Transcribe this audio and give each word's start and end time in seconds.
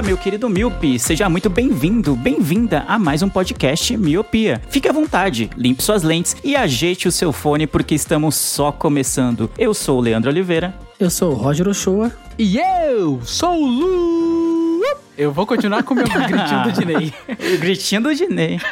Olá, 0.00 0.06
meu 0.06 0.16
querido 0.16 0.48
Miopi, 0.48 0.98
seja 0.98 1.28
muito 1.28 1.50
bem-vindo, 1.50 2.16
bem-vinda 2.16 2.86
a 2.88 2.98
mais 2.98 3.22
um 3.22 3.28
podcast 3.28 3.94
Miopia. 3.98 4.58
Fique 4.70 4.88
à 4.88 4.92
vontade, 4.92 5.50
limpe 5.54 5.82
suas 5.82 6.02
lentes 6.02 6.34
e 6.42 6.56
ajeite 6.56 7.06
o 7.06 7.12
seu 7.12 7.34
fone 7.34 7.66
porque 7.66 7.94
estamos 7.94 8.34
só 8.34 8.72
começando. 8.72 9.50
Eu 9.58 9.74
sou 9.74 9.98
o 9.98 10.00
Leandro 10.00 10.30
Oliveira. 10.30 10.74
Eu 10.98 11.10
sou 11.10 11.32
o 11.32 11.34
Roger 11.34 11.68
Ochoa. 11.68 12.10
E 12.38 12.56
eu 12.56 13.20
sou 13.24 13.62
o 13.62 13.66
Lu. 13.66 14.39
Eu 15.20 15.30
vou 15.30 15.44
continuar 15.46 15.82
com 15.82 15.92
o 15.92 15.96
meu 15.98 16.06
gritinho 16.08 16.62
do 16.64 16.72
Dinei. 16.72 17.12
O 17.54 17.58
gritinho 17.58 18.00
do 18.00 18.14
Dinei. 18.14 18.58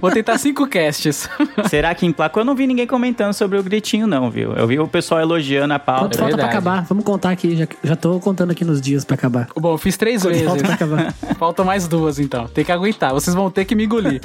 Vou 0.00 0.10
tentar 0.10 0.38
cinco 0.38 0.66
casts. 0.66 1.28
Será 1.68 1.94
que 1.94 2.04
emplacou? 2.06 2.40
Eu 2.40 2.44
não 2.44 2.54
vi 2.54 2.66
ninguém 2.66 2.86
comentando 2.86 3.32
sobre 3.32 3.58
o 3.58 3.62
gritinho, 3.62 4.06
não, 4.06 4.30
viu? 4.30 4.52
Eu 4.54 4.66
vi 4.66 4.78
o 4.80 4.88
pessoal 4.88 5.20
elogiando 5.20 5.74
a 5.74 5.78
Quanto 5.78 5.84
pauta. 5.98 6.18
falta 6.18 6.36
pra 6.36 6.46
acabar? 6.46 6.84
Vamos 6.84 7.04
contar 7.04 7.30
aqui. 7.30 7.54
Já, 7.54 7.66
já 7.82 7.94
tô 7.94 8.18
contando 8.18 8.50
aqui 8.50 8.64
nos 8.64 8.80
dias 8.80 9.04
pra 9.04 9.14
acabar. 9.14 9.46
Bom, 9.54 9.72
eu 9.74 9.78
fiz 9.78 9.96
três 9.96 10.22
vezes. 10.24 10.42
Falta 10.42 10.64
pra 10.64 10.74
acabar. 10.74 11.12
Faltam 11.38 11.64
mais 11.64 11.86
duas, 11.86 12.18
então. 12.18 12.46
Tem 12.48 12.64
que 12.64 12.72
aguentar. 12.72 13.12
Vocês 13.12 13.34
vão 13.36 13.50
ter 13.50 13.64
que 13.66 13.74
me 13.74 13.84
engolir. 13.84 14.20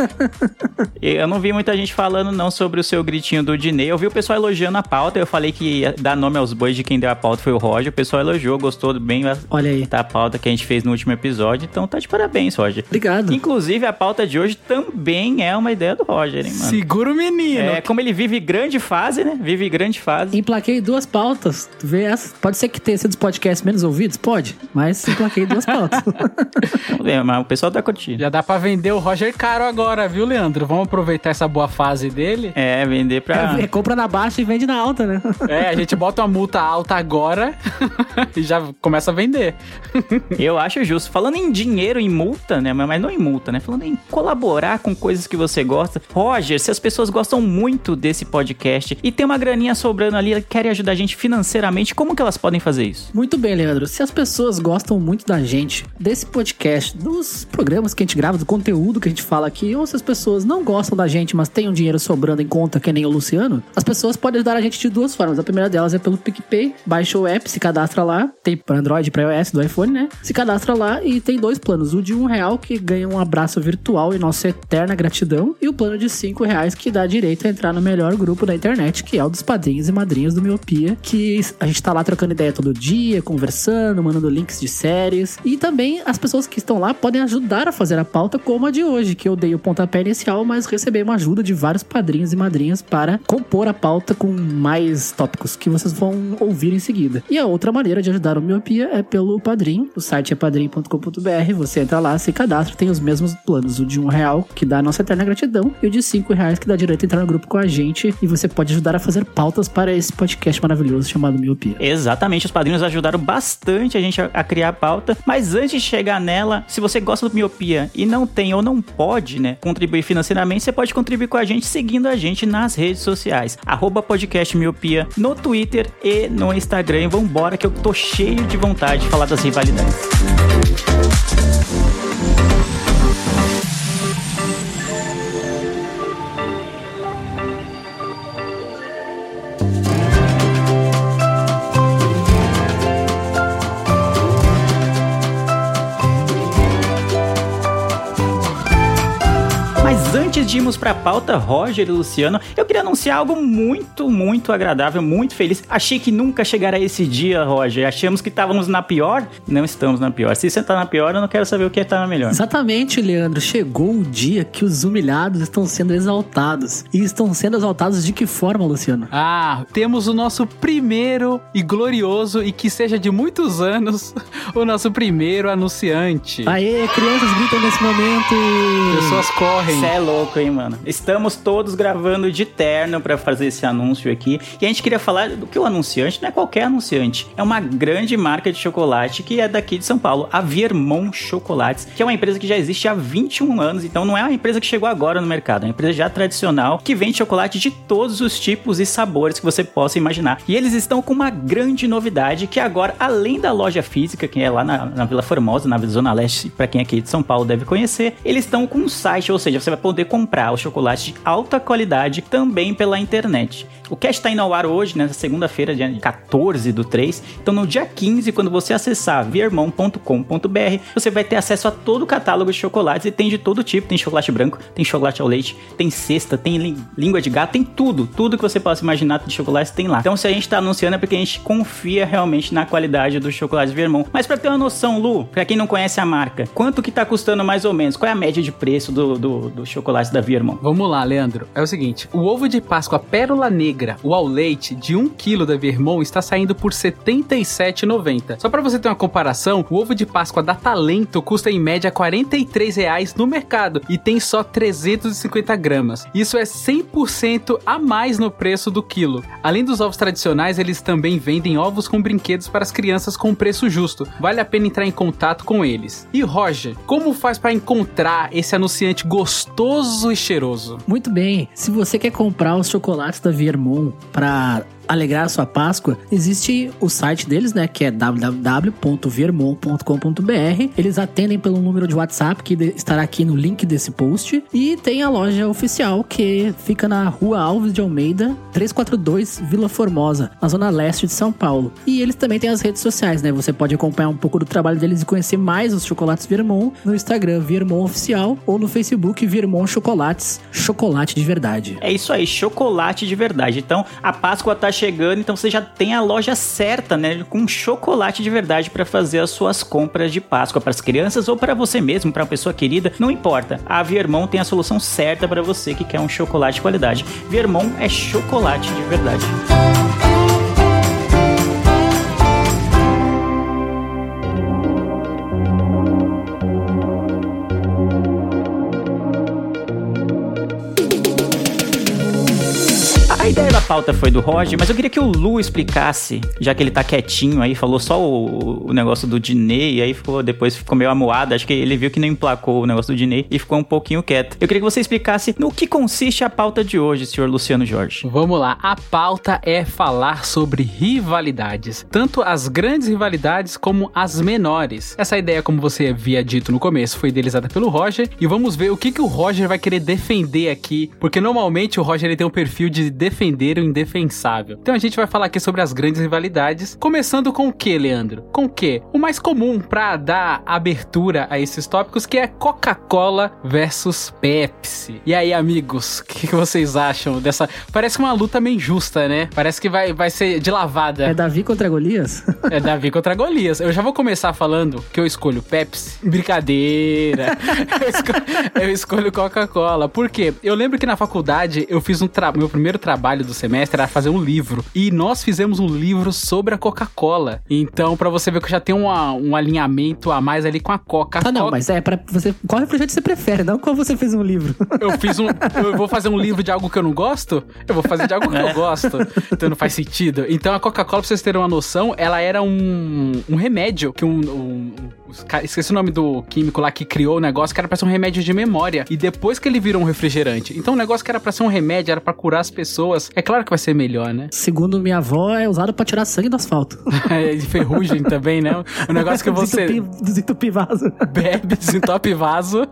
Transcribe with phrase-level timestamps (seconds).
[1.01, 3.91] Eu não vi muita gente falando não sobre o seu gritinho do Dinei.
[3.91, 5.19] Eu vi o pessoal elogiando a pauta.
[5.19, 7.57] Eu falei que ia dar nome aos bois de quem deu a pauta foi o
[7.57, 7.91] Roger.
[7.91, 9.85] O pessoal elogiou, gostou bem Olha aí.
[9.85, 11.38] da pauta que a gente fez no último episódio.
[11.63, 12.83] Então tá de parabéns, Roger.
[12.85, 13.33] Obrigado.
[13.33, 16.69] Inclusive, a pauta de hoje também é uma ideia do Roger, hein, mano?
[16.69, 17.61] Segura o menino.
[17.61, 19.37] É, como ele vive grande fase, né?
[19.39, 20.37] Vive grande fase.
[20.37, 21.69] Emplaquei duas pautas.
[21.79, 22.35] Tu vê essa?
[22.41, 24.17] Pode ser que tenha sido os podcasts menos ouvidos?
[24.17, 24.57] Pode.
[24.73, 26.01] Mas emplaquei duas pautas.
[26.89, 28.19] Vamos ver, mas o pessoal tá curtindo.
[28.19, 30.65] Já dá pra vender o Roger caro agora, viu, Leandro?
[30.65, 32.51] Vamos aproveitar essa boa fase dele.
[32.55, 33.59] É, vender pra.
[33.59, 35.21] É, compra na baixa e vende na alta, né?
[35.49, 37.53] É, a gente bota uma multa alta agora
[38.35, 39.55] e já começa a vender.
[40.37, 41.09] Eu acho justo.
[41.11, 42.73] Falando em dinheiro em multa, né?
[42.73, 43.59] Mas não em multa, né?
[43.59, 46.01] Falando em colaborar com coisas que você gosta.
[46.13, 50.71] Roger, se as pessoas gostam muito desse podcast e tem uma graninha sobrando ali, querem
[50.71, 53.09] ajudar a gente financeiramente, como que elas podem fazer isso?
[53.13, 53.87] Muito bem, Leandro.
[53.87, 58.37] Se as pessoas gostam muito da gente, desse podcast, dos programas que a gente grava,
[58.37, 61.35] do conteúdo que a gente fala aqui, ou se as pessoas não gostam da gente,
[61.35, 64.55] mas têm um dinheiro sobrando em conta, que nem o Luciano, as pessoas podem ajudar
[64.55, 65.39] a gente de duas formas.
[65.39, 69.11] A primeira delas é pelo PicPay, baixa o app, se cadastra lá, tem para Android
[69.11, 70.09] para iOS do iPhone, né?
[70.21, 71.93] Se cadastra lá e tem dois planos.
[71.95, 75.73] O de um real, que ganha um abraço virtual e nossa eterna gratidão, e o
[75.73, 79.17] plano de cinco reais, que dá direito a entrar no melhor grupo da internet, que
[79.17, 82.53] é o dos padrinhos e madrinhas do Miopia, que a gente tá lá trocando ideia
[82.53, 85.37] todo dia, conversando, mandando links de séries.
[85.43, 88.71] E também as pessoas que estão lá podem ajudar a fazer a pauta, como a
[88.71, 92.33] de hoje, que eu dei o pontapé inicial, mas recebi uma ajuda de vários padrinhos
[92.33, 97.23] e madrinhas para compor a pauta com mais tópicos que vocês vão ouvir em seguida.
[97.29, 99.89] E a outra maneira de ajudar o Miopia é pelo Padrim.
[99.95, 100.35] O site é
[100.99, 101.53] padrim.com.br.
[101.55, 103.79] Você entra lá, se cadastra, tem os mesmos planos.
[103.79, 106.59] O de um real, que dá a nossa eterna gratidão, e o de cinco reais,
[106.59, 108.13] que dá direito a entrar no grupo com a gente.
[108.21, 111.75] E você pode ajudar a fazer pautas para esse podcast maravilhoso chamado Miopia.
[111.79, 116.19] Exatamente, os padrinhos ajudaram bastante a gente a, criar a pauta, mas antes de chegar
[116.19, 120.63] nela, se você gosta do Miopia e não tem ou não pode, né, contribuir financeiramente,
[120.63, 125.07] você pode contribuir com a gente seguindo a gente nas redes sociais, arroba podcast Miopia,
[125.17, 127.09] no Twitter e no Instagram.
[127.09, 130.88] Vambora que eu tô cheio de vontade de falar das rivalidades.
[130.89, 131.18] Thank you
[150.29, 155.01] antes de irmos pra pauta, Roger e Luciano, eu queria anunciar algo muito, muito agradável,
[155.01, 155.63] muito feliz.
[155.67, 157.87] Achei que nunca chegaria esse dia, Roger.
[157.87, 159.27] Achamos que estávamos na pior.
[159.47, 160.35] Não estamos na pior.
[160.35, 162.29] Se você tá na pior, eu não quero saber o que é tá na melhor.
[162.29, 163.41] Exatamente, Leandro.
[163.41, 166.85] Chegou o dia que os humilhados estão sendo exaltados.
[166.93, 169.07] E estão sendo exaltados de que forma, Luciano?
[169.11, 174.13] Ah, temos o nosso primeiro e glorioso e que seja de muitos anos
[174.53, 176.47] o nosso primeiro anunciante.
[176.47, 178.35] Aê, crianças gritam nesse momento.
[178.95, 179.83] Pessoas correm.
[179.83, 180.77] É louco, hein, mano?
[180.85, 184.39] Estamos todos gravando de terno pra fazer esse anúncio aqui.
[184.59, 187.27] E a gente queria falar do que o anunciante não é qualquer anunciante.
[187.37, 191.85] É uma grande marca de chocolate que é daqui de São Paulo, a Viermont Chocolates,
[191.95, 193.85] que é uma empresa que já existe há 21 anos.
[193.85, 196.79] Então não é uma empresa que chegou agora no mercado, é uma empresa já tradicional
[196.83, 200.41] que vende chocolate de todos os tipos e sabores que você possa imaginar.
[200.47, 204.49] E eles estão com uma grande novidade que agora, além da loja física, que é
[204.49, 207.45] lá na, na Vila Formosa, na Zona Leste, pra quem é aqui de São Paulo
[207.45, 211.13] deve conhecer, eles estão com um site, ou seja, você vai poder comprar o chocolate
[211.13, 213.65] de alta qualidade também pela internet.
[213.89, 217.23] O cast está indo ao ar hoje, nessa segunda-feira, dia 14 do 3.
[217.41, 222.07] Então, no dia 15, quando você acessar viermão.com.br, você vai ter acesso a todo o
[222.07, 223.87] catálogo de chocolates e tem de todo tipo.
[223.87, 228.05] Tem chocolate branco, tem chocolate ao leite, tem cesta, tem língua de gato, tem tudo.
[228.05, 229.99] Tudo que você possa imaginar de chocolate tem lá.
[229.99, 233.31] Então, se a gente está anunciando é porque a gente confia realmente na qualidade do
[233.31, 234.07] chocolate Vermont.
[234.13, 237.05] Mas para ter uma noção, Lu, para quem não conhece a marca, quanto que tá
[237.05, 237.97] custando mais ou menos?
[237.97, 240.59] Qual é a média de preço do, do, do chocolate da Vermont?
[240.61, 241.47] Vamos lá, Leandro.
[241.53, 245.45] É o seguinte: o ovo de Páscoa Pérola Negra, o ao leite, de 1 kg
[245.45, 248.39] da Vermont está saindo por R$ 77,90.
[248.39, 251.91] Só para você ter uma comparação, o ovo de Páscoa da Talento custa em média
[251.91, 256.07] 43 reais no mercado e tem só 350 gramas.
[256.13, 259.23] Isso é 100% a mais no preço do quilo.
[259.43, 263.69] Além dos ovos tradicionais, eles também vendem ovos com brinquedos para as crianças com preço
[263.69, 264.07] justo.
[264.19, 266.07] Vale a pena entrar em contato com eles.
[266.13, 270.77] E Roger, como faz para encontrar esse anunciante gostoso e cheiroso?
[270.87, 271.49] Muito bem.
[271.53, 277.29] Se você quer comprar os chocolates da Vermont para alegrar sua Páscoa, existe o site
[277.29, 280.69] deles, né, que é www.vermont.com.br.
[280.75, 285.03] Eles atendem pelo número de WhatsApp que estará aqui no link desse post e tem
[285.03, 290.71] a loja oficial que fica na Rua Alves de Almeida, 342, Vila Formosa, na zona
[290.71, 291.71] leste de São Paulo.
[291.85, 293.31] E eles também têm as redes sociais, né?
[293.31, 296.95] Você pode acompanhar um pouco do trabalho deles e conhecer mais os chocolates Vermont no
[296.95, 301.77] Instagram Vermont Oficial ou no Facebook Vermont Chocolates, chocolate de verdade.
[301.81, 303.59] É isso aí, chocolate de verdade.
[303.59, 308.23] Então, a Páscoa tá chegando, então você já tem a loja certa, né, com chocolate
[308.23, 311.81] de verdade para fazer as suas compras de Páscoa para as crianças ou para você
[311.81, 313.59] mesmo, para uma pessoa querida, não importa.
[313.65, 317.05] A Viermont tem a solução certa para você que quer um chocolate de qualidade.
[317.29, 320.08] Viermont é chocolate de verdade.
[333.69, 336.83] Pauta foi do Roger, mas eu queria que o Lu explicasse, já que ele tá
[336.83, 340.89] quietinho aí, falou só o, o negócio do Diney, e aí ficou, depois ficou meio
[340.89, 343.63] amuado, acho que ele viu que não emplacou o negócio do Diney e ficou um
[343.63, 344.37] pouquinho quieto.
[344.41, 348.09] Eu queria que você explicasse no que consiste a pauta de hoje, senhor Luciano Jorge.
[348.11, 354.95] Vamos lá, a pauta é falar sobre rivalidades, tanto as grandes rivalidades como as menores.
[354.97, 358.71] Essa ideia, como você havia dito no começo, foi idealizada pelo Roger, e vamos ver
[358.71, 362.25] o que, que o Roger vai querer defender aqui, porque normalmente o Roger ele tem
[362.25, 364.57] um perfil de defender indefensável.
[364.61, 368.23] Então a gente vai falar aqui sobre as grandes rivalidades, começando com o que, Leandro?
[368.31, 368.81] Com o que?
[368.93, 375.01] O mais comum para dar abertura a esses tópicos, que é Coca-Cola versus Pepsi.
[375.05, 377.49] E aí, amigos, o que, que, vocês acham dessa?
[377.71, 379.29] Parece uma luta meio injusta, né?
[379.33, 381.05] Parece que vai, vai ser de lavada.
[381.05, 382.23] É Davi contra Golias?
[382.49, 383.59] é Davi contra Golias.
[383.59, 385.97] Eu já vou começar falando que eu escolho Pepsi.
[386.05, 387.37] Brincadeira.
[387.81, 388.25] eu escolho,
[388.61, 389.87] eu escolho Coca-Cola.
[389.89, 390.33] Por quê?
[390.43, 393.87] Eu lembro que na faculdade eu fiz um meu primeiro trabalho trabalho do semestre era
[393.87, 394.63] fazer um livro.
[394.73, 397.41] E nós fizemos um livro sobre a Coca-Cola.
[397.49, 400.71] Então, para você ver que eu já tenho uma, um alinhamento a mais ali com
[400.71, 401.19] a Coca.
[401.23, 402.33] Ah, não, mas é para você.
[402.47, 403.43] Qual refrigerante você prefere?
[403.43, 404.55] Não qual você fez um livro.
[404.79, 405.27] Eu fiz um.
[405.55, 407.43] Eu vou fazer um livro de algo que eu não gosto?
[407.67, 408.97] Eu vou fazer de algo que eu gosto.
[409.31, 410.25] Então não faz sentido.
[410.29, 414.19] Então a Coca-Cola, pra vocês terem uma noção, ela era um, um remédio que um,
[414.19, 414.73] um
[415.43, 417.87] Esqueci o nome do químico lá que criou o negócio que era pra ser um
[417.87, 418.85] remédio de memória.
[418.89, 420.57] E depois que ele virou um refrigerante.
[420.57, 423.09] Então o negócio que era pra ser um remédio, era pra curar as pessoas.
[423.15, 424.27] É claro que vai ser melhor, né?
[424.31, 426.79] Segundo minha avó, é usado pra tirar sangue do asfalto.
[427.09, 428.63] é, de ferrugem também, né?
[428.87, 429.81] O negócio que você.
[430.01, 430.91] Desentupe vaso.
[431.11, 432.67] Bebe, desentope vaso.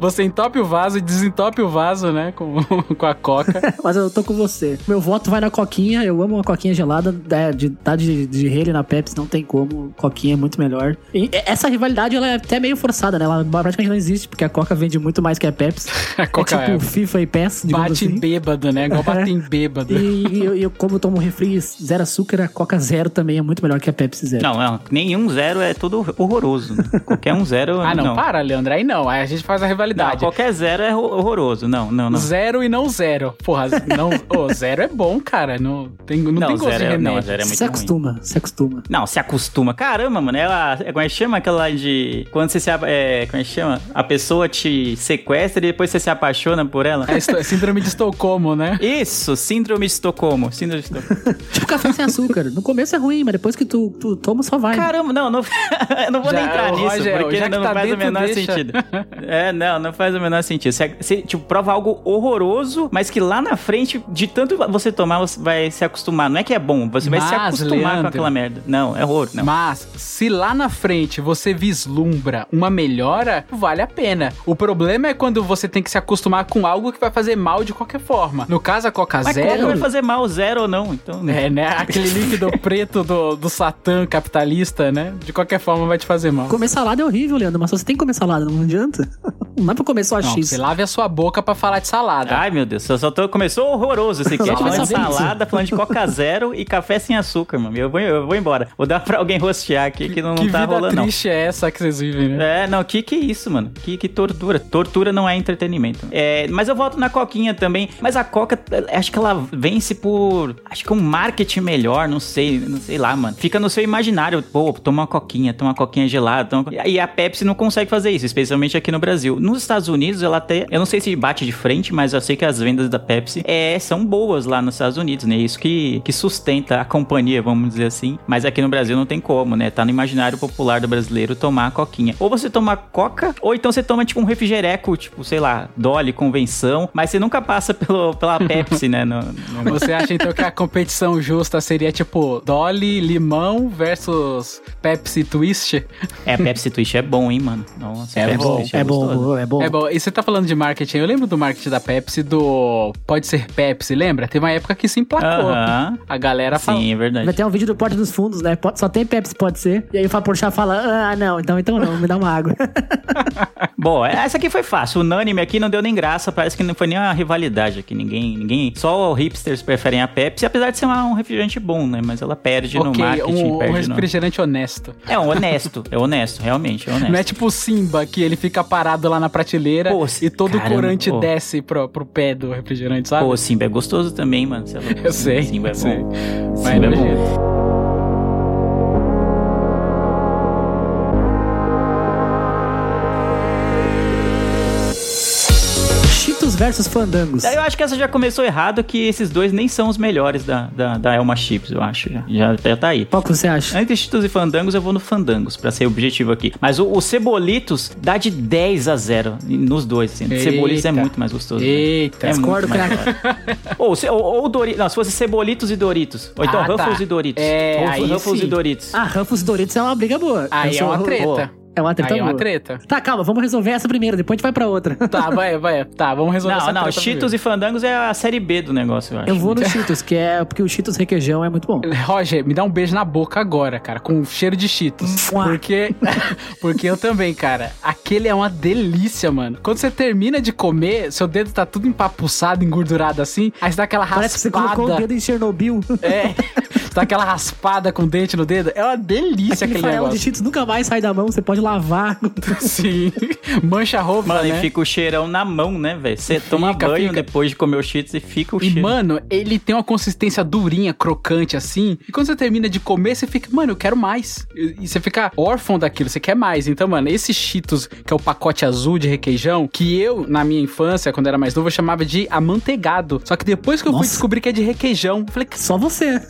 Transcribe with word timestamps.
Você 0.00 0.22
entope 0.22 0.58
o 0.58 0.64
vaso 0.64 0.98
e 0.98 1.00
desentope 1.00 1.60
o 1.62 1.68
vaso, 1.68 2.12
né? 2.12 2.32
Com, 2.32 2.62
com 2.96 3.06
a 3.06 3.14
coca. 3.14 3.74
Mas 3.82 3.96
eu 3.96 4.10
tô 4.10 4.22
com 4.22 4.34
você. 4.34 4.78
Meu 4.86 5.00
voto 5.00 5.30
vai 5.30 5.40
na 5.40 5.50
coquinha. 5.50 6.02
Eu 6.04 6.22
amo 6.22 6.34
uma 6.34 6.44
coquinha 6.44 6.74
gelada. 6.74 7.14
É, 7.30 7.52
de, 7.52 7.70
tá 7.70 7.96
de, 7.96 8.26
de 8.26 8.48
rele 8.48 8.72
na 8.72 8.84
Pepsi, 8.84 9.16
não 9.16 9.26
tem 9.26 9.44
como. 9.44 9.92
Coquinha 9.96 10.34
é 10.34 10.36
muito 10.36 10.60
melhor. 10.60 10.96
E, 11.12 11.28
é, 11.32 11.50
essa 11.50 11.68
rivalidade 11.68 12.16
ela 12.16 12.26
é 12.26 12.34
até 12.36 12.58
meio 12.60 12.76
forçada, 12.76 13.18
né? 13.18 13.24
Ela 13.24 13.44
praticamente 13.44 13.88
não 13.88 13.96
existe, 13.96 14.28
porque 14.28 14.44
a 14.44 14.48
Coca 14.48 14.74
vende 14.74 14.98
muito 14.98 15.22
mais 15.22 15.38
que 15.38 15.46
a 15.46 15.52
Pepsi. 15.52 15.88
a 16.16 16.26
Coca 16.26 16.56
é 16.56 16.58
tipo 16.58 16.76
é... 16.76 16.80
FIFA 16.80 17.20
e 17.20 17.26
PES. 17.26 17.64
Bate 17.66 17.92
assim. 17.92 18.18
bêbado, 18.18 18.72
né? 18.72 18.86
Igual 18.86 19.02
bate 19.02 19.30
em 19.30 19.38
bêbado. 19.38 19.85
E, 19.88 20.44
eu, 20.44 20.56
eu, 20.56 20.70
como 20.70 20.96
eu 20.96 21.00
tomo 21.00 21.18
refri 21.18 21.58
zero 21.60 22.02
açúcar, 22.02 22.42
a 22.42 22.48
Coca 22.48 22.78
zero 22.78 23.10
também 23.10 23.38
é 23.38 23.42
muito 23.42 23.62
melhor 23.62 23.80
que 23.80 23.90
a 23.90 23.92
Pepsi 23.92 24.26
zero. 24.26 24.42
Não, 24.42 24.54
não 24.54 24.80
nenhum 24.90 25.28
zero 25.28 25.60
é 25.60 25.74
tudo 25.74 26.06
horroroso. 26.16 26.74
Né? 26.74 26.84
Qualquer 27.04 27.34
um 27.34 27.44
zero. 27.44 27.80
ah, 27.82 27.94
não, 27.94 28.04
não, 28.04 28.14
para, 28.16 28.40
Leandro. 28.40 28.72
Aí 28.72 28.84
não. 28.84 29.08
Aí 29.08 29.22
a 29.22 29.26
gente 29.26 29.42
faz 29.42 29.62
a 29.62 29.66
rivalidade. 29.66 30.12
Não, 30.12 30.18
qualquer 30.20 30.52
zero 30.52 30.82
é 30.82 30.94
horroroso. 30.94 31.68
Não, 31.68 31.90
não, 31.90 32.10
não. 32.10 32.18
Zero 32.18 32.62
e 32.62 32.68
não 32.68 32.88
zero. 32.88 33.34
Porra, 33.44 33.68
não. 33.96 34.10
oh, 34.28 34.52
zero 34.52 34.82
é 34.82 34.88
bom, 34.88 35.20
cara. 35.20 35.58
Não 35.58 35.88
tem, 36.06 36.22
não, 36.22 36.32
não 36.32 36.46
tem 36.46 36.56
gosto 36.56 36.78
de 36.78 36.84
é- 36.84 36.88
remédio. 36.88 37.16
Não, 37.16 37.22
zero 37.22 37.42
é 37.42 37.44
muito 37.44 37.58
se 37.58 37.64
acostuma, 37.64 38.12
ruim. 38.12 38.22
se 38.22 38.38
acostuma. 38.38 38.82
Não, 38.88 39.06
se 39.06 39.18
acostuma. 39.18 39.74
Caramba, 39.74 40.20
mano. 40.20 40.38
Ela, 40.38 40.76
como 40.76 41.00
é 41.00 41.04
que 41.04 41.14
chama 41.14 41.38
aquela 41.38 41.70
de. 41.70 42.26
Quando 42.30 42.50
você 42.50 42.60
se. 42.60 42.70
É, 42.70 43.26
como 43.30 43.40
é 43.40 43.44
que 43.44 43.50
chama? 43.50 43.80
A 43.94 44.02
pessoa 44.02 44.48
te 44.48 44.96
sequestra 44.96 45.64
e 45.64 45.68
depois 45.68 45.90
você 45.90 46.00
se 46.00 46.10
apaixona 46.10 46.64
por 46.64 46.86
ela. 46.86 47.06
É 47.08 47.20
síndrome 47.20 47.80
de 47.80 47.88
Estocolmo, 47.88 48.54
né? 48.54 48.78
Isso 48.80 49.26
isso, 49.26 49.36
síndrome 49.66 49.86
de 49.86 49.92
Estocolmo. 49.92 50.52
Síndrome 50.52 50.82
de 50.82 50.94
Estocolmo. 50.94 51.34
Tipo 51.52 51.66
café 51.66 51.92
sem 51.92 52.04
açúcar. 52.04 52.44
No 52.44 52.62
começo 52.62 52.94
é 52.94 52.98
ruim, 52.98 53.24
mas 53.24 53.32
depois 53.32 53.56
que 53.56 53.64
tu, 53.64 53.92
tu 54.00 54.16
toma, 54.16 54.42
só 54.42 54.56
vai. 54.58 54.76
Caramba, 54.76 55.12
não, 55.12 55.28
não, 55.28 55.40
eu 56.06 56.12
não 56.12 56.22
vou 56.22 56.30
Já, 56.30 56.38
nem 56.38 56.46
entrar 56.46 56.72
ô, 56.72 56.76
nisso, 56.76 56.96
Rogério, 56.96 57.26
porque 57.26 57.48
não 57.48 57.62
tá 57.62 57.74
faz 57.74 57.92
o 57.92 57.96
menor 57.96 58.24
deixa. 58.24 58.52
sentido. 58.52 58.72
É, 59.28 59.50
não, 59.50 59.78
não 59.78 59.92
faz 59.92 60.14
o 60.14 60.20
menor 60.20 60.42
sentido. 60.42 60.72
Você, 60.72 60.96
você, 61.00 61.22
tipo, 61.22 61.42
prova 61.44 61.72
algo 61.72 62.00
horroroso, 62.04 62.88
mas 62.92 63.10
que 63.10 63.18
lá 63.18 63.42
na 63.42 63.56
frente, 63.56 64.02
de 64.08 64.26
tanto 64.26 64.56
você 64.68 64.92
tomar, 64.92 65.18
você 65.18 65.40
vai 65.40 65.70
se 65.70 65.84
acostumar. 65.84 66.30
Não 66.30 66.38
é 66.38 66.44
que 66.44 66.54
é 66.54 66.58
bom, 66.58 66.88
você 66.88 67.10
vai 67.10 67.20
se 67.20 67.34
acostumar 67.34 67.76
Leandro, 67.76 68.02
com 68.02 68.08
aquela 68.08 68.30
merda. 68.30 68.62
Não, 68.66 68.96
é 68.96 69.04
horror, 69.04 69.30
não. 69.34 69.44
Mas, 69.44 69.88
se 69.96 70.28
lá 70.28 70.54
na 70.54 70.68
frente 70.68 71.20
você 71.20 71.52
vislumbra 71.52 72.46
uma 72.52 72.70
melhora, 72.70 73.44
vale 73.50 73.82
a 73.82 73.86
pena. 73.86 74.32
O 74.44 74.54
problema 74.54 75.08
é 75.08 75.14
quando 75.14 75.42
você 75.42 75.68
tem 75.68 75.82
que 75.82 75.90
se 75.90 75.98
acostumar 75.98 76.44
com 76.44 76.66
algo 76.66 76.92
que 76.92 77.00
vai 77.00 77.10
fazer 77.10 77.36
mal 77.36 77.64
de 77.64 77.72
qualquer 77.72 78.00
forma. 78.00 78.46
No 78.48 78.60
caso, 78.60 78.86
a 78.86 78.92
Coca 78.92 79.22
Mas 79.24 79.36
Zero. 79.58 79.68
vai 79.68 79.76
fazer 79.78 80.02
mal 80.02 80.26
zero 80.28 80.62
ou 80.62 80.68
não? 80.68 80.92
Então, 80.94 81.28
É, 81.28 81.48
né? 81.50 81.66
Aquele 81.68 82.08
líquido 82.08 82.50
preto 82.60 83.02
do, 83.04 83.36
do 83.36 83.48
Satã 83.48 84.06
capitalista, 84.06 84.90
né? 84.92 85.12
De 85.24 85.32
qualquer 85.32 85.58
forma 85.58 85.86
vai 85.86 85.98
te 85.98 86.06
fazer 86.06 86.30
mal. 86.30 86.48
Comer 86.48 86.68
salada 86.68 87.02
é 87.02 87.04
horrível, 87.04 87.36
Leandro, 87.36 87.60
mas 87.60 87.70
você 87.70 87.84
tem 87.84 87.94
que 87.96 88.00
comer 88.00 88.14
salada, 88.14 88.44
não 88.44 88.62
adianta. 88.62 89.08
Não 89.56 89.66
dá 89.66 89.74
pra 89.74 89.84
comer 89.84 90.04
só 90.04 90.20
Não, 90.20 90.34
X. 90.34 90.48
você 90.48 90.56
lave 90.56 90.82
a 90.82 90.86
sua 90.86 91.08
boca 91.08 91.42
pra 91.42 91.54
falar 91.54 91.78
de 91.78 91.88
salada. 91.88 92.36
Ai, 92.36 92.50
meu 92.50 92.66
Deus, 92.66 92.88
eu 92.88 92.98
só 92.98 93.10
tô, 93.10 93.28
começou 93.28 93.68
horroroso 93.68 94.22
esse 94.22 94.36
falando 94.36 94.82
de 94.82 94.88
salada, 94.88 95.46
falando 95.46 95.66
de 95.66 95.74
Coca 95.74 96.06
Zero 96.06 96.54
e 96.54 96.64
café 96.64 96.98
sem 96.98 97.16
açúcar, 97.16 97.58
mano. 97.58 97.76
Eu 97.76 97.88
vou, 97.88 98.00
eu 98.00 98.26
vou 98.26 98.36
embora. 98.36 98.68
Vou 98.76 98.86
dar 98.86 99.00
pra 99.00 99.18
alguém 99.18 99.38
rostear 99.38 99.86
aqui 99.86 100.08
que 100.08 100.20
não, 100.20 100.34
não 100.34 100.46
que 100.46 100.52
tá 100.52 100.60
vida 100.60 100.74
rolando, 100.74 100.96
não. 100.96 101.02
triste 101.04 101.28
é 101.28 101.46
essa 101.46 101.70
que 101.70 101.78
vocês 101.78 102.00
vivem, 102.00 102.28
né? 102.28 102.64
É, 102.64 102.66
não, 102.66 102.82
que 102.84 103.02
que 103.02 103.16
isso, 103.16 103.50
mano? 103.50 103.70
Que, 103.82 103.96
que 103.96 104.08
tortura. 104.08 104.58
Tortura 104.58 105.12
não 105.12 105.28
é 105.28 105.36
entretenimento. 105.36 106.06
É, 106.10 106.46
mas 106.48 106.68
eu 106.68 106.74
volto 106.74 106.98
na 106.98 107.08
Coquinha 107.08 107.54
também. 107.54 107.88
Mas 108.00 108.16
a 108.16 108.24
Coca, 108.24 108.58
acho 108.92 109.10
que 109.10 109.18
ela 109.18 109.46
vence 109.52 109.94
por. 109.94 110.56
Acho 110.64 110.84
que 110.84 110.92
um 110.92 111.00
marketing 111.00 111.60
melhor, 111.60 112.08
não 112.08 112.20
sei, 112.20 112.58
não 112.58 112.78
sei 112.78 112.98
lá, 112.98 113.16
mano. 113.16 113.36
Fica 113.36 113.58
no 113.58 113.70
seu 113.70 113.82
imaginário. 113.82 114.42
Pô, 114.42 114.72
toma 114.72 115.02
uma 115.02 115.06
Coquinha, 115.06 115.54
toma 115.54 115.70
uma 115.70 115.76
Coquinha 115.76 116.08
gelada. 116.08 116.48
Toma... 116.48 116.66
E 116.84 117.00
a 117.00 117.08
Pepsi 117.08 117.44
não 117.44 117.54
consegue 117.54 117.88
fazer 117.88 118.10
isso, 118.10 118.26
especialmente 118.26 118.76
aqui 118.76 118.92
no 118.92 118.98
Brasil. 118.98 119.38
Nos 119.46 119.62
Estados 119.62 119.88
Unidos, 119.88 120.22
ela 120.22 120.38
até. 120.38 120.66
Eu 120.70 120.78
não 120.78 120.86
sei 120.86 121.00
se 121.00 121.14
bate 121.14 121.44
de 121.46 121.52
frente, 121.52 121.94
mas 121.94 122.12
eu 122.12 122.20
sei 122.20 122.34
que 122.36 122.44
as 122.44 122.58
vendas 122.58 122.88
da 122.88 122.98
Pepsi 122.98 123.42
é, 123.46 123.78
são 123.78 124.04
boas 124.04 124.44
lá 124.44 124.60
nos 124.60 124.74
Estados 124.74 124.96
Unidos, 124.98 125.24
né? 125.24 125.36
Isso 125.36 125.58
que, 125.58 126.00
que 126.04 126.12
sustenta 126.12 126.80
a 126.80 126.84
companhia, 126.84 127.40
vamos 127.40 127.68
dizer 127.70 127.84
assim. 127.86 128.18
Mas 128.26 128.44
aqui 128.44 128.60
no 128.60 128.68
Brasil 128.68 128.96
não 128.96 129.06
tem 129.06 129.20
como, 129.20 129.54
né? 129.56 129.70
Tá 129.70 129.84
no 129.84 129.90
imaginário 129.90 130.36
popular 130.38 130.80
do 130.80 130.88
brasileiro 130.88 131.34
tomar 131.36 131.66
a 131.66 131.70
coquinha. 131.70 132.14
Ou 132.18 132.28
você 132.28 132.50
toma 132.50 132.76
coca, 132.76 133.34
ou 133.40 133.54
então 133.54 133.70
você 133.70 133.82
toma 133.82 134.04
tipo 134.04 134.20
um 134.20 134.24
refrigereco, 134.24 134.96
tipo, 134.96 135.22
sei 135.24 135.38
lá, 135.40 135.68
Dolly, 135.76 136.12
convenção, 136.12 136.88
mas 136.92 137.10
você 137.10 137.18
nunca 137.18 137.40
passa 137.40 137.72
pelo, 137.72 138.14
pela 138.16 138.38
Pepsi, 138.46 138.88
né? 138.88 139.04
No, 139.04 139.20
no- 139.22 139.70
Você 139.78 139.92
acha 139.92 140.12
então 140.14 140.32
que 140.32 140.42
a 140.42 140.50
competição 140.50 141.20
justa 141.22 141.60
seria 141.60 141.92
tipo 141.92 142.40
Dolly 142.44 143.00
Limão 143.00 143.68
versus 143.68 144.60
Pepsi 144.82 145.24
Twist? 145.24 145.84
É, 146.24 146.36
Pepsi 146.36 146.70
Twist 146.70 146.96
é 146.96 147.02
bom, 147.02 147.30
hein, 147.30 147.40
mano? 147.40 147.64
Nossa, 147.78 148.18
É 148.18 148.26
Pepsi 148.26 148.44
bom, 148.46 148.56
Twist 148.56 148.76
É 148.76 148.84
gostoso. 148.84 149.20
bom, 149.20 149.35
é 149.38 149.46
bom. 149.46 149.62
É 149.62 149.68
bom, 149.68 149.88
e 149.88 149.98
você 149.98 150.10
tá 150.10 150.22
falando 150.22 150.46
de 150.46 150.54
marketing, 150.54 150.98
eu 150.98 151.06
lembro 151.06 151.26
do 151.26 151.36
marketing 151.38 151.70
da 151.70 151.80
Pepsi 151.80 152.22
do 152.22 152.92
Pode 153.06 153.26
Ser 153.26 153.46
Pepsi, 153.52 153.94
lembra? 153.94 154.26
Teve 154.28 154.44
uma 154.44 154.50
época 154.52 154.74
que 154.74 154.88
se 154.88 155.00
emplacou. 155.00 155.50
Aham. 155.50 155.98
A 156.08 156.16
galera 156.18 156.58
fala. 156.58 156.78
Sim, 156.78 156.92
é 156.92 156.96
verdade. 156.96 157.24
Vai 157.24 157.34
ter 157.34 157.44
um 157.44 157.50
vídeo 157.50 157.66
do 157.66 157.74
Porta 157.76 157.96
dos 157.96 158.10
Fundos, 158.10 158.42
né? 158.42 158.56
Só 158.74 158.88
tem 158.88 159.04
Pepsi, 159.06 159.34
pode 159.34 159.58
ser. 159.58 159.86
E 159.92 159.98
aí 159.98 160.06
o 160.06 160.08
Fábio 160.10 160.26
Porchat 160.26 160.54
fala, 160.54 160.74
ah, 161.10 161.16
não, 161.16 161.38
então, 161.40 161.58
então 161.58 161.78
não, 161.78 161.96
me 161.98 162.06
dá 162.06 162.16
uma 162.16 162.30
água. 162.30 162.54
Bom, 163.78 164.04
essa 164.04 164.36
aqui 164.36 164.50
foi 164.50 164.62
fácil. 164.62 165.00
Unânime 165.00 165.40
aqui 165.40 165.60
não 165.60 165.68
deu 165.70 165.80
nem 165.82 165.94
graça. 165.94 166.32
Parece 166.32 166.56
que 166.56 166.62
não 166.62 166.74
foi 166.74 166.86
nem 166.86 166.98
uma 166.98 167.12
rivalidade 167.12 167.78
aqui. 167.80 167.94
Ninguém. 167.94 168.36
ninguém 168.36 168.72
só 168.76 169.12
hipsters 169.12 169.62
preferem 169.62 170.02
a 170.02 170.08
Pepsi, 170.08 170.44
apesar 170.46 170.70
de 170.70 170.78
ser 170.78 170.86
uma- 170.86 171.04
um 171.04 171.12
refrigerante 171.14 171.60
bom, 171.60 171.86
né? 171.86 172.00
Mas 172.04 172.22
ela 172.22 172.34
perde 172.36 172.78
no 172.78 172.90
Ok, 172.90 173.04
marketing. 173.04 173.32
um, 173.44 173.54
um 173.54 173.58
perde 173.58 173.88
no... 173.88 173.94
refrigerante 173.94 174.40
honesto. 174.40 174.94
É 175.08 175.18
um 175.18 175.28
honesto. 175.28 175.84
É 175.90 175.98
honesto, 175.98 176.40
realmente. 176.42 176.88
É 176.88 176.92
honesto. 176.92 177.12
Não 177.12 177.18
é 177.18 177.22
tipo 177.22 177.46
o 177.46 177.50
Simba, 177.50 178.04
que 178.06 178.22
ele 178.22 178.36
fica 178.36 178.62
parado 178.64 179.08
lá 179.08 179.20
na 179.20 179.25
prateleira 179.28 179.90
Pô, 179.90 180.06
e 180.22 180.30
todo 180.30 180.52
caramba, 180.52 180.70
o 180.70 180.74
corante 180.74 181.10
pô. 181.10 181.20
desce 181.20 181.62
pro, 181.62 181.88
pro 181.88 182.06
pé 182.06 182.34
do 182.34 182.50
refrigerante, 182.52 183.08
sabe? 183.08 183.26
Pô, 183.26 183.36
Simba 183.36 183.64
é 183.64 183.68
gostoso 183.68 184.14
também, 184.14 184.46
mano. 184.46 184.66
Você 184.66 184.78
é 184.78 184.80
louco. 184.80 185.00
eu 185.04 185.12
sei. 185.12 185.42
Simba 185.42 185.68
é 185.68 185.72
bom. 185.72 186.10
Mas 186.50 186.58
Simba 186.58 186.86
é 186.86 186.90
não 186.90 186.96
bom. 186.96 187.55
Versus 196.56 196.88
Fandangos. 196.88 197.44
Eu 197.44 197.60
acho 197.60 197.76
que 197.76 197.82
essa 197.82 197.96
já 197.96 198.08
começou 198.08 198.44
errado, 198.44 198.82
que 198.82 199.06
esses 199.06 199.28
dois 199.30 199.52
nem 199.52 199.68
são 199.68 199.88
os 199.88 199.98
melhores 199.98 200.44
da, 200.44 200.68
da, 200.74 200.98
da 200.98 201.14
Elma 201.14 201.36
Chips, 201.36 201.70
eu 201.70 201.82
acho. 201.82 202.10
Já, 202.12 202.24
já, 202.28 202.56
já 202.70 202.76
tá 202.76 202.88
aí. 202.88 203.04
Qual 203.04 203.22
que 203.22 203.28
você 203.28 203.46
acha? 203.46 203.80
Entre 203.80 203.96
Cheetos 203.96 204.24
e 204.24 204.28
Fandangos, 204.28 204.74
eu 204.74 204.80
vou 204.80 204.92
no 204.92 204.98
Fandangos, 205.00 205.56
pra 205.56 205.70
ser 205.70 205.86
objetivo 205.86 206.32
aqui. 206.32 206.52
Mas 206.60 206.78
o, 206.78 206.90
o 206.90 207.00
Cebolitos 207.00 207.92
dá 208.00 208.16
de 208.16 208.30
10 208.30 208.88
a 208.88 208.96
0 208.96 209.38
nos 209.46 209.84
dois, 209.84 210.12
assim. 210.12 210.24
Eita. 210.24 210.38
Cebolitos 210.50 210.84
é 210.84 210.92
muito 210.92 211.18
mais 211.20 211.30
gostoso. 211.32 211.62
né? 211.62 211.70
Eita. 211.70 212.26
É 212.26 212.30
Discordo, 212.30 212.68
mais 212.68 212.82
craque. 212.92 213.18
gostoso. 213.78 214.06
ou, 214.12 214.22
ou, 214.22 214.42
ou 214.42 214.48
Doritos. 214.48 214.78
Não, 214.78 214.88
se 214.88 214.94
fosse 214.94 215.10
Cebolitos 215.12 215.70
e 215.70 215.76
Doritos. 215.76 216.32
Ou 216.36 216.44
então 216.44 216.60
Ah, 216.60 216.64
tá. 216.66 216.72
Ruffles 216.72 217.00
e 217.00 217.06
Doritos. 217.06 217.42
É, 217.44 217.84
Ruffles 218.12 218.40
sim. 218.40 218.46
e 218.46 218.48
Doritos. 218.48 218.94
Ah, 218.94 219.04
Ruffles 219.04 219.40
e 219.42 219.44
Doritos 219.44 219.76
é 219.76 219.82
uma 219.82 219.94
briga 219.94 220.18
boa. 220.18 220.48
Aí 220.50 220.76
Eu 220.76 220.86
é 220.86 220.88
uma 220.96 220.98
treta. 221.04 221.50
É 221.76 221.82
uma 221.82 221.94
treta 221.94 222.14
Aí 222.14 222.20
é 222.20 222.22
uma 222.22 222.34
treta. 222.34 222.80
Tá, 222.88 223.02
calma, 223.02 223.22
vamos 223.22 223.42
resolver 223.42 223.70
essa 223.70 223.86
primeiro, 223.86 224.16
depois 224.16 224.36
a 224.36 224.38
gente 224.38 224.42
vai 224.42 224.52
pra 224.52 224.66
outra. 224.66 224.96
Tá, 224.96 225.28
vai, 225.28 225.58
vai. 225.58 225.84
Tá, 225.84 226.14
vamos 226.14 226.32
resolver 226.32 226.56
Não, 226.56 226.62
essa 226.62 226.72
não, 226.72 226.82
treta 226.84 227.00
Cheetos 227.00 227.34
e 227.34 227.38
Fandangos 227.38 227.84
é 227.84 227.94
a 227.94 228.14
série 228.14 228.40
B 228.40 228.62
do 228.62 228.72
negócio, 228.72 229.14
eu 229.14 229.20
acho. 229.20 229.28
Eu 229.28 229.36
vou 229.36 229.54
no 229.54 229.62
Cheetos, 229.68 230.00
que 230.00 230.14
é 230.14 230.42
porque 230.42 230.62
o 230.62 230.68
Cheetos 230.68 230.96
requeijão 230.96 231.44
é 231.44 231.50
muito 231.50 231.68
bom. 231.68 231.82
Roger, 232.06 232.46
me 232.46 232.54
dá 232.54 232.64
um 232.64 232.70
beijo 232.70 232.94
na 232.94 233.04
boca 233.04 233.38
agora, 233.38 233.78
cara, 233.78 234.00
com 234.00 234.24
cheiro 234.24 234.56
de 234.56 234.66
Cheetos. 234.66 235.30
Mua. 235.30 235.44
Porque, 235.44 235.94
porque 236.62 236.86
eu 236.86 236.96
também, 236.96 237.34
cara. 237.34 237.72
Aquele 237.82 238.26
é 238.26 238.34
uma 238.34 238.48
delícia, 238.48 239.30
mano. 239.30 239.58
Quando 239.62 239.76
você 239.76 239.90
termina 239.90 240.40
de 240.40 240.52
comer, 240.52 241.12
seu 241.12 241.28
dedo 241.28 241.52
tá 241.52 241.66
tudo 241.66 241.86
empapuçado, 241.86 242.64
engordurado 242.64 243.20
assim, 243.20 243.52
aí 243.60 243.70
você 243.70 243.76
dá 243.76 243.82
aquela 243.82 244.04
raspada. 244.04 244.20
Parece 244.20 244.34
que 244.34 244.40
você 244.40 244.50
colocou 244.50 244.94
o 244.94 244.96
dedo 244.96 245.12
em 245.12 245.20
Chernobyl. 245.20 245.80
É, 246.00 246.28
você 246.72 246.94
dá 246.94 247.02
aquela 247.02 247.24
raspada 247.24 247.92
com 247.92 248.04
o 248.04 248.06
dente 248.06 248.34
no 248.34 248.46
dedo. 248.46 248.72
É 248.74 248.82
uma 248.82 248.96
delícia 248.96 249.66
Aquele 249.66 249.78
aquele 249.78 249.82
farelo 249.82 250.04
de 250.04 250.14
negócio. 250.14 250.18
Cheetos 250.24 250.40
nunca 250.40 250.64
mais 250.64 250.86
sai 250.86 251.00
da 251.00 251.12
mão, 251.12 251.26
você 251.26 251.42
pode 251.42 251.60
lavar. 251.66 252.18
Sim. 252.60 253.12
Mancha 253.62 253.98
a 253.98 254.02
roupa, 254.02 254.28
Mano, 254.34 254.48
né? 254.48 254.58
e 254.58 254.60
fica 254.60 254.80
o 254.80 254.84
cheirão 254.84 255.26
na 255.26 255.44
mão, 255.44 255.72
né, 255.78 255.96
velho? 255.96 256.16
Você 256.16 256.40
toma 256.40 256.72
Fica, 256.72 256.88
banho 256.88 257.08
fica. 257.10 257.22
depois 257.22 257.50
de 257.50 257.56
comer 257.56 257.76
o 257.76 257.82
Cheetos 257.82 258.14
e 258.14 258.20
fica 258.20 258.56
o 258.56 258.58
E, 258.62 258.66
cheiro. 258.66 258.82
mano, 258.82 259.20
ele 259.30 259.58
tem 259.58 259.74
uma 259.74 259.84
consistência 259.84 260.42
durinha, 260.44 260.92
crocante, 260.94 261.56
assim. 261.56 261.98
E 262.08 262.12
quando 262.12 262.26
você 262.26 262.36
termina 262.36 262.68
de 262.68 262.78
comer, 262.80 263.14
você 263.14 263.26
fica, 263.26 263.48
mano, 263.52 263.72
eu 263.72 263.76
quero 263.76 263.96
mais. 263.96 264.46
E 264.54 264.76
e 264.86 264.88
você 264.88 265.00
fica 265.00 265.32
órfão 265.36 265.78
daquilo, 265.78 266.08
você 266.08 266.20
quer 266.20 266.34
mais. 266.36 266.68
Então, 266.68 266.86
mano, 266.86 267.08
esse 267.08 267.32
Cheetos, 267.34 267.86
que 267.86 268.12
é 268.12 268.14
o 268.16 268.18
pacote 268.20 268.64
azul 268.64 268.98
de 268.98 269.08
requeijão, 269.08 269.66
que 269.66 269.98
eu, 270.00 270.26
na 270.28 270.44
minha 270.44 270.60
infância, 270.60 271.12
quando 271.12 271.26
era 271.26 271.38
mais 271.38 271.54
novo, 271.54 271.66
eu 271.68 271.72
chamava 271.72 272.04
de 272.04 272.26
amanteigado. 272.30 273.20
Só 273.24 273.36
que 273.36 273.44
depois 273.44 273.80
que 273.82 273.88
eu 273.88 273.92
fui 273.92 274.00
Nossa. 274.00 274.10
descobrir 274.10 274.40
que 274.40 274.48
é 274.48 274.52
de 274.52 274.62
requeijão, 274.62 275.20
eu 275.26 275.32
falei, 275.32 275.48
Só 275.54 275.76
você. 275.78 276.20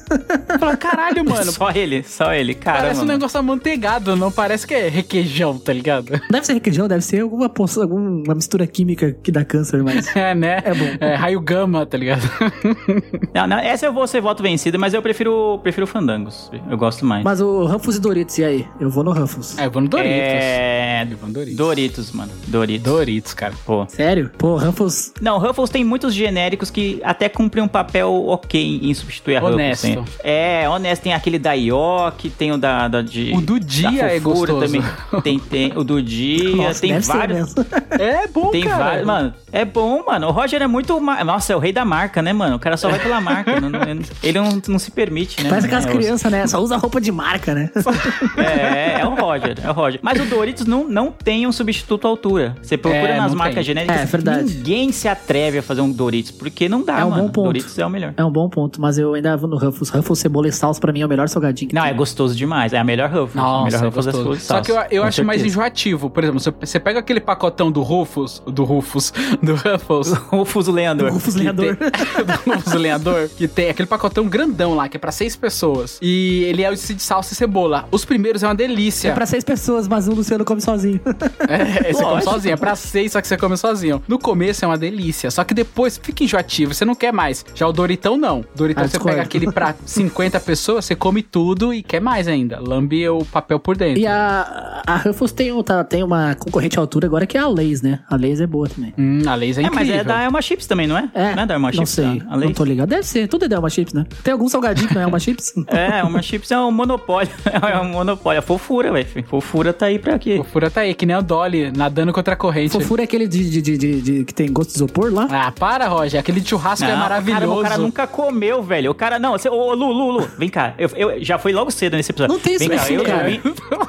eu 0.50 0.59
falei, 0.59 0.76
caralho, 0.76 1.25
mano. 1.28 1.50
só 1.52 1.71
ele, 1.71 2.02
só 2.02 2.33
ele, 2.33 2.55
cara. 2.55 2.78
Parece 2.83 3.00
um 3.00 3.05
negócio 3.05 3.38
amanteigado, 3.38 4.14
não 4.16 4.31
parece 4.31 4.66
que 4.66 4.75
é 4.75 4.88
requeijão, 4.88 5.25
tá 5.59 5.73
ligado? 5.73 6.21
Deve 6.30 6.47
ser 6.47 6.54
requeijão, 6.54 6.88
deve 6.88 7.02
ser 7.02 7.21
alguma, 7.21 7.49
poção- 7.49 7.83
alguma 7.83 8.35
mistura 8.35 8.66
química 8.66 9.12
que 9.23 9.30
dá 9.30 9.45
câncer, 9.45 9.83
mas. 9.83 10.06
É, 10.16 10.35
né? 10.35 10.62
É 10.64 10.75
bom. 10.75 10.85
É, 11.00 11.14
raio 11.14 11.40
gama, 11.40 11.85
tá 11.87 11.97
ligado? 11.99 12.23
Não, 13.35 13.47
não, 13.47 13.59
essa 13.59 13.87
eu 13.87 13.92
vou 13.92 14.06
ser 14.06 14.21
voto 14.21 14.42
vencido, 14.42 14.78
mas 14.78 14.95
eu 14.95 15.02
prefiro, 15.02 15.59
prefiro 15.62 15.87
Fandangos. 15.87 16.50
Eu 16.71 16.76
gosto 16.76 17.04
mais. 17.04 17.23
Mas 17.25 17.40
o 17.40 17.66
Ruffles 17.66 17.97
e 17.97 18.00
Doritos, 18.00 18.38
e 18.38 18.45
aí? 18.45 18.66
Eu 18.80 18.88
vou 18.90 19.04
no 19.04 19.12
Ruffles. 19.12 19.59
É, 19.59 19.66
eu 19.66 19.71
vou 19.71 19.83
no 19.83 19.88
Doritos. 19.88 20.12
É. 20.12 21.06
Eu 21.11 21.16
vou 21.16 21.28
no 21.28 21.35
Doritos. 21.35 21.56
Doritos, 21.56 22.12
mano. 22.12 22.33
Doritos. 22.47 22.83
Doritos, 22.92 23.35
cara. 23.35 23.52
Pô. 23.64 23.85
Sério? 23.88 24.30
Pô, 24.38 24.56
Ruffles. 24.56 25.12
Não, 25.21 25.38
Ruffles 25.38 25.71
tem 25.71 25.85
muitos 25.85 26.14
genéricos 26.14 26.71
que 26.71 27.00
até 27.04 27.28
cumprem 27.28 27.62
um 27.62 27.68
papel 27.68 28.11
ok 28.26 28.80
em 28.83 28.95
substituir 28.95 29.37
a 29.37 29.45
Honesto. 29.45 29.87
Ruffles. 29.87 30.16
Tem- 30.16 30.30
É, 30.33 30.68
honesto. 30.68 31.02
Tem 31.02 31.12
aquele 31.14 31.38
da 31.38 31.52
York, 31.52 32.30
tem 32.30 32.52
o 32.52 32.59
da, 32.59 32.88
da 32.88 33.02
de... 33.02 33.33
O 33.35 33.40
do 33.40 33.61
dia 33.61 33.90
da 34.02 34.12
é 34.12 34.18
gostoso. 34.18 34.61
Também. 34.66 34.83
Tem, 35.23 35.38
tem 35.38 35.73
o 35.76 35.82
do 35.85 36.02
dia, 36.02 36.56
Nossa, 36.56 36.80
tem 36.80 36.92
deve 36.92 37.04
ser 37.06 37.12
vários... 37.16 37.38
mesmo. 37.54 37.66
É 37.99 38.26
bom, 38.26 38.50
Tem 38.50 38.62
cara. 38.64 38.85
vários, 38.85 39.06
mano. 39.06 39.35
É 39.50 39.64
bom, 39.64 40.04
mano. 40.06 40.26
O 40.26 40.30
Roger 40.30 40.61
é 40.61 40.66
muito. 40.66 41.00
ma- 41.00 41.23
Nossa, 41.25 41.52
é 41.52 41.56
o 41.56 41.58
rei 41.58 41.73
da 41.73 41.85
marca, 41.85 42.20
né, 42.20 42.32
mano? 42.32 42.56
O 42.56 42.58
cara 42.58 42.76
só 42.76 42.88
vai 42.90 42.99
pela 42.99 43.20
marca. 43.20 43.58
não- 43.61 43.70
não- 43.70 43.80
ele 44.23 44.38
não, 44.38 44.61
não 44.68 44.78
se 44.78 44.90
permite, 44.90 45.42
né? 45.42 45.49
Parece 45.49 45.66
aquelas 45.66 45.87
é, 45.87 45.90
crianças, 45.90 46.30
né? 46.30 46.46
Só 46.46 46.61
usa 46.61 46.76
roupa 46.76 47.00
de 47.00 47.11
marca, 47.11 47.54
né? 47.54 47.70
É, 48.37 49.00
é 49.00 49.06
o 49.06 49.14
Roger, 49.14 49.56
é 49.62 49.70
o 49.70 49.73
Roger. 49.73 50.00
Mas 50.02 50.20
o 50.20 50.25
Doritos 50.26 50.66
não, 50.66 50.87
não 50.88 51.11
tem 51.11 51.46
um 51.46 51.52
substituto 51.52 52.06
à 52.06 52.11
altura. 52.11 52.54
Você 52.62 52.76
procura 52.76 53.12
É, 53.12 53.16
nas 53.16 53.32
marcas 53.35 53.56
tem. 53.56 53.64
genéricas. 53.64 54.00
É, 54.00 54.04
verdade. 54.04 54.54
Ninguém 54.56 54.92
se 54.92 55.08
atreve 55.08 55.58
a 55.58 55.62
fazer 55.62 55.80
um 55.80 55.90
Doritos, 55.90 56.30
porque 56.32 56.68
não 56.68 56.82
dá, 56.85 57.00
É 57.00 57.04
um 57.04 57.11
mano. 57.11 57.23
bom 57.25 57.28
ponto. 57.30 57.44
Doritos 57.46 57.78
é 57.78 57.87
o 57.87 57.90
melhor. 57.90 58.12
É 58.16 58.25
um 58.25 58.30
bom 58.30 58.49
ponto, 58.49 58.80
mas 58.80 58.99
eu 58.99 59.14
ainda 59.14 59.37
vou 59.37 59.49
no 59.49 59.56
Ruffles. 59.56 59.88
Ruffles, 59.90 60.18
cebola 60.18 60.49
e 60.49 60.52
salsa 60.52 60.80
pra 60.80 60.92
mim 60.92 61.00
é 61.00 61.06
o 61.06 61.08
melhor 61.08 61.28
salgadinho 61.28 61.68
que 61.70 61.75
Não, 61.75 61.82
tem. 61.82 61.90
é 61.90 61.94
gostoso 61.94 62.35
demais. 62.37 62.73
É 62.73 62.78
a 62.78 62.85
melhor 62.85 63.08
Ruffles. 63.11 63.37
a 63.37 63.40
Nossa, 63.40 63.64
melhor 63.64 63.82
é 63.82 63.87
Ruffles 63.87 64.06
é 64.06 64.12
gostoso. 64.12 64.38
e 64.38 64.40
Só 64.40 64.61
que 64.61 64.70
eu, 64.73 64.76
eu 64.90 65.04
acho 65.08 65.25
mais 65.25 65.40
certeza. 65.40 65.54
enjoativo. 65.58 66.10
Por 66.10 66.22
exemplo, 66.25 66.40
você- 66.40 66.80
pega 66.80 66.98
aquele 67.00 67.20
pacotão 67.20 67.70
do 67.70 67.82
Rufus, 67.82 68.42
do 68.46 68.64
Rufus, 68.64 69.12
do 69.42 69.54
Ruffles, 69.54 70.12
Rufus 70.30 70.68
Leandro. 70.68 71.12
Rufus 71.12 71.34
Lenhador. 71.34 71.76
tem- 71.76 71.90
do 72.46 72.52
Rufus 72.54 72.72
Lenhador, 72.75 73.28
que 73.28 73.48
tem 73.48 73.70
aquele 73.70 73.86
pacotão 73.86 74.26
grandão 74.28 74.75
lá, 74.75 74.88
que 74.88 74.96
é 74.96 75.00
pra 75.00 75.12
seis 75.12 75.34
pessoas. 75.36 75.98
E 76.02 76.44
ele 76.44 76.62
é 76.62 76.70
o 76.70 76.75
de 76.75 77.02
salsa 77.02 77.32
e 77.32 77.36
cebola. 77.36 77.86
Os 77.90 78.04
primeiros 78.04 78.42
é 78.42 78.46
uma 78.48 78.54
delícia. 78.54 79.08
É 79.08 79.12
pra 79.12 79.26
seis 79.26 79.42
pessoas, 79.44 79.88
mas 79.88 80.06
o 80.08 80.12
Luciano 80.14 80.44
come 80.44 80.60
sozinho. 80.60 81.00
É, 81.48 81.92
você 81.92 82.02
come 82.02 82.22
sozinho. 82.22 82.52
É 82.52 82.56
pra 82.56 82.76
seis, 82.76 83.12
só 83.12 83.20
que 83.20 83.26
você 83.28 83.36
come 83.36 83.56
sozinho. 83.56 84.02
No 84.06 84.18
começo 84.18 84.64
é 84.64 84.68
uma 84.68 84.78
delícia. 84.78 85.30
Só 85.30 85.42
que 85.44 85.54
depois 85.54 85.98
fica 86.02 86.22
enjoativo. 86.25 86.72
Você 86.75 86.84
não 86.84 86.94
quer 86.94 87.12
mais. 87.12 87.44
Já 87.54 87.66
o 87.66 87.72
Doritão, 87.72 88.16
não. 88.16 88.44
Doritão, 88.54 88.84
Ah, 88.84 88.86
você 88.88 88.92
discordo. 88.92 89.16
pega 89.16 89.22
aquele 89.26 89.50
pra 89.52 89.75
50 89.84 90.38
pessoas, 90.40 90.84
você 90.84 90.94
come 90.94 91.22
tudo 91.22 91.72
e 91.75 91.82
quer 91.82 92.00
mais 92.00 92.28
ainda. 92.28 92.58
Lambe 92.60 93.08
o 93.08 93.25
papel 93.25 93.58
por 93.58 93.76
dentro. 93.76 94.00
E 94.00 94.06
a, 94.06 94.82
a 94.87 94.97
Ruffles 94.97 95.33
tem, 95.33 95.52
um- 95.52 95.62
tá- 95.62 95.83
tem 95.85 96.02
uma 96.02 96.35
concorrente 96.37 96.78
à 96.78 96.81
altura 96.81 97.07
agora 97.07 97.26
que 97.26 97.37
é 97.37 97.40
a 97.40 97.49
Lays, 97.49 97.83
né? 97.83 98.00
A 98.09 98.16
Lays 98.16 98.40
é 98.40 98.47
boa 98.47 98.69
também. 98.69 98.95
Hum, 98.97 99.23
a 99.26 99.35
Lays 99.35 99.59
é 99.59 99.62
É, 99.62 99.64
mas 99.64 99.75
incrível. 99.88 100.00
é 100.00 100.05
da 100.05 100.23
Elma 100.23 100.40
Chips 100.43 100.66
também, 100.66 100.87
não 100.87 100.97
é? 100.97 101.09
É, 101.14 101.35
Não 101.35 101.43
é 101.43 101.47
da 101.47 101.55
Elma 101.55 101.69
não 101.69 101.73
Chips? 101.75 101.90
sei, 101.90 102.23
a 102.28 102.37
lei? 102.37 102.47
não 102.49 102.55
tô 102.55 102.64
ligado. 102.64 102.88
Deve 102.88 103.02
ser, 103.05 103.26
tudo 103.28 103.45
é 103.45 103.52
Elma 103.55 103.69
Chips, 103.71 103.93
né? 103.93 104.07
Tem 104.23 104.33
algum 104.33 104.49
salgadinho 104.49 104.88
que 104.88 104.95
não 104.95 105.00
é 105.02 105.05
Elma 105.05 105.19
Chips? 105.19 105.55
É, 105.69 105.99
Elma 106.00 106.23
Chips 106.23 106.50
é 106.50 106.59
um 106.59 106.71
monopólio. 106.71 107.31
É 107.66 107.78
um 107.81 107.88
monopólio. 107.90 108.38
A 108.38 108.43
fofura, 108.43 108.93
velho. 108.93 109.07
Fofura 109.26 109.73
tá 109.73 109.87
aí 109.87 109.99
pra 109.99 110.19
quê? 110.19 110.38
O 110.38 110.45
fura 110.45 110.71
tá 110.71 110.83
aí, 110.83 110.95
que 110.95 111.05
nem 111.05 111.16
o 111.16 111.23
Dolly 111.23 111.73
nadando 111.76 112.12
contra 112.12 112.35
a 112.35 112.37
corrente. 112.37 112.71
Fofura 112.73 113.02
é 113.02 113.05
aquele 113.05 113.26
de, 113.26 113.50
de, 113.50 113.62
de, 113.62 113.78
de- 113.78 114.00
de- 114.02 114.25
que 114.25 114.33
tem 114.35 114.52
gosto 114.52 114.71
de 114.71 114.76
isopor 114.76 115.12
lá? 115.12 115.26
Ah, 115.31 115.50
para, 115.52 115.88
Roger. 115.88 116.21
Aquele 116.21 116.45
churrasco 116.45 116.85
é 116.85 116.93
Não, 116.93 116.99
maravilhoso. 116.99 117.40
Caramba, 117.40 117.61
o 117.61 117.62
cara 117.62 117.78
nunca 117.78 118.07
comeu, 118.07 118.62
velho. 118.62 118.90
O 118.90 118.95
cara, 118.95 119.19
não, 119.19 119.33
você, 119.33 119.49
ô, 119.49 119.75
Lu, 119.75 119.90
Lu, 119.93 120.11
Lu, 120.19 120.28
vem 120.38 120.49
cá. 120.49 120.75
Eu, 120.78 120.88
eu- 120.97 121.25
já 121.25 121.38
foi 121.38 121.52
logo 121.52 121.71
cedo 121.71 121.97
nesse 121.97 122.12
episódio. 122.12 122.33
Não 122.35 122.40
tem 122.40 122.57
vem 122.59 122.69
isso, 122.75 122.87
cá, 122.87 122.93
eu, 122.93 123.05
cara. 123.05 123.31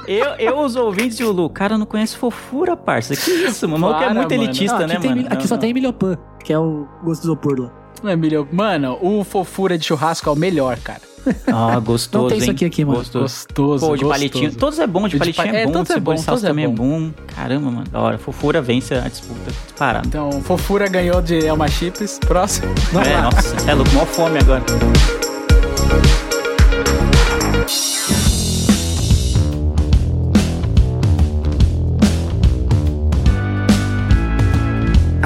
eu, 0.08 0.26
eu, 0.40 0.60
os 0.60 0.76
ouvintes 0.88 1.18
de 1.18 1.24
Lu, 1.24 1.46
o 1.46 1.50
cara 1.50 1.78
não 1.78 1.86
conhece 1.86 2.16
fofura, 2.18 2.76
parça. 2.76 3.16
Que 3.16 3.32
isso, 3.32 3.68
mano? 3.68 3.78
O 3.78 3.90
maluco 3.90 4.02
é 4.02 4.06
Para, 4.06 4.14
muito 4.16 4.30
mano. 4.32 4.44
elitista, 4.44 4.80
Não, 4.80 4.88
né, 4.88 5.00
tem- 5.00 5.10
mano? 5.16 5.28
Aqui 5.28 5.36
Não, 5.36 5.48
só 5.48 5.56
não. 5.56 5.62
tem 5.62 5.74
milhopan, 5.74 6.18
que 6.44 6.52
é 6.54 6.58
o 6.60 6.88
gosto 7.04 7.22
de 7.22 7.28
isopor 7.28 7.60
lá. 7.60 7.72
Não 8.04 8.10
é 8.12 8.16
melhor. 8.16 8.46
Mano, 8.52 8.98
o 9.02 9.24
fofura 9.24 9.78
de 9.78 9.86
churrasco 9.86 10.30
é 10.30 10.32
o 10.32 10.36
melhor, 10.36 10.78
cara. 10.78 11.02
Ah, 11.48 11.80
gostoso, 11.82 12.24
Não 12.24 12.30
tem 12.30 12.38
isso 12.38 12.52
aqui, 12.52 12.64
aqui, 12.66 12.86
mano. 12.86 13.00
Gostoso. 13.00 13.24
Gostoso. 13.24 13.86
Pô, 13.88 13.96
de 13.98 14.04
gostoso. 14.04 14.10
palitinho. 14.12 14.56
Todos 14.56 14.80
é 14.80 14.86
bom, 14.88 15.08
de 15.08 15.14
De 15.14 15.18
palitinho 15.18 15.48
pa- 15.52 15.58
é 15.58 15.62
é, 15.64 15.66
bom, 15.66 15.72
todos 15.74 15.90
é 15.92 16.00
bom, 16.00 16.16
todos 16.16 16.44
é 16.44 16.48
também 16.48 16.66
é 16.66 16.68
bom. 16.68 16.76
bom. 16.76 17.12
Caramba, 17.36 17.72
mano, 17.72 17.84
da 17.90 18.00
hora. 18.00 18.18
Fofura 18.20 18.62
vence 18.62 18.94
a 18.94 19.02
disputa. 19.10 19.52
Disparado. 19.66 20.08
Então, 20.08 20.32
fofura 20.44 20.88
ganhou 20.88 21.22
de 21.22 21.44
Elma 21.46 21.68
Chips. 21.68 22.20
Próximo. 22.20 22.68
é, 23.04 23.20
nossa, 23.22 23.60
cê 23.60 23.72
é 23.72 23.74
louco, 23.74 23.92
mó 23.94 24.06
fome 24.06 24.38
agora. 24.40 24.64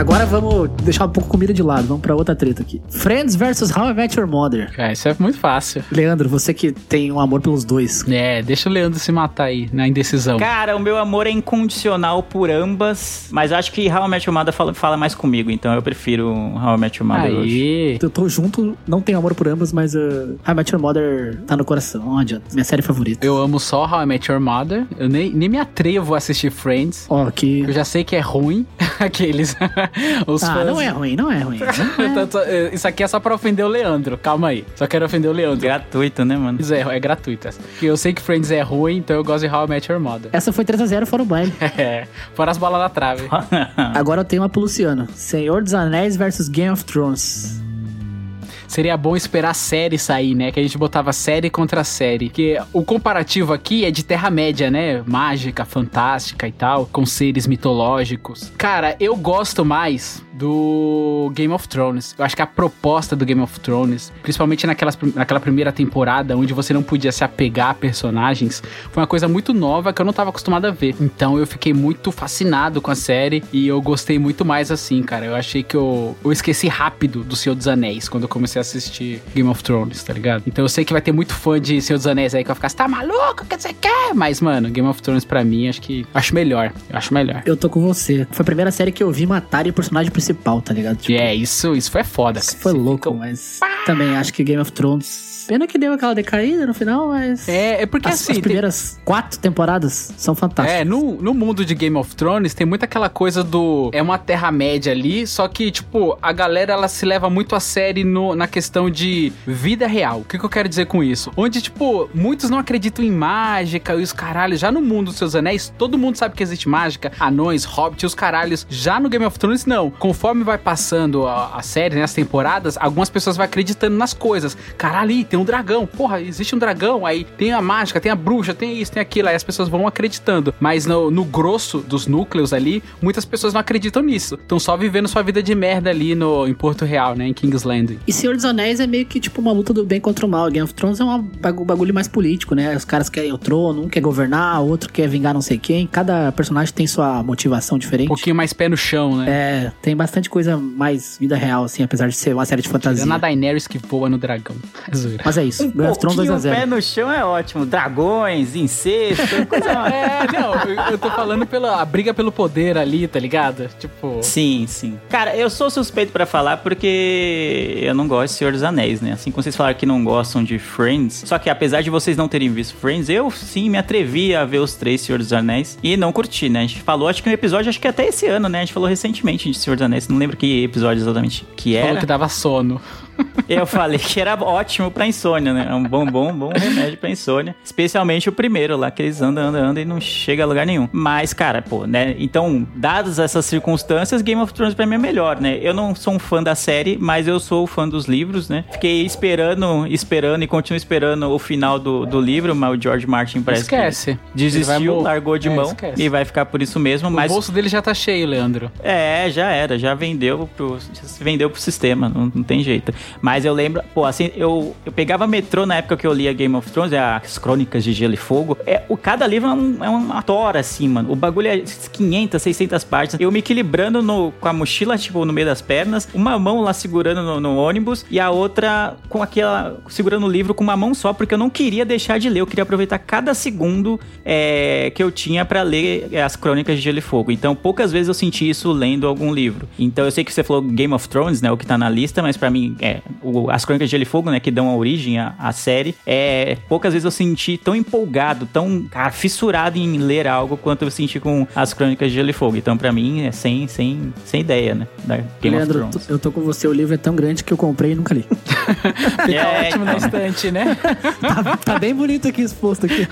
Agora 0.02 0.26
vamos 0.26 0.68
deixar 0.82 1.06
um 1.06 1.10
pouco 1.10 1.30
comida 1.30 1.54
de 1.54 1.62
lado, 1.62 1.88
vamos 1.88 2.02
pra 2.02 2.16
outra 2.16 2.36
treta 2.36 2.64
aqui. 2.64 2.82
Friends 2.90 3.36
versus 3.36 3.70
How 3.70 3.92
I 3.92 3.94
Met 3.94 4.20
Your 4.20 4.28
Mother. 4.28 4.74
É, 4.76 4.94
isso 4.94 5.08
é 5.08 5.16
muito 5.20 5.38
fácil. 5.38 5.84
Leandro, 5.92 6.28
você 6.28 6.56
que 6.56 6.72
tem 6.72 7.12
um 7.12 7.20
amor 7.20 7.40
pelos 7.40 7.64
dois. 7.64 8.04
É, 8.10 8.42
deixa 8.42 8.68
o 8.68 8.72
Leandro 8.72 8.98
se 8.98 9.12
matar 9.12 9.44
aí, 9.44 9.70
na 9.72 9.88
indecisão. 9.88 10.40
Cara, 10.40 10.76
o 10.76 10.80
meu 10.80 10.98
amor 10.98 11.28
é 11.28 11.30
incondicional 11.30 12.24
por 12.24 12.50
ambas, 12.50 13.30
mas 13.30 13.52
acho 13.52 13.72
que 13.72 13.88
How 13.92 14.08
I 14.08 14.10
Met 14.10 14.28
Your 14.28 14.34
Mother 14.34 14.52
fala, 14.52 14.74
fala 14.74 14.98
mais 14.98 15.14
comigo, 15.14 15.52
então 15.52 15.72
eu 15.72 15.84
prefiro 15.84 16.32
How 16.32 16.78
I 16.78 16.80
Met 16.80 17.00
Your 17.00 17.08
Mother 17.08 17.34
hoje. 17.34 17.62
Aí. 17.62 18.00
Eu 18.02 18.10
tô 18.10 18.28
junto, 18.28 18.76
não 18.88 19.02
tenho 19.02 19.20
amor 19.20 19.36
por 19.36 19.48
ambas, 19.48 19.72
mas 19.72 19.94
uh, 19.94 20.00
How 20.44 20.52
I 20.52 20.56
Met 20.56 20.74
Your 20.74 20.82
Mother 20.82 21.38
tá 21.46 21.56
no 21.56 21.64
coração, 21.64 22.04
não 22.04 22.18
adianta. 22.18 22.46
Minha 22.52 22.66
série 22.66 22.82
favorita. 22.82 23.24
Eu 23.24 23.38
amo 23.38 23.60
só 23.60 23.86
How 23.86 24.02
I 24.02 24.08
Met 24.08 24.32
Your 24.32 24.42
Mother. 24.42 24.88
Eu 24.98 25.08
nem, 25.08 25.32
nem 25.32 25.48
me 25.48 25.60
atrevo 25.60 26.16
a 26.16 26.18
assistir 26.18 26.50
Friends. 26.50 27.06
Ó, 27.08 27.30
que... 27.30 27.60
Eu 27.60 27.72
já 27.72 27.86
sei 27.86 28.04
que 28.04 28.16
é 28.16 28.20
ruim. 28.20 28.66
Aqueles. 29.00 29.56
Os 30.28 30.44
Ah, 30.44 30.54
fãs. 30.56 30.66
não 30.68 30.80
é 30.82 30.88
ruim, 30.90 31.16
não 31.16 31.32
é 31.32 31.40
ruim. 31.40 31.60
Não 31.98 32.22
é. 32.44 32.46
Eh, 32.48 32.70
Isso 32.74 32.88
aqui 32.88 33.04
é 33.04 33.08
só 33.08 33.20
pra 33.20 33.34
ofender 33.36 33.66
o 33.66 33.68
Leandro. 33.68 34.18
Calma 34.18 34.50
aí. 34.50 34.66
Só 34.76 34.88
quero 34.88 35.06
ofender 35.06 35.30
o 35.30 35.34
Leandro. 35.34 35.60
Gratuito, 35.60 36.24
né, 36.26 36.36
mano? 36.38 36.64
Friends 36.64 36.72
É, 36.72 36.96
é 36.96 37.00
gratuito. 37.00 37.50
Porque 37.50 37.86
eu 37.86 37.98
sei 37.98 38.14
que 38.14 38.22
Friends 38.22 38.52
é 38.52 38.62
ruim, 38.62 38.98
então 38.98 39.16
eu 39.16 39.24
gosto 39.24 39.48
de 39.48 39.54
How 39.54 39.66
I 39.66 39.70
Met 39.70 39.92
Your 39.92 40.02
Mother. 40.02 40.30
Essa 40.34 40.52
foi 40.54 40.64
3x0 40.66 41.06
fora 41.06 41.24
o 41.24 41.26
baile. 41.26 41.54
É. 41.78 42.06
Fora 42.34 42.52
as 42.52 42.58
bolas 42.58 42.80
na 42.80 42.90
trave. 42.90 43.28
Agora 43.96 44.22
eu 44.22 44.26
tenho 44.26 44.42
uma 44.42 44.50
pro 44.50 44.62
Luciano. 44.62 45.08
Senhor 45.16 45.62
dos 45.64 45.74
Anéis 45.74 46.16
versus 46.16 46.48
Game 46.48 46.70
of 46.72 46.84
Thrones. 46.86 47.62
Seria 48.72 48.96
bom 48.96 49.18
esperar 49.18 49.50
a 49.50 49.54
série 49.54 49.98
sair, 49.98 50.34
né? 50.34 50.50
Que 50.50 50.58
a 50.58 50.64
gente 50.64 50.78
botava 50.78 51.12
série 51.12 51.50
contra 51.50 51.84
série. 51.84 52.30
Que 52.30 52.58
o 52.72 52.86
comparativo 52.86 53.52
aqui 53.52 53.84
é 53.84 53.92
de 53.92 54.02
Terra-média, 54.02 54.72
né? 54.72 55.04
Mágica, 55.06 55.66
fantástica 55.66 56.48
e 56.48 56.54
tal, 56.54 56.86
com 56.86 57.06
seres 57.06 57.46
mitológicos. 57.48 58.50
Cara, 58.58 58.96
eu 58.98 59.14
gosto 59.18 59.66
mais 59.66 60.24
do 60.42 61.32
Game 61.36 61.54
of 61.54 61.68
Thrones. 61.68 62.16
Eu 62.18 62.26
acho 62.26 62.36
que 62.36 62.42
a 62.42 62.48
proposta 62.48 63.16
do 63.16 63.24
Game 63.26 63.42
of 63.42 63.60
Thrones, 63.60 64.12
principalmente 64.24 64.66
naquelas, 64.66 64.98
naquela 65.14 65.40
primeira 65.40 65.72
temporada, 65.72 66.36
onde 66.36 66.52
você 66.52 66.74
não 66.74 66.82
podia 66.82 67.12
se 67.12 67.24
apegar 67.24 67.70
a 67.70 67.74
personagens, 67.76 68.64
foi 68.92 69.02
uma 69.02 69.08
coisa 69.08 69.28
muito 69.28 69.54
nova 69.54 69.94
que 69.94 70.02
eu 70.02 70.06
não 70.06 70.14
tava 70.14 70.32
acostumado 70.32 70.66
a 70.66 70.72
ver. 70.72 70.96
Então 71.00 71.38
eu 71.38 71.46
fiquei 71.46 71.74
muito 71.74 72.12
fascinado 72.12 72.82
com 72.82 72.90
a 72.90 72.96
série 72.96 73.44
e 73.54 73.68
eu 73.68 73.80
gostei 73.82 74.18
muito 74.18 74.44
mais 74.44 74.72
assim, 74.72 75.04
cara. 75.04 75.26
Eu 75.26 75.36
achei 75.36 75.62
que 75.62 75.76
eu, 75.76 76.18
eu 76.24 76.32
esqueci 76.32 76.68
rápido 76.68 77.24
do 77.24 77.36
Senhor 77.36 77.54
dos 77.54 77.68
Anéis 77.68 78.10
quando 78.10 78.24
eu 78.24 78.30
comecei 78.30 78.60
a 78.60 78.61
assistir 78.62 79.22
Game 79.34 79.50
of 79.50 79.64
Thrones, 79.64 80.04
tá 80.04 80.14
ligado? 80.14 80.44
Então 80.48 80.64
eu 80.64 80.70
sei 80.70 80.86
que 80.86 80.94
vai 80.94 81.02
ter 81.02 81.12
muito 81.12 81.34
fã 81.34 81.60
de 81.60 81.82
Senhor 81.82 81.98
dos 81.98 82.08
Anéis 82.08 82.34
aí 82.34 82.44
que 82.44 82.48
vai 82.48 82.56
ficar, 82.56 82.70
você 82.70 82.76
tá 82.76 82.88
maluco? 82.88 83.44
O 83.44 83.46
que 83.46 83.58
você 83.58 83.74
quer? 83.74 84.14
Mas, 84.14 84.42
mano, 84.42 84.70
Game 84.70 84.88
of 84.88 85.02
Thrones 85.02 85.26
pra 85.26 85.44
mim, 85.44 85.68
acho 85.68 85.82
que. 85.82 86.06
Acho 86.14 86.34
melhor. 86.34 86.74
Eu 86.90 86.98
acho 86.98 87.14
melhor. 87.14 87.44
Eu 87.46 87.58
tô 87.58 87.70
com 87.70 87.82
você. 87.82 88.28
Foi 88.32 88.44
a 88.44 88.46
primeira 88.46 88.72
série 88.72 88.92
que 88.92 89.04
eu 89.04 89.12
vi 89.12 89.26
matarem 89.26 89.72
o 89.72 89.74
personagem 89.74 90.12
principal, 90.12 90.62
tá 90.62 90.74
ligado? 90.74 91.00
E 91.10 91.16
é, 91.16 91.34
isso, 91.34 91.76
isso 91.76 91.92
foi 91.92 92.04
foda. 92.04 92.40
Isso 92.40 92.52
cara. 92.52 92.64
foi 92.64 92.74
louco, 92.74 93.14
mas 93.14 93.60
também 93.86 94.16
acho 94.16 94.34
que 94.34 94.44
Game 94.44 94.62
of 94.62 94.72
Thrones. 94.72 95.31
Pena 95.48 95.68
que 95.68 95.78
deu 95.78 95.94
aquela 95.94 96.14
decaída 96.14 96.66
no 96.66 96.74
final, 96.74 97.08
mas. 97.08 97.48
É, 97.48 97.82
é 97.82 97.86
porque 97.86 98.08
as, 98.08 98.16
assim. 98.16 98.32
as 98.32 98.36
tem- 98.36 98.42
primeiras 98.42 99.00
quatro 99.04 99.40
temporadas 99.40 100.14
são 100.18 100.36
fantásticas. 100.36 100.82
É, 100.82 100.86
no, 100.86 101.22
no 101.22 101.34
mundo 101.34 101.66
de 101.66 101.74
Game 101.76 101.96
of 101.98 102.16
Thrones 102.16 102.54
tem 102.54 102.66
muito 102.66 102.84
aquela 102.84 103.10
coisa 103.10 103.44
do. 103.44 103.90
É 103.94 104.02
uma 104.02 104.18
Terra-média 104.18 104.92
ali, 104.92 105.26
só 105.28 105.48
que, 105.48 105.72
tipo, 105.72 106.18
a 106.22 106.32
galera 106.32 106.74
ela 106.74 106.88
se 106.88 107.06
leva 107.06 107.30
muito 107.30 107.56
a 107.56 107.60
sério 107.60 108.06
no, 108.06 108.36
na 108.36 108.48
questão 108.48 108.90
de 108.90 109.32
vida 109.46 109.88
real. 109.88 110.20
O 110.20 110.24
que, 110.24 110.38
que 110.38 110.46
eu 110.46 110.50
quero 110.50 110.70
dizer 110.70 110.86
com 110.86 111.04
isso? 111.04 111.32
Onde, 111.36 111.62
tipo, 111.62 112.10
muitos 112.14 112.50
não 112.50 112.58
acreditam 112.58 113.04
em 113.04 113.12
mágica 113.12 113.94
e 113.94 114.02
os 114.04 114.14
caralhos. 114.14 114.60
Já 114.60 114.72
no 114.72 114.82
mundo 114.82 115.08
dos 115.08 115.18
seus 115.18 115.36
anéis, 115.36 115.74
todo 115.78 115.98
mundo 115.98 116.16
sabe 116.18 116.36
que 116.36 116.44
existe 116.44 116.68
mágica, 116.70 117.12
anões, 117.20 117.64
hobbits 117.66 118.04
e 118.04 118.06
os 118.06 118.16
caralhos. 118.16 118.66
Já 118.70 119.00
no 119.00 119.10
Game 119.10 119.26
of 119.26 119.38
Thrones, 119.38 119.66
não. 119.66 119.90
Conforme 119.90 120.44
vai 120.44 120.58
passando 120.58 121.28
a, 121.28 121.56
a 121.56 121.62
série, 121.62 121.96
né, 121.96 122.04
as 122.04 122.14
temporadas, 122.14 122.78
algumas 122.78 123.10
pessoas 123.10 123.38
vão 123.38 123.46
acreditando 123.46 123.96
nas 123.98 124.14
coisas. 124.14 124.56
Caralho, 124.78 125.12
tem 125.32 125.40
um 125.40 125.44
dragão. 125.46 125.86
Porra, 125.88 126.22
existe 126.22 126.54
um 126.54 126.60
dragão. 126.60 127.06
Aí 127.06 127.24
tem 127.24 127.52
a 127.54 127.62
mágica, 127.62 128.00
tem 128.00 128.12
a 128.12 128.16
bruxa, 128.16 128.54
tem 128.54 128.80
isso, 128.80 128.92
tem 128.92 129.02
aquilo. 129.02 129.30
Aí 129.30 129.36
as 129.36 129.44
pessoas 129.44 129.68
vão 129.70 129.88
acreditando. 129.88 130.54
Mas 130.60 130.86
no, 130.86 131.10
no 131.10 131.24
grosso 131.24 131.80
dos 131.80 132.06
núcleos 132.06 132.54
ali, 132.54 132.84
muitas 133.02 133.26
pessoas 133.26 133.54
não 133.54 133.62
acreditam 133.62 134.02
nisso. 134.04 134.36
Estão 134.36 134.60
só 134.60 134.76
vivendo 134.78 135.08
sua 135.08 135.22
vida 135.22 135.42
de 135.42 135.56
merda 135.56 135.90
ali 135.90 136.14
no, 136.16 136.48
em 136.48 136.54
Porto 136.54 136.86
Real, 136.86 137.16
né? 137.16 137.28
Em 137.28 137.34
King's 137.34 137.64
Landing. 137.64 138.00
E 138.06 138.14
Senhor 138.14 138.36
dos 138.36 138.46
Anéis 138.46 138.80
é 138.80 138.88
meio 138.88 139.06
que 139.06 139.20
tipo 139.20 139.42
uma 139.42 139.52
luta 139.52 139.74
do 139.74 139.86
bem 139.86 140.00
contra 140.00 140.26
o 140.26 140.30
mal. 140.30 140.50
Game 140.52 140.64
of 140.64 140.74
Thrones 140.74 141.00
é 141.00 141.04
um 141.04 141.22
bagu- 141.22 141.64
bagulho 141.66 141.94
mais 141.94 142.08
político, 142.08 142.54
né? 142.54 142.76
Os 142.76 142.84
caras 142.86 143.10
querem 143.10 143.32
o 143.32 143.38
trono, 143.38 143.84
um 143.84 143.90
quer 143.90 144.02
governar, 144.02 144.62
o 144.62 144.68
outro 144.68 144.92
quer 144.92 145.08
vingar 145.08 145.34
não 145.34 145.42
sei 145.42 145.58
quem. 145.58 145.88
Cada 145.88 146.32
personagem 146.32 146.74
tem 146.74 146.86
sua 146.88 147.24
motivação 147.24 147.78
Um 147.78 147.80
diferente. 147.80 148.08
pouquinho 148.08 148.36
mais 148.36 148.52
pé 148.54 148.68
no 148.68 148.76
chão, 148.78 149.16
né? 149.18 149.26
É, 149.30 149.72
tem 149.82 149.96
bastante 149.96 150.30
coisa 150.30 150.58
mais 150.58 151.18
vida 151.20 151.36
real, 151.38 151.64
assim, 151.64 151.84
apesar 151.84 152.08
de 152.10 152.16
ser 152.16 152.34
uma 152.34 152.46
série 152.46 152.62
de 152.62 152.68
fantasia. 152.70 153.04
Tirando 153.04 153.16
a 153.16 153.18
Daenerys 153.18 153.68
que 153.68 153.78
voa 153.78 154.10
no 154.10 154.18
dragão. 154.18 154.56
É 154.92 154.96
zoeira. 154.96 155.21
Mas 155.26 155.38
é 155.38 155.44
isso. 155.44 155.64
Um 155.64 155.72
Game 155.72 155.90
of 155.90 156.00
Thrones 156.00 156.16
pouquinho 156.16 156.38
2x0. 156.38 156.56
pé 156.56 156.66
no 156.66 156.82
chão 156.82 157.12
é 157.12 157.24
ótimo. 157.24 157.66
Dragões, 157.66 158.56
incesto, 158.56 159.46
coisa... 159.48 159.70
É, 159.72 160.28
não, 160.32 160.92
eu, 160.92 160.98
tô 160.98 161.10
falando 161.12 161.46
pela 161.46 161.82
a 161.82 161.86
briga 161.86 162.14
pelo 162.14 162.32
poder 162.32 162.78
ali, 162.78 163.08
tá 163.08 163.20
ligado? 163.20 163.70
Tipo. 163.80 164.20
Sim, 164.22 164.66
sim. 164.68 165.00
Cara, 165.10 165.36
eu 165.36 165.50
sou 165.50 165.70
suspeito 165.70 166.12
pra 166.12 166.26
falar 166.26 166.58
porque 166.58 167.80
eu 167.82 167.94
não 167.94 168.08
gosto 168.08 168.34
de 168.34 168.38
Senhor 168.40 168.52
dos 168.52 168.64
Anéis, 168.64 169.02
né? 169.02 169.14
Assim 169.14 169.32
como 169.32 169.44
vocês 169.44 169.56
falaram 169.56 169.78
que 169.78 169.86
não 169.86 170.04
gostam 170.04 170.44
de 170.44 170.60
Friends, 170.60 171.24
só 171.26 171.38
que 171.38 171.50
apesar 171.50 171.82
de 171.82 171.90
vocês 171.90 172.18
não 172.18 172.28
terem 172.28 172.52
visto 172.52 172.76
Friends, 172.76 173.10
eu 173.10 173.30
sim 173.32 173.70
me 173.70 173.78
atrevi 173.78 174.36
a 174.36 174.46
ver 174.46 174.60
os 174.60 174.76
três 174.76 175.02
Senhor 175.02 175.18
dos 175.18 175.34
Anéis 175.34 175.78
e 175.84 175.96
não 175.98 176.12
curti, 176.12 176.50
né? 176.50 176.60
A 176.60 176.64
gente 176.64 176.82
falou, 176.82 177.08
acho 177.08 177.22
que 177.22 177.30
um 177.30 177.34
episódio, 177.34 177.70
acho 177.70 177.80
que 177.80 177.88
até 177.88 178.08
esse 178.08 178.28
ano, 178.28 178.50
né? 178.50 178.60
A 178.60 178.62
gente 178.62 178.74
falou 178.74 178.88
recentemente 178.90 179.50
de 179.50 179.58
Senhor 179.58 179.76
dos 179.76 179.84
Anéis, 179.84 180.08
não 180.08 180.18
lembro 180.18 180.38
que 180.38 180.64
episódio 180.64 181.02
exatamente 181.02 181.46
que 181.56 181.76
Falou 181.76 181.90
era. 181.90 182.00
que 182.00 182.06
dava 182.06 182.28
sono. 182.30 182.82
Eu 183.54 183.66
falei 183.66 184.00
que 184.00 184.20
era 184.20 184.36
ótimo 184.36 184.90
pra 184.92 185.06
insônia, 185.06 185.54
né? 185.54 185.68
É 185.70 185.74
um 185.76 185.84
bom, 185.84 186.06
bom, 186.06 186.34
bom 186.34 186.52
remédio 186.54 186.98
pra 186.98 187.10
insônia. 187.10 187.56
Especialmente 187.64 188.30
o 188.30 188.32
primeiro 188.32 188.78
lá, 188.78 188.90
que 188.92 189.02
eles 189.02 189.22
andam, 189.22 189.44
andam, 189.50 189.64
andam 189.64 189.82
e 189.84 189.86
não 189.86 190.00
chega 190.00 190.44
a 190.44 190.46
lugar 190.46 190.66
nenhum. 190.66 190.88
Mas, 190.92 191.34
cara, 191.34 191.62
pô, 191.62 191.86
né? 191.86 192.16
Então, 192.20 192.68
dadas 192.76 193.20
essas 193.20 193.46
circunstâncias, 193.46 194.22
Game 194.22 194.42
of 194.42 194.54
Thrones 194.54 194.74
pra 194.74 194.86
mim 194.86 194.96
é 194.96 194.98
melhor, 194.98 195.40
né? 195.40 195.58
Eu 195.62 195.74
não 195.74 195.94
sou 195.96 196.14
um 196.14 196.20
fã 196.20 196.42
da 196.42 196.56
série, 196.56 196.98
mas 197.00 197.28
eu 197.28 197.40
sou 197.40 197.66
fã 197.68 197.88
dos 197.88 198.06
livros, 198.06 198.50
né? 198.50 198.64
Fiquei 198.72 199.06
esperando, 199.06 199.86
esperando 199.88 200.44
e 200.44 200.48
continuo 200.48 200.78
esperando 200.78 201.30
o 201.30 201.40
final 201.40 201.80
do, 201.80 202.06
do 202.06 202.20
livro, 202.20 202.56
mas 202.56 202.78
o 202.78 202.82
George 202.82 203.08
Martin 203.08 203.42
parece 203.42 203.64
Esquece. 203.64 204.14
que 204.14 204.38
desistiu, 204.38 204.96
vai 204.96 205.04
largou 205.14 205.38
de 205.38 205.48
É, 205.50 205.56
mão 205.56 205.66
esquece. 205.66 206.02
e 206.02 206.10
vai 206.10 206.26
ficar 206.26 206.46
por 206.46 206.62
isso 206.62 206.80
mesmo. 206.80 207.08
O 207.10 207.12
mas 207.12 207.32
bolso 207.32 207.52
dele 207.52 207.70
já 207.70 207.82
tá 207.82 207.94
cheio, 207.94 208.28
Leandro. 208.28 208.72
é, 208.84 209.30
já 209.30 209.52
era, 209.52 209.78
já 209.78 209.94
vendeu 209.94 210.50
pro, 210.56 210.78
já 210.94 211.04
se 211.04 211.24
vendeu 211.24 211.50
pro 211.50 211.60
sistema, 211.62 212.10
não, 212.10 212.32
não 212.34 212.44
tem 212.44 212.64
jeito. 212.64 212.94
Mas 213.22 213.41
eu 213.46 213.54
lembro, 213.54 213.82
pô, 213.94 214.06
assim, 214.06 214.32
eu, 214.36 214.76
eu 214.86 214.92
pegava 214.92 215.28
metrô 215.28 215.66
na 215.66 215.76
época 215.76 215.98
que 215.98 216.08
eu 216.08 216.14
lia 216.14 216.34
Game 216.34 216.56
of 216.56 216.70
Thrones, 216.72 216.94
é 216.94 217.00
as 217.00 217.38
Crônicas 217.38 217.84
de 217.84 217.94
Gelo 217.94 218.14
e 218.14 218.18
Fogo. 218.18 218.58
É, 218.66 218.84
o, 218.88 218.98
cada 218.98 219.26
livro 219.28 219.50
é, 219.50 219.54
um, 219.54 219.84
é 219.84 219.90
uma 219.90 220.22
tora, 220.22 220.60
assim, 220.60 220.88
mano. 220.88 221.12
O 221.12 221.16
bagulho 221.16 221.48
é 221.48 221.58
500, 221.60 222.42
600 222.42 222.84
páginas. 222.84 223.22
Eu 223.22 223.32
me 223.32 223.40
equilibrando 223.40 224.02
no, 224.02 224.32
com 224.40 224.48
a 224.48 224.54
mochila, 224.54 224.98
tipo, 224.98 225.26
no 225.26 225.34
meio 225.34 225.48
das 225.48 225.62
pernas, 225.62 226.08
uma 226.14 226.38
mão 226.38 226.62
lá 226.62 226.74
segurando 226.74 227.22
no, 227.22 227.40
no 227.40 227.56
ônibus 227.58 228.06
e 228.10 228.20
a 228.20 228.30
outra 228.30 228.96
com 229.10 229.22
aquela, 229.22 229.78
segurando 229.90 230.26
o 230.26 230.30
livro 230.30 230.54
com 230.54 230.64
uma 230.64 230.78
mão 230.78 230.94
só, 230.94 231.14
porque 231.14 231.34
eu 231.34 231.38
não 231.38 231.50
queria 231.50 231.86
deixar 231.86 232.20
de 232.20 232.30
ler. 232.30 232.42
Eu 232.42 232.48
queria 232.48 232.64
aproveitar 232.64 233.00
cada 233.00 233.34
segundo 233.34 234.00
é, 234.26 234.92
que 234.96 235.04
eu 235.04 235.12
tinha 235.12 235.46
pra 235.46 235.62
ler 235.62 236.10
é, 236.12 236.22
as 236.22 236.36
Crônicas 236.36 236.76
de 236.76 236.82
Gelo 236.82 237.00
e 237.00 237.02
Fogo. 237.02 237.32
Então, 237.32 237.56
poucas 237.56 237.92
vezes 237.92 238.08
eu 238.08 238.14
senti 238.14 238.50
isso 238.50 238.72
lendo 238.72 239.08
algum 239.08 239.34
livro. 239.34 239.68
Então, 239.78 240.06
eu 240.06 240.12
sei 240.12 240.24
que 240.24 240.34
você 240.34 240.44
falou 240.44 240.62
Game 240.62 240.94
of 240.94 241.08
Thrones, 241.08 241.42
né, 241.42 241.52
o 241.52 241.58
que 241.58 241.66
tá 241.66 241.78
na 241.78 241.90
lista, 241.90 242.22
mas 242.22 242.38
pra 242.38 242.50
mim, 242.50 242.76
é, 242.80 243.02
as 243.50 243.66
Crônicas 243.66 243.90
de 243.90 243.92
Gelo 243.92 244.04
e 244.04 244.06
Fogo, 244.06 244.32
né, 244.32 244.40
que 244.40 244.52
dão 244.52 244.70
a 244.70 244.76
origem 244.76 245.20
à, 245.20 245.34
à 245.38 245.52
série, 245.52 245.96
é, 246.06 246.58
poucas 246.68 246.94
vezes 246.94 247.06
eu 247.06 247.12
senti 247.12 247.58
tão 247.58 247.76
empolgado, 247.76 248.48
tão, 248.52 248.86
cara, 248.90 249.12
fissurado 249.12 249.78
em 249.78 249.98
ler 249.98 250.28
algo 250.28 250.58
quanto 250.58 250.84
eu 250.84 250.92
senti 250.92 251.20
com 251.20 251.48
as 251.56 251.74
Crônicas 251.74 252.10
de 252.10 252.16
Gelo 252.16 252.30
e 252.30 252.34
Fogo. 252.34 252.58
Então, 252.58 252.78
pra 252.78 252.92
mim, 252.92 253.24
é 253.26 253.32
sem, 253.32 253.68
sem, 253.68 254.14
sem 254.26 254.42
ideia, 254.42 254.76
né, 254.76 254.88
da 255.06 255.18
Game 255.42 255.56
Leandro, 255.58 255.84
of 255.86 255.90
Thrones. 255.92 256.10
eu 256.10 256.20
tô 256.20 256.32
com 256.32 256.42
você, 256.42 256.68
o 256.68 256.74
livro 256.74 256.94
é 256.94 256.98
tão 256.98 257.16
grande 257.16 257.44
que 257.44 257.52
eu 257.54 257.58
comprei 257.58 257.92
e 257.92 257.96
nunca 257.96 258.14
li. 258.14 258.26
Fica 259.26 259.32
É, 259.32 259.68
ótimo 259.70 259.86
na 259.86 259.96
então. 259.96 260.08
estante, 260.08 260.52
né? 260.52 260.78
tá, 261.22 261.58
tá 261.58 261.80
bem 261.80 261.94
bonito 261.94 262.28
aqui 262.28 262.42
exposto 262.42 262.86
aqui. 262.86 263.08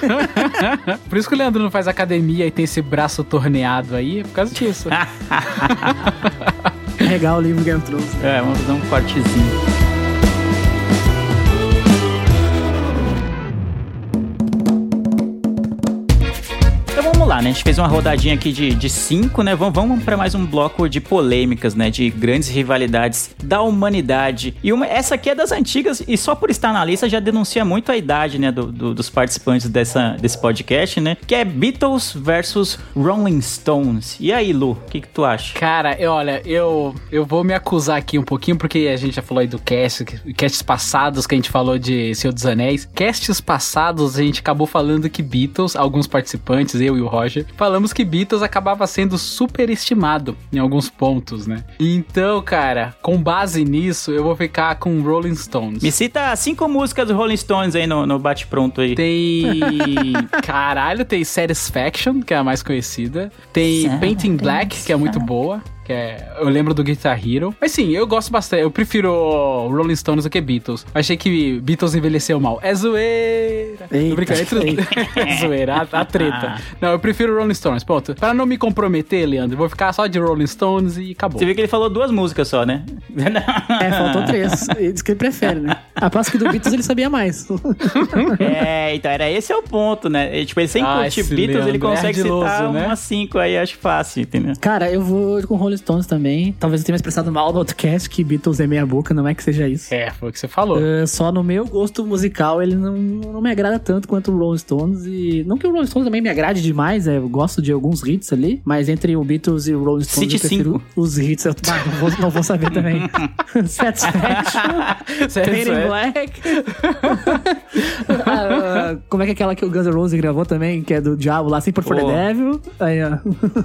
Por 1.09 1.17
isso 1.17 1.27
que 1.27 1.35
o 1.35 1.37
Leandro 1.37 1.61
não 1.61 1.71
faz 1.71 1.87
academia 1.87 2.45
e 2.45 2.51
tem 2.51 2.65
esse 2.65 2.81
braço 2.81 3.23
torneado 3.23 3.95
aí, 3.95 4.19
é 4.19 4.23
por 4.23 4.31
causa 4.31 4.53
disso. 4.53 4.89
Carregar 6.97 7.37
o 7.37 7.41
livro 7.41 7.63
Game 7.63 7.77
of 7.79 7.85
Thrones. 7.87 8.23
É, 8.23 8.41
vamos 8.41 8.59
fazer 8.59 8.71
um 8.73 8.79
cortezinho. 8.81 9.78
Lá, 17.29 17.43
né? 17.43 17.51
A 17.51 17.53
gente 17.53 17.63
fez 17.63 17.77
uma 17.77 17.85
rodadinha 17.87 18.33
aqui 18.33 18.51
de, 18.51 18.73
de 18.73 18.89
cinco, 18.89 19.43
né? 19.43 19.55
Vamos, 19.55 19.75
vamos 19.75 20.03
para 20.03 20.17
mais 20.17 20.33
um 20.33 20.43
bloco 20.47 20.89
de 20.89 20.99
polêmicas, 20.99 21.75
né? 21.75 21.91
De 21.91 22.09
grandes 22.09 22.49
rivalidades 22.49 23.35
da 23.43 23.61
humanidade. 23.61 24.55
E 24.63 24.73
uma, 24.73 24.87
essa 24.87 25.13
aqui 25.13 25.29
é 25.29 25.35
das 25.35 25.51
antigas, 25.51 26.01
e 26.07 26.17
só 26.17 26.33
por 26.33 26.49
estar 26.49 26.73
na 26.73 26.83
lista 26.83 27.07
já 27.07 27.19
denuncia 27.19 27.63
muito 27.63 27.91
a 27.91 27.97
idade, 27.97 28.39
né? 28.39 28.51
do- 28.51 28.71
do- 28.71 28.95
dos 28.95 29.11
participantes 29.11 29.69
dessa, 29.69 30.17
desse 30.19 30.41
podcast, 30.41 30.99
né? 30.99 31.17
Que 31.27 31.35
é 31.35 31.45
Beatles 31.45 32.13
versus 32.15 32.79
Rolling 32.95 33.41
Stones. 33.41 34.17
E 34.19 34.33
aí, 34.33 34.51
Lu, 34.51 34.71
o 34.71 34.75
que, 34.89 34.99
que 34.99 35.07
tu 35.09 35.23
acha? 35.23 35.53
Cara, 35.53 35.95
eu, 36.01 36.11
olha, 36.11 36.41
eu, 36.43 36.95
eu 37.11 37.23
vou 37.27 37.43
me 37.43 37.53
acusar 37.53 37.97
aqui 37.97 38.17
um 38.17 38.23
pouquinho, 38.23 38.57
porque 38.57 38.89
a 38.91 38.97
gente 38.97 39.15
já 39.15 39.21
falou 39.21 39.41
aí 39.41 39.47
do 39.47 39.59
cast, 39.59 40.03
casts 40.35 40.63
passados 40.63 41.27
que 41.27 41.35
a 41.35 41.37
gente 41.37 41.51
falou 41.51 41.77
de 41.77 42.15
Senhor 42.15 42.33
dos 42.33 42.47
Anéis. 42.47 42.89
Casts 42.95 43.39
passados 43.39 44.17
a 44.17 44.23
gente 44.23 44.39
acabou 44.39 44.65
falando 44.65 45.07
que 45.11 45.21
Beatles, 45.21 45.75
alguns 45.75 46.07
participantes, 46.07 46.81
eu 46.81 46.97
e 46.97 47.01
o 47.01 47.18
Roger, 47.19 47.45
falamos 47.57 47.91
que 47.91 48.05
Beatles 48.05 48.41
acabava 48.41 48.87
sendo 48.87 49.17
superestimado 49.17 50.37
em 50.51 50.59
alguns 50.59 50.89
pontos, 50.89 51.45
né? 51.45 51.63
Então, 51.79 52.41
cara, 52.41 52.95
com 53.01 53.21
base 53.21 53.63
nisso, 53.65 54.11
eu 54.11 54.23
vou 54.23 54.35
ficar 54.35 54.75
com 54.75 55.01
Rolling 55.01 55.35
Stones. 55.35 55.83
Me 55.83 55.91
cita 55.91 56.35
cinco 56.35 56.67
músicas 56.67 57.07
do 57.07 57.15
Rolling 57.15 57.37
Stones 57.37 57.75
aí 57.75 57.85
no, 57.85 58.05
no 58.05 58.17
bate-pronto 58.17 58.81
aí. 58.81 58.95
Tem. 58.95 59.59
Caralho, 60.43 61.03
tem 61.03 61.23
Satisfaction, 61.23 62.21
que 62.21 62.33
é 62.33 62.37
a 62.37 62.43
mais 62.43 62.63
conhecida. 62.63 63.31
Tem 63.51 63.89
Painting 63.99 64.37
Black, 64.37 64.83
que 64.83 64.93
é 64.93 64.95
muito 64.95 65.19
boa. 65.19 65.61
Que 65.89 65.93
é, 65.93 66.33
eu 66.37 66.47
lembro 66.47 66.71
do 66.71 66.83
Guitar 66.83 67.19
Hero. 67.27 67.51
Mas 67.59 67.71
sim, 67.71 67.89
eu 67.89 68.05
gosto 68.05 68.31
bastante. 68.31 68.61
Eu 68.61 68.69
prefiro 68.69 69.11
Rolling 69.11 69.95
Stones 69.95 70.23
do 70.23 70.29
que 70.29 70.39
Beatles. 70.39 70.85
Achei 70.93 71.17
que 71.17 71.59
Beatles 71.61 71.95
envelheceu 71.95 72.39
mal. 72.39 72.59
É 72.61 72.75
zoeira. 72.75 73.87
Eita, 73.91 74.15
brincando, 74.15 74.39
é, 74.39 75.19
é 75.19 75.37
zoeira, 75.41 75.87
a, 75.91 76.01
a 76.01 76.05
treta. 76.05 76.61
Não, 76.79 76.89
eu 76.91 76.99
prefiro 76.99 77.35
Rolling 77.35 77.55
Stones, 77.55 77.83
ponto. 77.83 78.13
Pra 78.13 78.35
não 78.35 78.45
me 78.45 78.55
comprometer, 78.55 79.25
Leandro, 79.27 79.55
eu 79.55 79.57
vou 79.57 79.67
ficar 79.67 79.91
só 79.91 80.05
de 80.05 80.19
Rolling 80.19 80.45
Stones 80.45 80.95
e 80.95 81.13
acabou. 81.13 81.39
Você 81.39 81.45
viu 81.45 81.55
que 81.55 81.61
ele 81.61 81.67
falou 81.67 81.89
duas 81.89 82.11
músicas 82.11 82.47
só, 82.47 82.63
né? 82.67 82.83
É, 83.81 83.89
faltou 83.89 84.25
três. 84.25 84.67
Ele 84.77 84.91
disse 84.91 85.03
que 85.03 85.11
ele 85.11 85.17
prefere, 85.17 85.59
né? 85.59 85.75
Aposto 85.95 86.31
que 86.33 86.37
do 86.37 86.49
Beatles 86.51 86.71
ele 86.71 86.83
sabia 86.83 87.09
mais. 87.09 87.47
é, 88.39 88.93
então 88.95 89.09
era 89.09 89.29
esse 89.29 89.51
é 89.51 89.55
o 89.55 89.63
ponto, 89.63 90.07
né? 90.07 90.39
E, 90.39 90.45
tipo, 90.45 90.59
ele 90.59 90.67
sem 90.67 90.83
Ah, 90.83 90.99
curtir 91.01 91.23
Beatles, 91.23 91.39
ele 91.39 91.53
Leandro 91.55 91.75
é 91.75 91.79
consegue 91.95 92.19
ardiloso, 92.19 92.47
citar 92.51 92.71
né? 92.71 92.85
umas 92.85 92.99
cinco 92.99 93.39
aí, 93.39 93.57
acho 93.57 93.77
fácil, 93.77 94.21
entendeu? 94.21 94.53
Cara, 94.61 94.91
eu 94.91 95.01
vou 95.01 95.41
com 95.47 95.55
Rolling 95.55 95.78
Stones 95.79 96.05
também. 96.05 96.55
Talvez 96.59 96.81
eu 96.81 96.85
tenha 96.85 96.93
me 96.93 96.97
expressado 96.97 97.31
mal 97.31 97.51
no 97.51 97.59
outro 97.59 97.75
cast 97.75 98.09
que 98.09 98.23
Beatles 98.23 98.59
é 98.59 98.67
meia 98.67 98.85
boca, 98.85 99.13
não 99.13 99.27
é 99.27 99.33
que 99.33 99.43
seja 99.43 99.67
isso. 99.67 99.93
É, 99.93 100.11
foi 100.11 100.29
o 100.29 100.31
que 100.31 100.39
você 100.39 100.47
falou. 100.47 100.77
Uh, 100.77 101.07
só 101.07 101.31
no 101.31 101.43
meu 101.43 101.65
gosto 101.65 102.05
musical 102.05 102.61
ele 102.61 102.75
não, 102.75 102.93
não 102.93 103.41
me 103.41 103.51
agrada 103.51 103.79
tanto 103.79 104.07
quanto 104.07 104.31
o 104.31 104.37
Rolling 104.37 104.57
Stones 104.57 105.05
e 105.05 105.43
não 105.45 105.57
que 105.57 105.67
o 105.67 105.71
Rolling 105.71 105.87
Stones 105.87 106.05
também 106.05 106.21
me 106.21 106.29
agrade 106.29 106.61
demais, 106.61 107.07
é, 107.07 107.17
eu 107.17 107.29
gosto 107.29 107.61
de 107.61 107.71
alguns 107.71 108.05
hits 108.05 108.31
ali, 108.33 108.61
mas 108.63 108.89
entre 108.89 109.15
o 109.15 109.23
Beatles 109.23 109.67
e 109.67 109.73
o 109.73 109.83
Rolling 109.83 110.03
Stones 110.03 110.31
Cite 110.31 110.35
eu 110.35 110.39
prefiro 110.39 110.73
cinco. 110.73 110.85
os 110.95 111.17
hits. 111.17 111.45
Eu 111.45 111.55
ah, 111.69 111.83
não, 111.85 111.93
vou, 111.93 112.11
não 112.19 112.29
vou 112.29 112.43
saber 112.43 112.71
também. 112.71 113.01
Satisfaction, 113.65 115.29
Fade 115.29 115.61
in. 115.61 115.87
Black. 115.87 116.41
Ah, 118.25 118.97
como 119.09 119.23
é 119.23 119.25
que 119.25 119.31
é 119.31 119.33
aquela 119.33 119.55
que 119.55 119.65
o 119.65 119.69
Guns 119.69 119.87
N' 119.87 119.93
Roses 119.93 120.19
gravou 120.19 120.45
também, 120.45 120.81
que 120.81 120.93
é 120.93 121.01
do 121.01 121.15
Diabo 121.15 121.49
lá, 121.49 121.61
Sempre 121.61 121.83
for 121.83 121.95
the 121.95 122.01
Pô. 122.01 122.11
Devil? 122.11 122.61
Aí, 122.79 123.03
ó. 123.03 123.17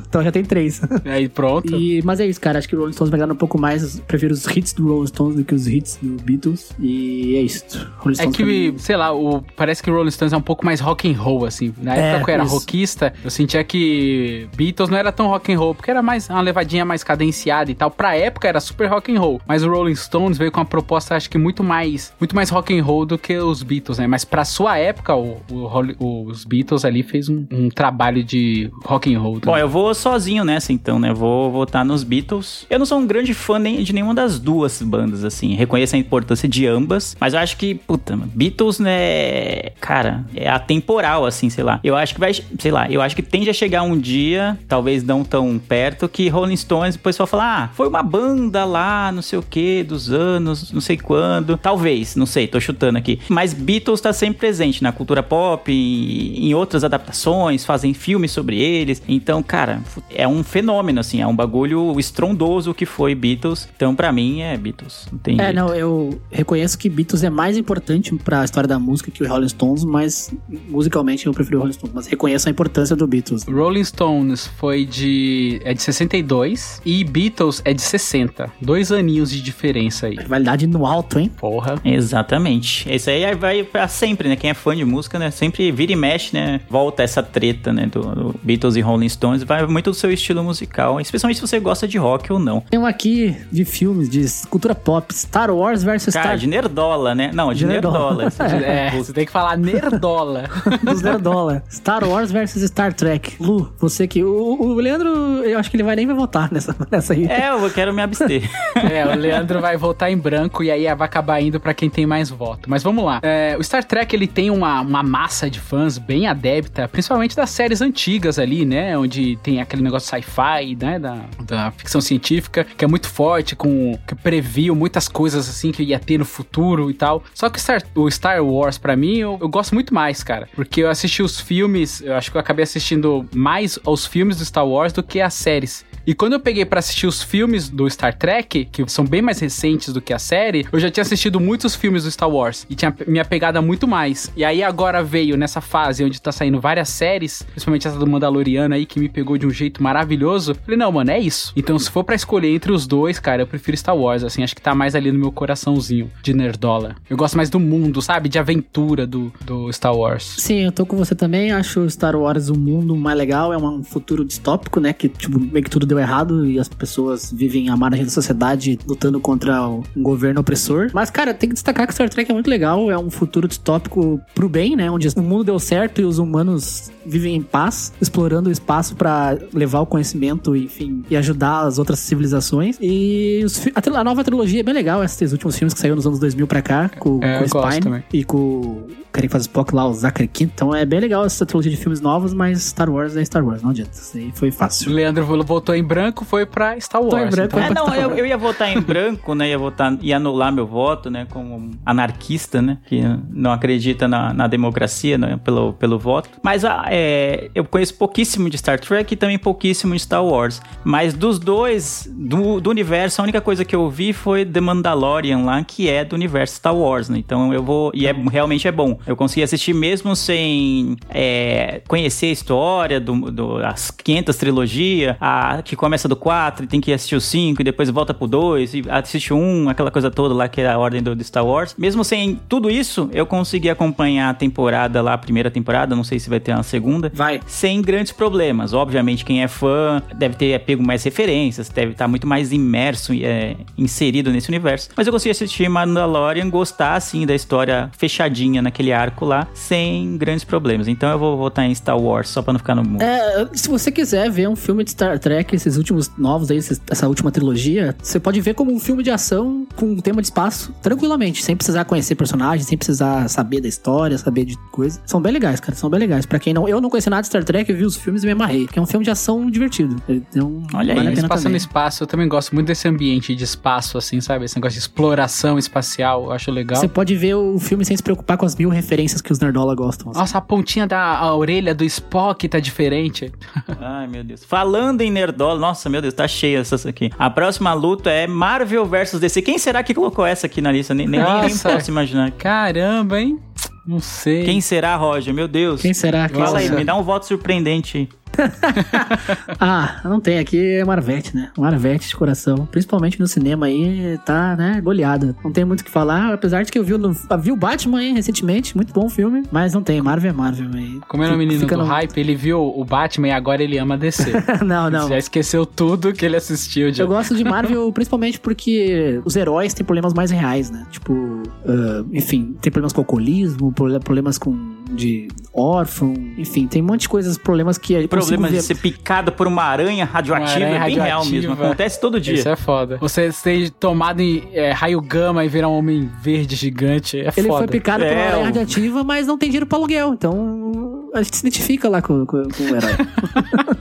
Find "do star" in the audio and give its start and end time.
134.37-134.67, 137.71-138.15, 142.05-142.29, 159.45-159.95, 231.17-231.47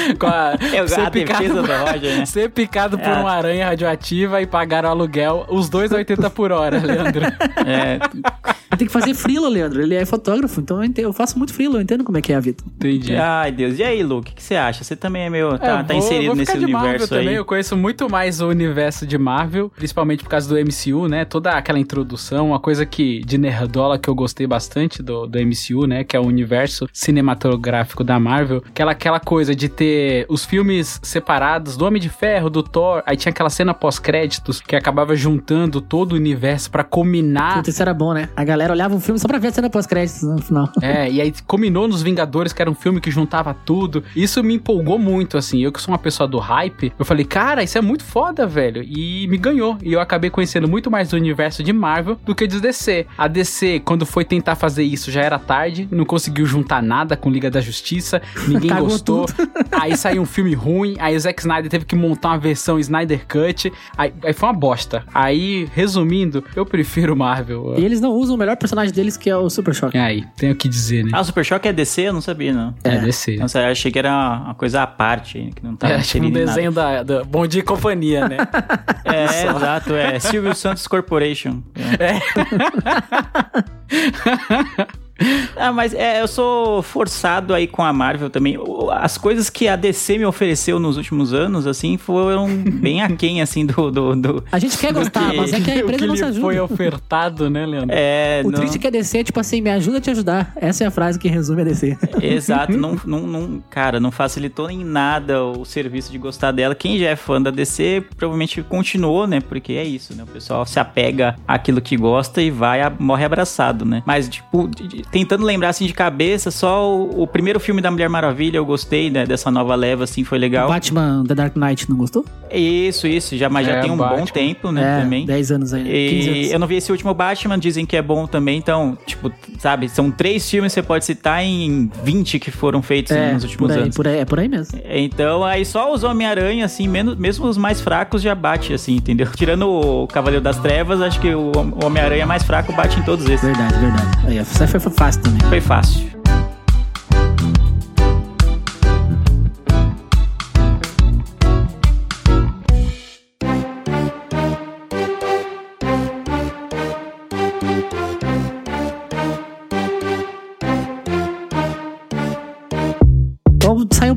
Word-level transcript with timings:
Com 0.18 0.26
a, 0.26 0.54
É 0.72 0.86
ser 0.88 1.00
a 1.00 1.10
picado, 1.10 1.42
defesa 1.42 1.62
do 1.62 1.68
Roger, 1.92 2.18
né? 2.18 2.24
ser 2.26 2.50
picado 2.50 2.98
por 2.98 3.08
É. 3.08 3.14
uma 3.20 3.30
aranha 3.32 3.66
radioativa 3.66 4.40
e 4.40 4.46
pagar 4.46 4.84
o 4.84 4.88
aluguel, 4.88 5.46
os 5.48 5.68
dois 5.68 5.92
a 5.92 5.96
80 5.96 6.30
por 6.30 6.52
hora, 6.52 6.78
Leandro. 6.78 7.22
É, 7.66 7.98
tem 8.76 8.86
que 8.86 8.92
fazer 8.92 9.14
frila, 9.14 9.48
Leandro. 9.48 9.82
Ele 9.82 9.94
é 9.94 10.04
fotógrafo, 10.04 10.60
então 10.60 10.78
eu, 10.78 10.84
entendo- 10.84 11.06
eu 11.06 11.12
faço 11.12 11.36
muito 11.38 11.52
frila, 11.52 11.76
eu 11.78 11.80
entendo 11.82 12.04
como 12.04 12.18
é 12.18 12.22
que 12.22 12.32
é 12.32 12.36
a 12.36 12.40
vida. 12.40 12.62
Entendi. 12.76 13.14
Ai, 13.16 13.52
Deus. 13.52 13.78
E 13.78 13.82
aí, 13.82 14.02
Luke, 14.02 14.32
o 14.32 14.34
que 14.34 14.42
você 14.42 14.54
acha? 14.56 14.82
Você 14.84 14.96
também 14.96 15.22
é 15.22 15.30
meio. 15.30 15.58
Tá, 15.58 15.80
É, 15.80 15.82
tá 15.82 15.94
inserido 15.94 16.26
vou 16.28 16.36
nesse 16.36 16.52
ficar 16.52 16.64
de 16.66 16.72
Marvel 16.72 16.88
universo 16.90 17.08
também. 17.14 17.28
aí. 17.28 17.34
Eu 17.34 17.44
conheço 17.44 17.76
muito 17.76 18.08
mais 18.10 18.40
o 18.40 18.48
universo 18.48 19.06
de 19.06 19.18
Marvel, 19.18 19.70
principalmente 19.76 20.22
por 20.22 20.30
causa 20.30 20.48
do 20.48 20.54
MCU, 20.58 21.08
né? 21.08 21.24
Toda 21.24 21.50
aquela 21.52 21.78
introdução, 21.78 22.48
uma 22.48 22.60
coisa 22.60 22.86
que 22.86 23.20
de 23.24 23.36
nerdola 23.38 23.98
que 23.98 24.08
eu 24.08 24.14
gostei 24.14 24.46
bastante 24.46 25.02
do, 25.02 25.26
do 25.26 25.38
MCU, 25.38 25.86
né? 25.86 26.04
Que 26.04 26.16
é 26.16 26.20
o 26.20 26.24
universo 26.26 26.86
cinematográfico 26.92 28.02
da 28.04 28.18
Marvel. 28.18 28.62
Aquela, 28.68 28.92
aquela 28.92 29.20
coisa 29.20 29.54
de 29.54 29.68
ter 29.68 29.99
os 30.28 30.44
filmes 30.44 31.00
separados 31.02 31.76
do 31.76 31.84
Homem 31.84 32.00
de 32.00 32.08
Ferro, 32.08 32.50
do 32.50 32.62
Thor. 32.62 33.02
Aí 33.06 33.16
tinha 33.16 33.30
aquela 33.30 33.50
cena 33.50 33.74
pós-créditos 33.74 34.60
que 34.60 34.76
acabava 34.76 35.14
juntando 35.16 35.80
todo 35.80 36.12
o 36.12 36.16
universo 36.16 36.70
pra 36.70 36.84
culminar. 36.84 37.56
Puta, 37.56 37.70
Isso 37.70 37.82
era 37.82 37.94
bom, 37.94 38.12
né? 38.12 38.28
A 38.36 38.44
galera 38.44 38.72
olhava 38.72 38.94
o 38.94 39.00
filme 39.00 39.18
só 39.18 39.26
pra 39.26 39.38
ver 39.38 39.48
a 39.48 39.52
cena 39.52 39.70
pós-créditos 39.70 40.22
no 40.22 40.38
final. 40.38 40.68
É, 40.82 41.10
e 41.10 41.20
aí 41.20 41.32
combinou 41.46 41.88
nos 41.88 42.02
Vingadores, 42.02 42.52
que 42.52 42.62
era 42.62 42.70
um 42.70 42.74
filme 42.74 43.00
que 43.00 43.10
juntava 43.10 43.54
tudo. 43.54 44.02
Isso 44.14 44.42
me 44.42 44.54
empolgou 44.54 44.98
muito, 44.98 45.36
assim. 45.36 45.60
Eu 45.62 45.72
que 45.72 45.80
sou 45.80 45.92
uma 45.92 45.98
pessoa 45.98 46.28
do 46.28 46.38
hype, 46.38 46.92
eu 46.98 47.04
falei, 47.04 47.24
cara, 47.24 47.62
isso 47.62 47.78
é 47.78 47.80
muito 47.80 48.04
foda, 48.04 48.46
velho. 48.46 48.82
E 48.82 49.26
me 49.28 49.36
ganhou. 49.36 49.76
E 49.82 49.92
eu 49.92 50.00
acabei 50.00 50.30
conhecendo 50.30 50.68
muito 50.68 50.90
mais 50.90 51.10
do 51.10 51.16
universo 51.16 51.62
de 51.62 51.72
Marvel 51.72 52.18
do 52.24 52.34
que 52.34 52.46
de 52.46 52.60
DC. 52.60 53.06
A 53.16 53.28
DC, 53.28 53.80
quando 53.80 54.04
foi 54.04 54.24
tentar 54.24 54.54
fazer 54.54 54.82
isso, 54.82 55.10
já 55.10 55.22
era 55.22 55.38
tarde, 55.38 55.88
não 55.90 56.04
conseguiu 56.04 56.46
juntar 56.46 56.82
nada 56.82 57.16
com 57.16 57.30
Liga 57.30 57.50
da 57.50 57.60
Justiça, 57.60 58.20
ninguém 58.46 58.70
Cagou 58.70 58.88
gostou. 58.88 59.26
Aí 59.80 59.96
saiu 59.96 60.22
um 60.22 60.26
filme 60.26 60.54
ruim, 60.54 60.96
aí 60.98 61.16
o 61.16 61.20
Zack 61.20 61.40
Snyder 61.40 61.70
teve 61.70 61.84
que 61.84 61.96
montar 61.96 62.28
uma 62.28 62.38
versão 62.38 62.78
Snyder 62.78 63.26
Cut. 63.26 63.72
Aí, 63.96 64.12
aí 64.22 64.32
foi 64.32 64.48
uma 64.48 64.54
bosta. 64.54 65.04
Aí, 65.14 65.68
resumindo, 65.74 66.44
eu 66.54 66.66
prefiro 66.66 67.16
Marvel. 67.16 67.74
E 67.78 67.84
eles 67.84 68.00
não 68.00 68.12
usam 68.12 68.36
o 68.36 68.38
melhor 68.38 68.56
personagem 68.56 68.92
deles, 68.92 69.16
que 69.16 69.30
é 69.30 69.36
o 69.36 69.48
Super 69.48 69.74
Choque. 69.74 69.96
Aí, 69.96 70.24
tenho 70.36 70.52
o 70.52 70.56
que 70.56 70.68
dizer, 70.68 71.04
né? 71.04 71.10
Ah, 71.14 71.20
o 71.20 71.24
Super 71.24 71.44
Choque 71.44 71.68
é 71.68 71.72
DC? 71.72 72.02
Eu 72.02 72.12
não 72.12 72.20
sabia, 72.20 72.52
não. 72.52 72.74
É, 72.84 72.98
DC. 72.98 73.36
Nossa, 73.36 73.60
eu 73.60 73.70
achei 73.70 73.90
que 73.90 73.98
era 73.98 74.10
uma 74.44 74.54
coisa 74.54 74.82
à 74.82 74.86
parte, 74.86 75.50
que 75.54 75.64
não 75.64 75.76
tava 75.76 75.94
É, 75.94 75.98
tipo 75.98 76.26
um 76.26 76.30
desenho 76.30 76.72
da, 76.72 77.02
da 77.02 77.24
Bom 77.24 77.46
Dia 77.46 77.60
e 77.60 77.64
Companhia, 77.64 78.28
né? 78.28 78.36
É, 79.04 79.46
exato, 79.46 79.94
é. 79.94 80.18
Silvio 80.20 80.54
Santos 80.54 80.86
Corporation. 80.86 81.62
É. 81.98 82.20
Ah, 85.56 85.72
mas 85.72 85.92
é, 85.94 86.20
eu 86.22 86.28
sou 86.28 86.82
forçado 86.82 87.52
aí 87.54 87.66
com 87.66 87.82
a 87.82 87.92
Marvel 87.92 88.30
também. 88.30 88.56
As 88.92 89.18
coisas 89.18 89.50
que 89.50 89.68
a 89.68 89.76
DC 89.76 90.18
me 90.18 90.24
ofereceu 90.24 90.78
nos 90.78 90.96
últimos 90.96 91.32
anos, 91.34 91.66
assim, 91.66 91.96
foram 91.96 92.48
bem 92.48 93.02
aquém, 93.02 93.42
assim, 93.42 93.66
do... 93.66 93.90
do, 93.90 94.16
do- 94.16 94.44
A 94.50 94.58
gente 94.58 94.76
quer 94.78 94.92
gostar, 94.92 95.30
que- 95.30 95.36
mas 95.36 95.52
é 95.52 95.60
que 95.60 95.70
a 95.70 95.74
o 95.76 95.78
empresa 95.80 95.98
que 95.98 96.06
não 96.06 96.16
se 96.16 96.22
lhe 96.22 96.28
ajuda. 96.28 96.40
foi 96.40 96.58
ofertado, 96.60 97.50
né, 97.50 97.66
Leandro? 97.66 97.90
É, 97.90 98.42
O 98.44 98.50
não- 98.50 98.58
triste 98.60 98.76
é 98.76 98.78
que 98.80 98.86
a 98.86 98.90
DC 98.90 99.18
é 99.18 99.24
tipo 99.24 99.38
assim, 99.40 99.60
me 99.60 99.70
ajuda 99.70 99.98
a 99.98 100.00
te 100.00 100.10
ajudar. 100.10 100.52
Essa 100.56 100.84
é 100.84 100.86
a 100.86 100.90
frase 100.90 101.18
que 101.18 101.28
resume 101.28 101.62
a 101.62 101.64
DC. 101.64 101.96
Exato, 102.22 102.76
não, 102.76 102.98
não, 103.04 103.20
não- 103.26 103.62
cara, 103.70 104.00
não 104.00 104.10
facilitou 104.10 104.70
em 104.70 104.84
nada 104.84 105.42
o 105.44 105.64
serviço 105.64 106.10
de 106.10 106.18
gostar 106.18 106.52
dela. 106.52 106.74
Quem 106.74 106.98
já 106.98 107.08
é 107.08 107.16
fã 107.16 107.40
da 107.40 107.50
DC 107.50 108.04
provavelmente 108.16 108.62
continuou, 108.62 109.26
né? 109.26 109.40
Porque 109.40 109.72
é 109.74 109.84
isso, 109.84 110.14
né? 110.14 110.22
O 110.22 110.26
pessoal 110.26 110.64
se 110.66 110.78
apega 110.80 111.36
àquilo 111.46 111.80
que 111.80 111.96
gosta 111.96 112.40
e 112.42 112.50
vai, 112.50 112.80
a- 112.82 112.92
morre 112.98 113.24
abraçado, 113.24 113.84
né? 113.84 114.02
Mas, 114.06 114.28
tipo, 114.28 114.68
de- 114.68 114.88
de- 114.88 115.09
tentando 115.10 115.44
lembrar 115.44 115.70
assim 115.70 115.86
de 115.86 115.92
cabeça, 115.94 116.50
só 116.50 116.88
o, 116.88 117.22
o 117.22 117.26
primeiro 117.26 117.58
filme 117.60 117.80
da 117.82 117.90
Mulher 117.90 118.08
Maravilha 118.08 118.56
eu 118.58 118.64
gostei, 118.64 119.10
né? 119.10 119.26
Dessa 119.26 119.50
nova 119.50 119.74
leva, 119.74 120.04
assim, 120.04 120.24
foi 120.24 120.38
legal. 120.38 120.68
Batman 120.68 121.24
The 121.26 121.34
Dark 121.34 121.56
Knight 121.56 121.88
não 121.90 121.96
gostou? 121.96 122.24
Isso, 122.52 123.06
isso, 123.06 123.36
já, 123.36 123.48
mas 123.48 123.66
já 123.66 123.74
É, 123.76 123.80
tem 123.80 123.90
um 123.90 123.96
bom 123.96 124.04
Batman. 124.08 124.26
tempo, 124.26 124.72
né? 124.72 124.98
é, 124.98 125.02
também. 125.02 125.24
10 125.26 125.50
anos 125.52 125.72
aí, 125.74 125.82
né? 125.84 125.88
15 125.90 125.94
E 126.30 126.30
anos. 126.40 126.50
eu 126.52 126.58
não 126.58 126.66
vi 126.66 126.76
esse 126.76 126.90
último 126.90 127.14
Batman, 127.14 127.58
dizem 127.58 127.86
que 127.86 127.96
é 127.96 128.02
bom 128.02 128.26
também, 128.26 128.58
então, 128.58 128.96
tipo, 129.06 129.30
sabe, 129.58 129.88
são 129.88 130.10
três 130.10 130.48
filmes 130.48 130.72
que 130.72 130.80
você 130.80 130.86
pode 130.86 131.04
citar 131.04 131.42
em 131.44 131.90
20 132.02 132.38
que 132.38 132.50
foram 132.50 132.82
feitos 132.82 133.12
É, 133.12 133.32
nos 133.32 133.44
últimos 133.44 133.68
por 133.68 133.76
aí, 133.76 133.82
anos. 133.84 133.96
por 133.96 134.08
aí, 134.08 134.18
é 134.18 134.24
por 134.24 134.38
aí 134.40 134.48
mesmo. 134.48 134.78
Então, 134.88 135.44
aí 135.44 135.64
só 135.64 135.92
os 135.92 136.02
Homem-Aranha, 136.02 136.64
assim, 136.64 136.88
menos, 136.88 137.16
mesmo 137.16 137.46
os 137.46 137.56
mais 137.56 137.80
fracos 137.80 138.20
já 138.22 138.34
bate, 138.34 138.72
assim, 138.72 138.96
entendeu? 138.96 139.28
Tirando 139.36 139.68
o 139.68 140.06
Cavaleiro 140.08 140.42
das 140.42 140.58
Trevas, 140.58 141.00
acho 141.00 141.20
que 141.20 141.32
o 141.34 141.52
Homem-Aranha 141.84 142.26
mais 142.26 142.42
fraco 142.42 142.72
bate 142.72 142.98
em 142.98 143.02
todos 143.02 143.24
esses. 143.28 143.46
Verdade, 143.46 143.78
verdade. 143.78 144.18
Aí, 144.26 144.44
foi 144.44 144.80
foi 144.80 144.90
fácil 145.00 145.22
também. 145.22 145.48
Foi 145.48 145.60
fácil. 145.62 146.19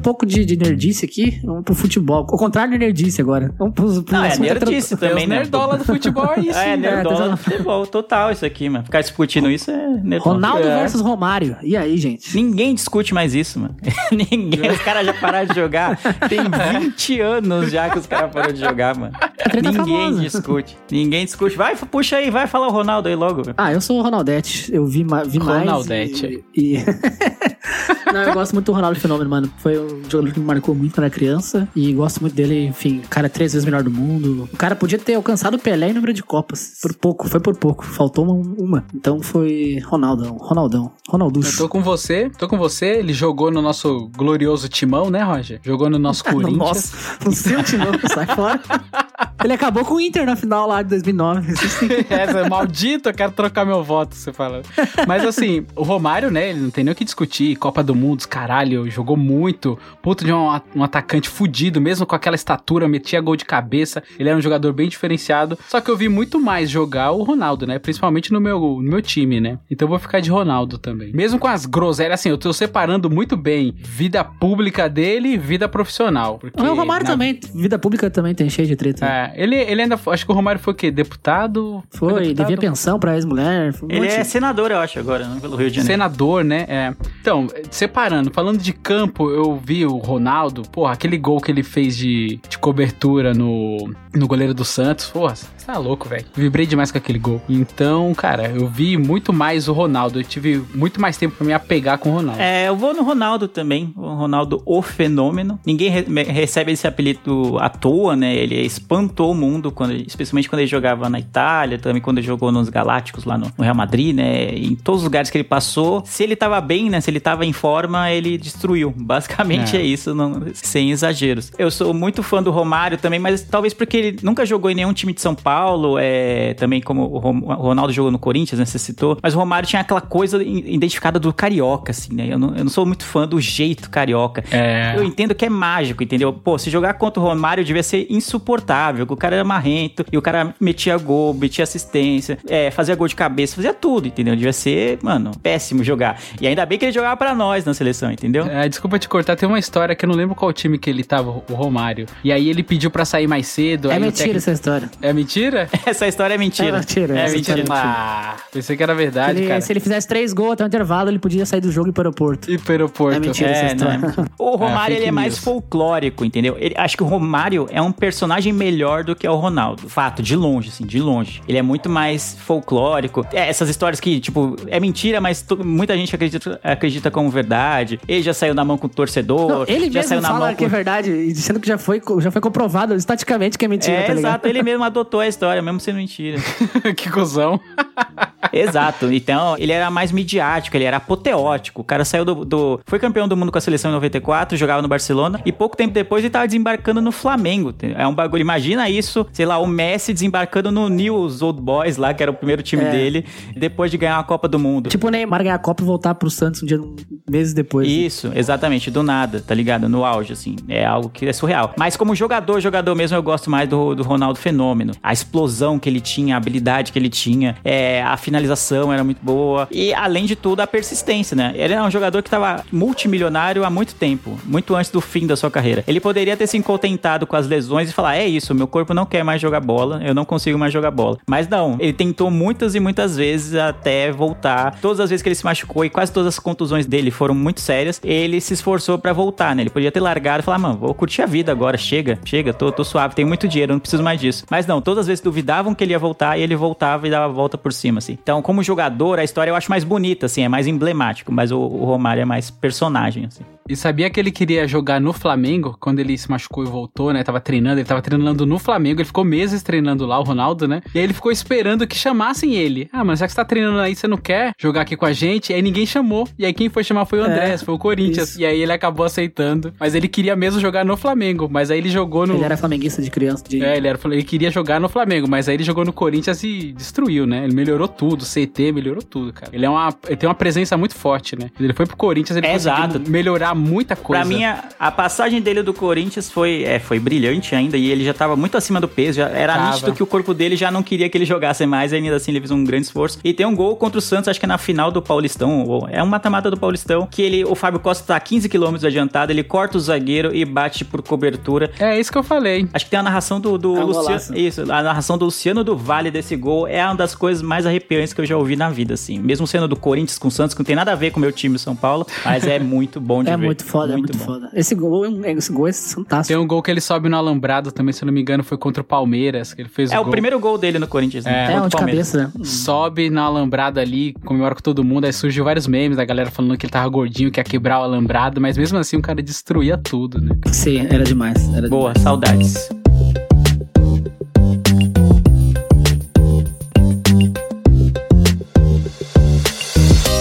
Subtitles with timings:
[0.04, 2.22] Pouco de, de nerdice aqui, vamos pro futebol.
[2.30, 3.54] O contrário de nerdice agora.
[3.58, 5.38] Vamos pro, pro Não, é nerdice tra- também, né?
[5.40, 6.60] nerdola do futebol é isso.
[6.60, 8.84] É, nerdola no futebol, total isso aqui, mano.
[8.86, 10.36] Ficar discutindo isso é nerdola.
[10.36, 10.80] Ronaldo É.
[10.82, 11.56] versus Romário.
[11.64, 12.36] E aí, gente?
[12.36, 13.76] Ninguém discute mais isso, mano.
[14.12, 14.70] Ninguém.
[14.72, 15.98] Os caras já pararam de jogar.
[16.30, 16.40] Tem
[16.82, 19.14] 20 anos já que os caras pararam de jogar, mano.
[19.50, 20.22] treta Ninguém famosa.
[20.22, 20.78] discute.
[20.92, 21.56] Ninguém discute.
[21.56, 23.42] Vai, puxa aí, vai falar o Ronaldo aí logo.
[23.58, 24.74] Ah, eu sou o Ronaldete.
[24.74, 25.64] Eu vi, vi mais.
[25.64, 26.44] Ronaldete.
[26.56, 26.76] E.
[26.78, 26.84] e-
[28.14, 29.52] Não, eu gosto muito do Ronaldo Fenômeno, mano.
[29.58, 31.68] Foi um jogador que me marcou muito quando era criança.
[31.76, 33.00] E gosto muito dele, enfim.
[33.06, 34.50] O cara é três vezes melhor do mundo.
[34.52, 36.78] O cara podia ter alcançado o Pelé em número de Copas.
[36.82, 37.86] Por pouco, foi por pouco.
[37.86, 38.56] Faltou uma.
[38.58, 38.86] uma.
[38.94, 40.38] Então foi Ronaldão.
[40.38, 40.92] Ronaldão.
[41.08, 41.58] Eu Ronalducho.
[41.58, 42.86] tô com você, tô com você.
[43.00, 45.60] Ele jogou no nosso glorioso timão, né, Roger?
[45.64, 46.58] Jogou no nosso Corinthians.
[46.58, 48.62] Nossa, no seu timão, sai fora.
[49.44, 51.52] Ele acabou com o Inter na final lá de 2009.
[51.54, 51.88] Isso sim.
[52.10, 54.62] Essa é maldito, eu quero trocar meu voto, você fala.
[55.08, 57.56] Mas assim, o Romário, né, ele não tem nem o que discutir.
[57.58, 59.78] Copa do Mundo, caralho, jogou muito.
[60.02, 64.02] Puta de um, um atacante fudido, mesmo com aquela estatura, metia gol de cabeça.
[64.18, 65.58] Ele era um jogador bem diferenciado.
[65.68, 67.80] Só que eu vi muito mais jogar o Ronaldo, né?
[67.80, 69.60] Principalmente no meu, no meu time, né?
[69.70, 71.12] Então eu vou ficar de Ronaldo também.
[71.14, 75.68] Mesmo com as groselhas, assim, eu tô separando muito bem vida pública dele e vida
[75.68, 76.38] profissional.
[76.40, 79.06] Porque o Romário na- também, vida pública também tem cheio de treta.
[79.06, 80.00] É, ele, ele ainda.
[80.08, 80.92] Acho que o Romário foi o quê?
[80.92, 81.84] Deputado?
[81.90, 82.36] Foi, deputado?
[82.36, 83.74] devia pensão pra ex-mulher.
[83.74, 85.40] foi um Ele monte é senador, eu acho, agora, né?
[85.40, 85.94] Pelo Rio de Janeiro.
[85.94, 86.66] Senador, né?
[86.68, 86.94] É.
[87.22, 91.96] Então, separando, falando de campo, eu vi o Ronaldo, porra, aquele gol que ele fez
[91.98, 95.34] de, de cobertura no, no goleiro do Santos, porra,
[95.66, 96.26] tá louco, velho.
[96.36, 97.42] Vibrei demais com aquele gol.
[97.50, 101.54] Então, cara, eu vi muito mais o Ronaldo, eu tive muito mais tempo pra me
[101.54, 102.42] apegar com o Ronaldo.
[102.42, 103.94] É, eu vou no Ronaldo também.
[103.96, 105.60] O Ronaldo, o fenômeno.
[105.66, 108.36] Ninguém re- recebe esse apelido à toa, né?
[108.36, 112.52] Ele espantou o mundo, quando, especialmente quando ele jogava na Itália, também quando ele jogou
[112.52, 114.50] nos Galácticos lá no, no Real Madrid, né?
[114.56, 116.04] Em todos os lugares que ele passou.
[116.06, 117.02] Se ele tava bem, né?
[117.02, 118.94] Se ele tava em forma, ele destruiu.
[118.98, 119.82] Basicamente É.
[119.82, 121.52] é, isso, não- sem exageros.
[121.58, 124.94] Eu sou muito fã do Romário também, mas talvez porque ele nunca jogou em nenhum
[124.94, 125.53] time de São Paulo,
[126.00, 128.66] é, também como o Ronaldo jogou no Corinthians, né?
[128.66, 129.18] Você citou.
[129.22, 132.28] Mas o Romário tinha aquela coisa identificada do carioca, assim, né?
[132.30, 134.44] Eu não, eu não sou muito fã do jeito carioca.
[134.52, 134.94] É.
[134.96, 136.32] Eu entendo que é mágico, entendeu?
[136.34, 140.18] Pô, se jogar contra o Romário devia ser insuportável, que o cara era marrento e
[140.18, 144.36] o cara metia gol, metia assistência, é, fazia gol de cabeça, fazia tudo, entendeu?
[144.36, 146.20] Devia ser, mano, péssimo jogar.
[146.42, 148.46] E ainda bem que ele jogava pra nós na seleção, entendeu?
[148.46, 151.04] É, desculpa te cortar, tem uma história que eu não lembro qual time que ele
[151.04, 152.06] tava, o Romário.
[152.24, 153.92] E aí ele pediu pra sair mais cedo.
[153.92, 154.90] É mentira técnico- essa história.
[155.02, 155.43] É mentira?
[155.86, 156.70] Essa história é mentira.
[156.70, 157.58] É mentira, É essa mentira.
[157.60, 157.76] é mentira.
[157.78, 159.62] Ah, pensei que era verdade, Ele- cara.
[159.62, 161.94] se ele fizesse três gols até o intervalo, ele podia sair do jogo e ir
[161.94, 162.52] para o aeroporto.
[162.52, 163.18] E pro aeroporto.
[163.18, 164.00] É mentira essa É, não, é história.
[164.00, 164.32] mentira.
[164.38, 165.44] o Romário fake ele é mais news.
[165.44, 166.56] folclórico, entendeu?
[166.60, 169.88] Ele, acho que o Romário é um personagem melhor do que é o Ronaldo.
[169.90, 171.42] Fato, de longe, assim, de longe.
[171.48, 173.26] Ele é muito mais folclórico.
[173.34, 178.00] É, essas histórias que, tipo, é mentira, mas tu- muita gente acredita, acredita como verdade.
[178.08, 179.48] Ele já saiu na mão com o torcedor.
[179.48, 180.76] Não, ele já mesmo saiu na fala mão que é com...
[180.76, 184.14] verdade, e dizendo que já foi, já foi comprovado estaticamente que é mentira, É, tá
[184.14, 184.32] ligado?
[184.32, 186.38] exato, ele mesmo adotou a história, mesmo sendo mentira.
[186.96, 187.60] que cuzão.
[188.52, 189.12] Exato.
[189.12, 191.82] Então, ele era mais midiático, ele era apoteótico.
[191.82, 194.82] O cara saiu do, do- Foi campeão do mundo com a seleção em 94, jogava
[194.82, 197.74] no Barcelona, e pouco tempo depois ele tava desembarcando no Flamengo.
[197.98, 198.42] É um bagulho.
[198.42, 202.36] Imagina isso, sei lá, o Messi desembarcando no News Old Boys lá, que era o
[202.36, 202.92] primeiro time É.
[202.92, 203.26] dele,
[203.56, 204.90] depois de ganhar a Copa do Mundo.
[204.90, 206.80] Tipo o Neymar ganhar a Copa e voltar pro Santos um dia,
[207.30, 207.88] meses depois.
[207.88, 209.88] Isso, exatamente, do nada, tá ligado?
[209.88, 210.56] No auge, assim.
[210.68, 211.74] É algo que é surreal.
[211.78, 214.94] Mas como jogador, jogador mesmo, eu gosto mais do, do Ronaldo Fenômeno.
[215.02, 219.24] A explosão que ele tinha, a habilidade que ele tinha, é, a finalização era muito
[219.24, 219.68] boa.
[219.72, 221.54] E, além de tudo, a persistência, né?
[221.56, 225.36] Ele era um jogador que tava multimilionário há muito tempo, muito antes do fim da
[225.36, 225.84] sua carreira.
[225.88, 229.06] Ele poderia ter se contentado com as lesões e falar: é isso, meu corpo não
[229.06, 231.18] quer mais jogar bola, eu não consigo mais jogar bola.
[231.28, 234.80] Mas não, ele tentou muitas e muitas vezes até voltar.
[234.82, 237.60] Todas as vezes que ele se machucou e quase todas as contusões dele foram muito
[237.60, 239.64] sérias, ele se esforçou pra voltar, né?
[239.64, 242.72] Ele podia ter largado e falar: mano, vou curtir a vida agora, chega, chega, tô,
[242.72, 244.46] tô suave, tenho muito dinheiro, não preciso mais disso.
[244.50, 247.26] Mas não, todas as vezes duvidavam que ele ia voltar e ele voltava e dava
[247.26, 248.18] a volta por cima, assim.
[248.24, 251.60] Então, como jogador, a história eu acho mais bonita, assim, é mais emblemático, mas o,
[251.60, 253.44] o Romário é mais personagem, assim.
[253.70, 257.24] E sabia que ele queria jogar no Flamengo quando ele se machucou e voltou, né?
[257.24, 260.82] Tava treinando, ele tava treinando no Flamengo, ele ficou meses treinando lá, o Ronaldo, né?
[260.94, 262.90] E aí ele ficou esperando que chamassem ele.
[262.92, 265.14] Ah, mas já que você tá treinando aí, você não quer jogar aqui com a
[265.14, 265.54] gente?
[265.54, 266.28] Aí ninguém chamou.
[266.38, 268.32] E aí quem foi chamar foi o André, É, foi o Corinthians.
[268.32, 268.42] isso.
[268.42, 269.74] E aí ele acabou aceitando.
[269.80, 271.48] Mas ele queria mesmo jogar no Flamengo.
[271.50, 272.36] Mas aí ele jogou no.
[272.36, 273.46] Ele era flamenguista de criança.
[273.48, 273.64] De...
[273.64, 276.74] É, ele, era, ele queria jogar no Flamengo, mas aí ele jogou no Corinthians e
[276.74, 277.46] destruiu, né?
[277.46, 279.50] Ele melhorou tudo, CT melhorou tudo, cara.
[279.54, 281.50] Ele, é uma, ele tem uma presença muito forte, né?
[281.60, 283.10] Ele foi pro Corinthians, ele É, conseguiu exato.
[283.10, 284.22] melhorar muita coisa.
[284.24, 288.04] Pra mim, a, a passagem dele do Corinthians foi, é, foi brilhante ainda e ele
[288.06, 289.18] já tava muito acima do peso.
[289.18, 289.72] Já, era Tava.
[289.72, 292.32] nítido que o corpo dele já não queria que ele jogasse mais, e ainda assim
[292.32, 293.20] ele fez um grande esforço.
[293.24, 295.88] E tem um gol contra o Santos, acho que é na final do Paulistão, ou-
[295.90, 299.44] é um mata-mata do Paulistão, que ele, o Fábio Costa tá 15 km adiantado, ele
[299.44, 301.72] corta o zagueiro e bate por cobertura.
[301.80, 302.68] É isso que eu falei.
[302.74, 304.08] Acho que tem a narração do, do É um Luciano.
[304.08, 304.36] golaço.
[304.36, 308.03] Isso, a narração do Luciano do Vale desse gol é uma das coisas mais arrepiantes
[308.12, 309.20] que eu já ouvi na vida, assim.
[309.20, 311.22] Mesmo sendo do Corinthians com o Santos, que não tem nada a ver com o
[311.22, 313.46] meu time São Paulo, mas é muito bom de É ver.
[313.46, 314.26] muito foda, é muito bom.
[314.26, 314.50] foda.
[314.54, 316.28] Esse gol, é um- esse gol é fantástico.
[316.28, 318.58] Tem um gol que ele sobe no alambrado também, se eu não me engano, foi
[318.58, 321.52] contra o Palmeiras, que ele fez É o o primeiro gol dele no Corinthians, né?
[321.52, 322.12] É, É, um o de Palmeiras.
[322.12, 322.46] cabeça, né?
[322.46, 326.58] Sobe na alambrada ali, comemora com todo mundo, aí surgiu vários memes da galera falando
[326.58, 329.78] que ele tava gordinho, que ia quebrar o alambrado, mas mesmo assim o cara destruía
[329.78, 330.36] tudo, né?
[330.52, 331.38] Sim, era demais.
[331.54, 332.70] Era Boa, saudades.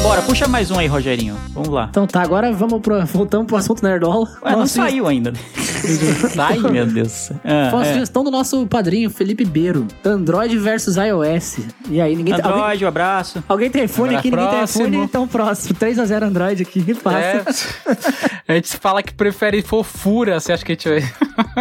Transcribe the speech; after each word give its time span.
Bora, 0.03 0.21
puxa 0.21 0.49
mais 0.49 0.69
um 0.73 0.79
aí, 0.81 0.89
Rogerinho. 0.89 1.37
Vamos 1.51 1.69
lá. 1.69 1.87
Então 1.89 2.09
tá, 2.09 2.23
agora 2.23 2.53
vamos 2.53 2.81
pro, 2.81 3.07
voltamos 3.07 3.47
pro 3.47 3.57
assunto 3.57 3.85
Nerdola. 3.85 4.29
Ué, 4.43 4.57
não 4.57 4.67
saiu 4.67 5.07
ainda. 5.07 5.33
Sai, 6.35 6.59
meu 6.59 6.87
Deus. 6.87 7.31
Ah, 7.45 7.69
Foi 7.71 7.79
uma 7.79 7.87
é. 7.87 7.93
sugestão 7.93 8.25
do 8.25 8.31
nosso 8.31 8.67
padrinho, 8.67 9.11
Felipe 9.11 9.45
Beiro. 9.45 9.87
Android 10.05 10.59
versus 10.59 10.97
iOS. 10.97 11.61
E 11.89 12.01
aí, 12.01 12.17
ninguém. 12.17 12.35
Alguém, 12.35 12.51
Android, 12.51 12.85
um 12.85 12.89
abraço. 12.89 13.45
alguém 13.49 13.71
tem 13.71 13.85
iPhone 13.85 14.15
aqui, 14.17 14.31
ninguém 14.31 14.49
próximo. 14.49 14.85
tem 14.85 14.93
iPhone, 14.93 15.07
então 15.07 15.29
próximo. 15.29 15.75
3x0 15.75 16.23
Android 16.23 16.63
aqui, 16.63 16.95
passa. 16.95 17.19
É. 17.19 18.43
A 18.53 18.55
gente 18.55 18.77
fala 18.77 19.03
que 19.03 19.15
prefere 19.15 19.63
fofura, 19.63 20.39
você 20.39 20.53
acha 20.53 20.65
que 20.65 20.73
a 20.73 20.75
gente 20.75 20.89
vai. 20.89 21.03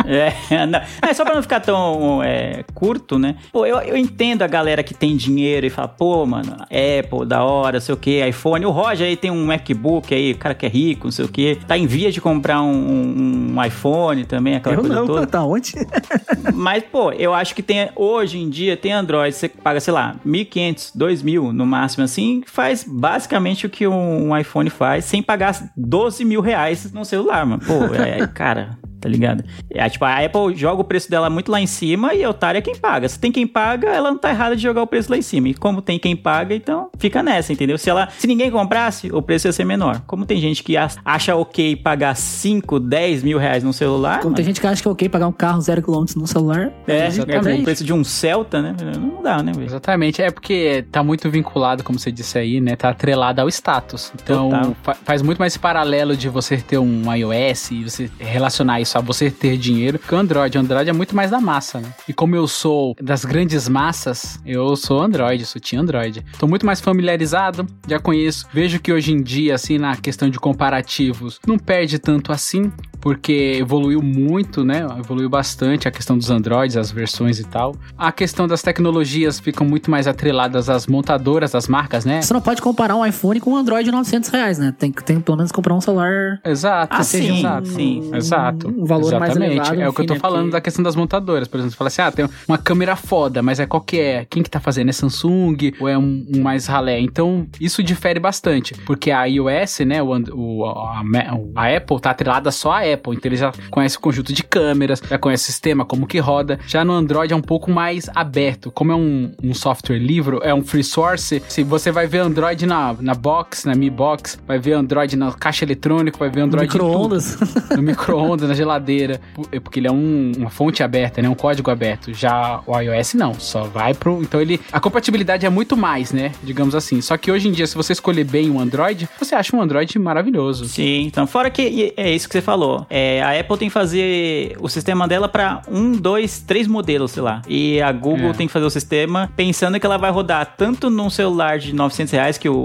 É, 0.06 0.66
não. 0.66 0.82
É, 1.02 1.14
só 1.14 1.24
pra 1.24 1.36
não 1.36 1.42
ficar 1.42 1.60
tão 1.60 2.22
é, 2.24 2.64
curto, 2.74 3.18
né? 3.18 3.36
Pô, 3.52 3.66
eu, 3.66 3.78
eu 3.82 3.96
entendo 3.96 4.42
a 4.42 4.48
galera 4.48 4.84
que 4.84 4.94
tem 4.94 5.16
dinheiro 5.16 5.66
e 5.66 5.70
fala, 5.70 5.88
pô, 5.88 6.26
mano, 6.26 6.58
Apple, 6.64 7.26
da 7.26 7.44
hora, 7.44 7.80
sei 7.80 7.94
o 7.94 7.98
que, 7.98 8.31
iPhone. 8.32 8.66
O 8.66 8.72
Roger 8.72 9.08
aí 9.08 9.16
tem 9.16 9.30
um 9.32 9.46
MacBook 9.46 10.14
aí, 10.14 10.32
o 10.32 10.38
cara 10.38 10.56
que 10.56 10.66
é 10.66 10.70
rico, 10.70 11.06
não 11.06 11.12
sei 11.12 11.26
o 11.26 11.28
que. 11.30 11.56
Tá 11.68 11.78
em 11.78 11.86
via 11.86 12.12
de 12.12 12.20
comprar 12.20 12.62
um, 12.62 13.54
um- 13.56 13.64
iPhone 13.64 14.26
também, 14.26 14.56
aquela 14.56 14.76
Eu 14.76 14.80
coisa 14.82 14.96
não, 14.96 15.06
toda. 15.08 15.28
tá 15.28 15.44
onde? 15.44 15.74
Mas, 16.54 16.84
pô, 16.92 17.12
eu 17.12 17.34
acho 17.34 17.54
que 17.54 17.62
tem, 17.62 17.90
hoje 17.96 18.40
em 18.40 18.50
dia, 18.50 18.76
tem 18.76 18.92
Android, 18.92 19.36
você 19.36 19.48
paga, 19.48 19.80
sei 19.80 19.94
lá, 19.94 20.16
1.500, 20.26 20.92
2.000 20.98 21.52
no 21.52 21.66
máximo, 21.66 22.04
assim, 22.04 22.42
faz 22.48 22.84
basicamente 22.88 23.66
o 23.66 23.70
que 23.70 23.88
um, 23.88 24.30
um 24.32 24.38
iPhone 24.38 24.70
faz, 24.70 25.06
sem 25.06 25.22
pagar 25.22 25.72
12 25.78 26.26
mil 26.26 26.42
reais 26.42 26.92
no 26.92 27.06
celular, 27.06 27.46
mano. 27.46 27.62
Pô, 27.66 27.94
é, 27.96 28.26
cara, 28.28 28.78
tá 29.02 29.10
ligado? 29.10 29.44
É, 29.70 29.90
tipo, 29.90 30.06
a 30.06 30.24
Apple 30.24 30.56
joga 30.56 30.82
o 30.82 30.84
preço 30.86 31.10
dela 31.10 31.30
muito 31.30 31.52
lá 31.52 31.60
em 31.60 31.68
cima 31.68 32.14
e 32.14 32.26
otário 32.26 32.60
é 32.60 32.62
quem 32.62 32.76
paga. 32.76 33.10
Se 33.10 33.20
tem 33.20 33.32
quem 33.32 33.46
paga, 33.48 33.90
ela 33.90 34.12
não 34.12 34.18
tá 34.18 34.30
errada 34.30 34.56
de 34.56 34.62
jogar 34.62 34.82
o 34.84 34.88
preço 34.88 35.10
lá 35.12 35.18
em 35.18 35.22
cima. 35.22 35.50
E 35.50 35.54
como 35.54 35.82
tem 35.82 35.98
quem 36.00 36.16
paga, 36.16 36.54
então 36.56 36.90
fica 36.98 37.22
nessa, 37.24 37.52
entendeu? 37.52 37.78
Se 37.78 37.90
ela, 37.90 38.08
se 38.18 38.28
ninguém 38.28 38.50
comprasse, 38.52 39.12
o 39.12 39.22
preço 39.22 39.48
ia 39.48 39.52
ser 39.52 39.66
menor. 39.66 40.02
Como 40.08 40.26
tem 40.26 40.40
gente 40.40 40.64
que 40.64 40.78
ach- 40.78 40.98
acha 41.04 41.36
ok 41.36 41.76
pagar 41.76 42.16
5, 42.16 42.80
10 42.80 43.24
mil 43.24 43.38
reais 43.38 43.64
num 43.64 43.74
celular, 43.74 44.20
Como 44.22 44.36
tem 44.36 44.46
gente 44.46 44.62
que 44.62 44.68
acha 44.68 44.82
que 44.82 44.88
é 44.88 44.92
ok 44.92 45.10
pagar 45.10 45.28
um 45.28 45.32
carro 45.32 45.60
0km 45.60 46.16
no 46.16 46.28
celular. 46.28 46.72
é, 46.88 46.98
é 47.00 47.08
Exatamente. 47.08 47.62
o 47.62 47.64
preço 47.64 47.84
de 47.84 47.94
um 47.94 48.04
Celta, 48.04 48.62
né? 48.62 48.76
Não 49.00 49.22
dá, 49.24 49.42
né, 49.42 49.52
velho? 49.52 49.66
Exatamente, 49.66 50.22
é 50.22 50.30
porque 50.30 50.86
tá 50.92 51.04
muito 51.04 51.30
vinculado, 51.30 51.84
como 51.84 51.98
você 51.98 52.12
disse 52.12 52.38
aí, 52.38 52.60
né? 52.62 52.76
Tá 52.76 52.90
atrelado 52.90 53.42
ao 53.42 53.48
status. 53.50 54.12
Então 54.22 54.76
fa- 54.84 54.96
faz 55.04 55.22
muito 55.22 55.40
mais 55.40 55.58
paralelo 55.58 56.16
de 56.16 56.30
você 56.30 56.58
ter 56.58 56.78
um 56.78 57.14
iOS 57.14 57.72
e 57.72 57.84
você 57.84 58.10
relacionar 58.20 58.80
isso 58.82 58.91
a 59.00 59.02
você 59.02 59.30
ter 59.32 59.58
dinheiro 59.58 60.00
que 60.00 60.14
o 60.14 60.18
Android. 60.18 60.58
O 60.58 60.62
Android 60.62 60.90
é 60.90 60.94
muito 60.94 61.16
mais 61.16 61.32
da 61.32 61.40
massa, 61.40 61.80
né? 61.80 61.90
E 62.08 62.14
como 62.14 62.36
eu 62.36 62.48
sou 62.48 62.96
das 63.02 63.24
grandes 63.26 63.68
massas, 63.68 64.40
eu 64.46 64.76
sou 64.76 65.02
Android, 65.02 65.46
sou 65.46 65.62
Team 65.62 65.82
Android. 65.82 66.24
Tô 66.38 66.48
muito 66.48 66.66
mais 66.66 66.80
familiarizado, 66.82 67.66
já 67.88 68.00
conheço. 68.00 68.46
Vejo 68.54 68.80
que 68.80 68.92
hoje 68.92 69.12
em 69.14 69.22
dia, 69.22 69.56
assim, 69.56 69.78
na 69.78 69.96
questão 69.96 70.30
de 70.30 70.40
comparativos, 70.40 71.40
não 71.46 71.58
perde 71.58 72.00
tanto 72.00 72.32
assim, 72.32 72.72
porque 73.00 73.58
evoluiu 73.60 74.02
muito, 74.02 74.64
né? 74.64 74.86
Evoluiu 74.98 75.30
bastante 75.30 75.88
a 75.88 75.92
questão 75.92 76.18
dos 76.18 76.30
Androids, 76.30 76.78
as 76.78 76.92
versões 76.92 77.40
e 77.40 77.44
tal. 77.44 77.76
A 77.98 78.12
questão 78.12 78.48
das 78.48 78.62
tecnologias 78.62 79.40
ficam 79.40 79.66
muito 79.66 79.90
mais 79.90 80.08
atreladas 80.08 80.70
às 80.70 80.86
montadoras, 80.88 81.56
às 81.56 81.68
marcas, 81.68 82.06
né? 82.06 82.22
Você 82.22 82.34
não 82.34 82.42
pode 82.42 82.62
comparar 82.62 82.96
um 82.96 83.06
iPhone 83.06 83.40
com 83.40 83.52
um 83.52 83.58
Android 83.58 83.86
de 83.86 83.92
900 83.92 84.30
reais, 84.30 84.58
né? 84.60 84.74
Tem 84.78 84.92
que 84.92 85.04
tem, 85.04 85.18
que 85.18 85.24
pelo 85.24 85.38
menos 85.38 85.52
comprar 85.52 85.74
um 85.74 85.82
celular 85.82 86.40
Exato, 86.46 86.96
Ah, 86.98 87.04
seja 87.04 87.34
sim, 87.34 87.40
exato. 87.40 87.68
sim. 87.68 88.12
Exato. 88.14 88.68
Um 88.82 88.86
valor 88.86 89.12
mais 89.20 89.32
Exatamente. 89.32 89.52
elevado, 89.58 89.82
É 89.82 89.90
o 89.90 89.94
que 89.94 90.02
eu 90.02 90.06
tô 90.08 90.14
né, 90.16 90.20
falando 90.20 90.42
porque- 90.44 90.52
da 90.54 90.62
questão 90.62 90.84
das 90.84 90.96
montadoras. 90.96 91.48
Por 91.48 91.58
exemplo, 91.58 91.72
você 91.72 91.78
fala 91.78 91.88
assim: 91.90 92.02
ah, 92.02 92.12
tem 92.12 92.26
uma 92.48 92.58
câmera 92.58 92.96
foda, 92.96 93.42
mas 93.42 93.60
é 93.60 93.66
qual 93.66 93.82
que 93.82 94.00
é? 94.00 94.26
Quem 94.30 94.42
que 94.42 94.50
tá 94.50 94.60
fazendo? 94.60 94.90
É 94.90 94.92
Samsung 94.92 95.74
ou 95.80 95.88
é 95.88 95.98
um, 95.98 96.26
um 96.36 96.42
mais 96.42 96.66
ralé? 96.68 97.00
Então, 97.00 97.46
isso 97.60 97.84
difere 97.84 98.20
bastante. 98.20 98.74
Porque 98.86 99.12
a 99.12 99.26
iOS, 99.26 99.80
né? 99.86 100.02
O, 100.02 100.10
o- 100.34 100.66
a, 100.66 101.04
a 101.56 101.76
Apple 101.78 102.00
tá 102.00 102.10
atrelada 102.12 102.52
só 102.52 102.72
a 102.72 102.80
Apple, 102.80 103.16
então 103.16 103.30
ele 103.30 103.36
já 103.36 103.52
conhece 103.70 103.98
o 103.98 104.00
conjunto 104.00 104.34
de 104.34 104.44
câmeras, 104.44 105.02
já 105.08 105.18
conhece 105.18 105.44
o 105.44 105.46
sistema, 105.46 105.86
como 105.86 106.08
que 106.08 106.18
roda. 106.20 106.60
Já 106.68 106.84
no 106.84 106.94
Android 106.94 107.32
é 107.34 107.36
um 107.36 107.42
pouco 107.42 107.70
mais 107.72 108.10
aberto, 108.16 108.72
como 108.72 108.92
é 108.92 108.96
um, 108.96 109.32
um 109.44 109.54
software 109.54 110.00
livre, 110.00 110.40
é 110.42 110.54
um 110.54 110.64
free 110.64 110.84
source, 110.84 111.42
se 111.48 111.64
você 111.64 111.92
vai 111.92 112.08
ver 112.08 112.20
Android 112.20 112.66
na, 112.66 112.96
na 113.00 113.14
box, 113.14 113.66
na 113.66 113.76
Mi 113.76 113.90
Box, 113.90 114.40
vai 114.48 114.58
ver 114.58 114.74
Android 114.74 115.16
na 115.16 115.32
caixa 115.34 115.66
eletrônica, 115.66 116.18
vai 116.18 116.30
ver 116.30 116.42
Android 116.42 116.70
tudo. 116.72 116.84
Micro-ondas. 116.86 117.38
no 117.76 117.82
micro-ondas, 117.82 118.48
na 118.48 118.56
geladeira, 118.56 118.71
porque 119.64 119.80
ele 119.80 119.88
é 119.88 119.92
um- 119.92 120.32
uma 120.38 120.50
fonte 120.50 120.84
aberta, 120.84 121.22
né, 121.22 121.30
um 121.30 121.36
código 121.36 121.70
aberto. 121.72 122.14
Já 122.14 122.62
o 122.66 122.78
iOS 122.80 123.14
não, 123.14 123.34
só 123.34 123.64
vai 123.64 123.94
pro, 123.94 124.22
então 124.22 124.40
ele 124.42 124.60
a 124.72 124.80
compatibilidade 124.80 125.46
é 125.46 125.50
muito 125.50 125.76
mais, 125.78 126.12
né, 126.12 126.32
digamos 126.44 126.76
assim. 126.76 127.02
Só 127.02 127.18
que 127.18 127.32
hoje 127.32 127.48
em 127.48 127.52
dia, 127.52 127.68
se 127.68 127.76
você 127.76 127.94
escolher 127.94 128.24
bem 128.24 128.50
um 128.50 128.60
Android, 128.60 129.08
você 129.20 129.36
acha 129.36 129.56
um 129.56 129.62
Android 129.62 129.98
maravilhoso. 130.00 130.66
Sim, 130.66 131.02
então 131.06 131.26
fora 131.28 131.50
que 131.50 131.94
é 131.98 132.12
isso 132.12 132.28
que 132.28 132.34
você 132.34 132.42
falou. 132.42 132.86
É, 132.90 133.22
a 133.22 133.40
Apple 133.40 133.58
tem 133.58 133.68
que 133.68 133.74
fazer 133.74 134.56
o 134.60 134.68
sistema 134.70 135.08
dela 135.08 135.28
pra 135.28 135.62
um, 135.70 135.92
dois, 135.94 136.40
três 136.40 136.68
modelos, 136.68 137.12
sei 137.12 137.24
lá. 137.24 137.42
E 137.48 137.82
a 137.82 137.92
Google 137.92 138.30
É. 138.30 138.34
tem 138.34 138.48
que 138.48 138.54
fazer 138.54 138.66
o 138.66 138.70
sistema 138.70 139.32
pensando 139.36 139.80
que 139.80 139.86
ela 139.86 139.98
vai 139.98 140.12
rodar 140.12 140.56
tanto 140.58 140.90
num 140.90 141.10
celular 141.10 141.60
de 141.60 141.74
900 141.74 142.12
reais 142.12 142.38
que 142.38 142.50
o, 142.50 142.56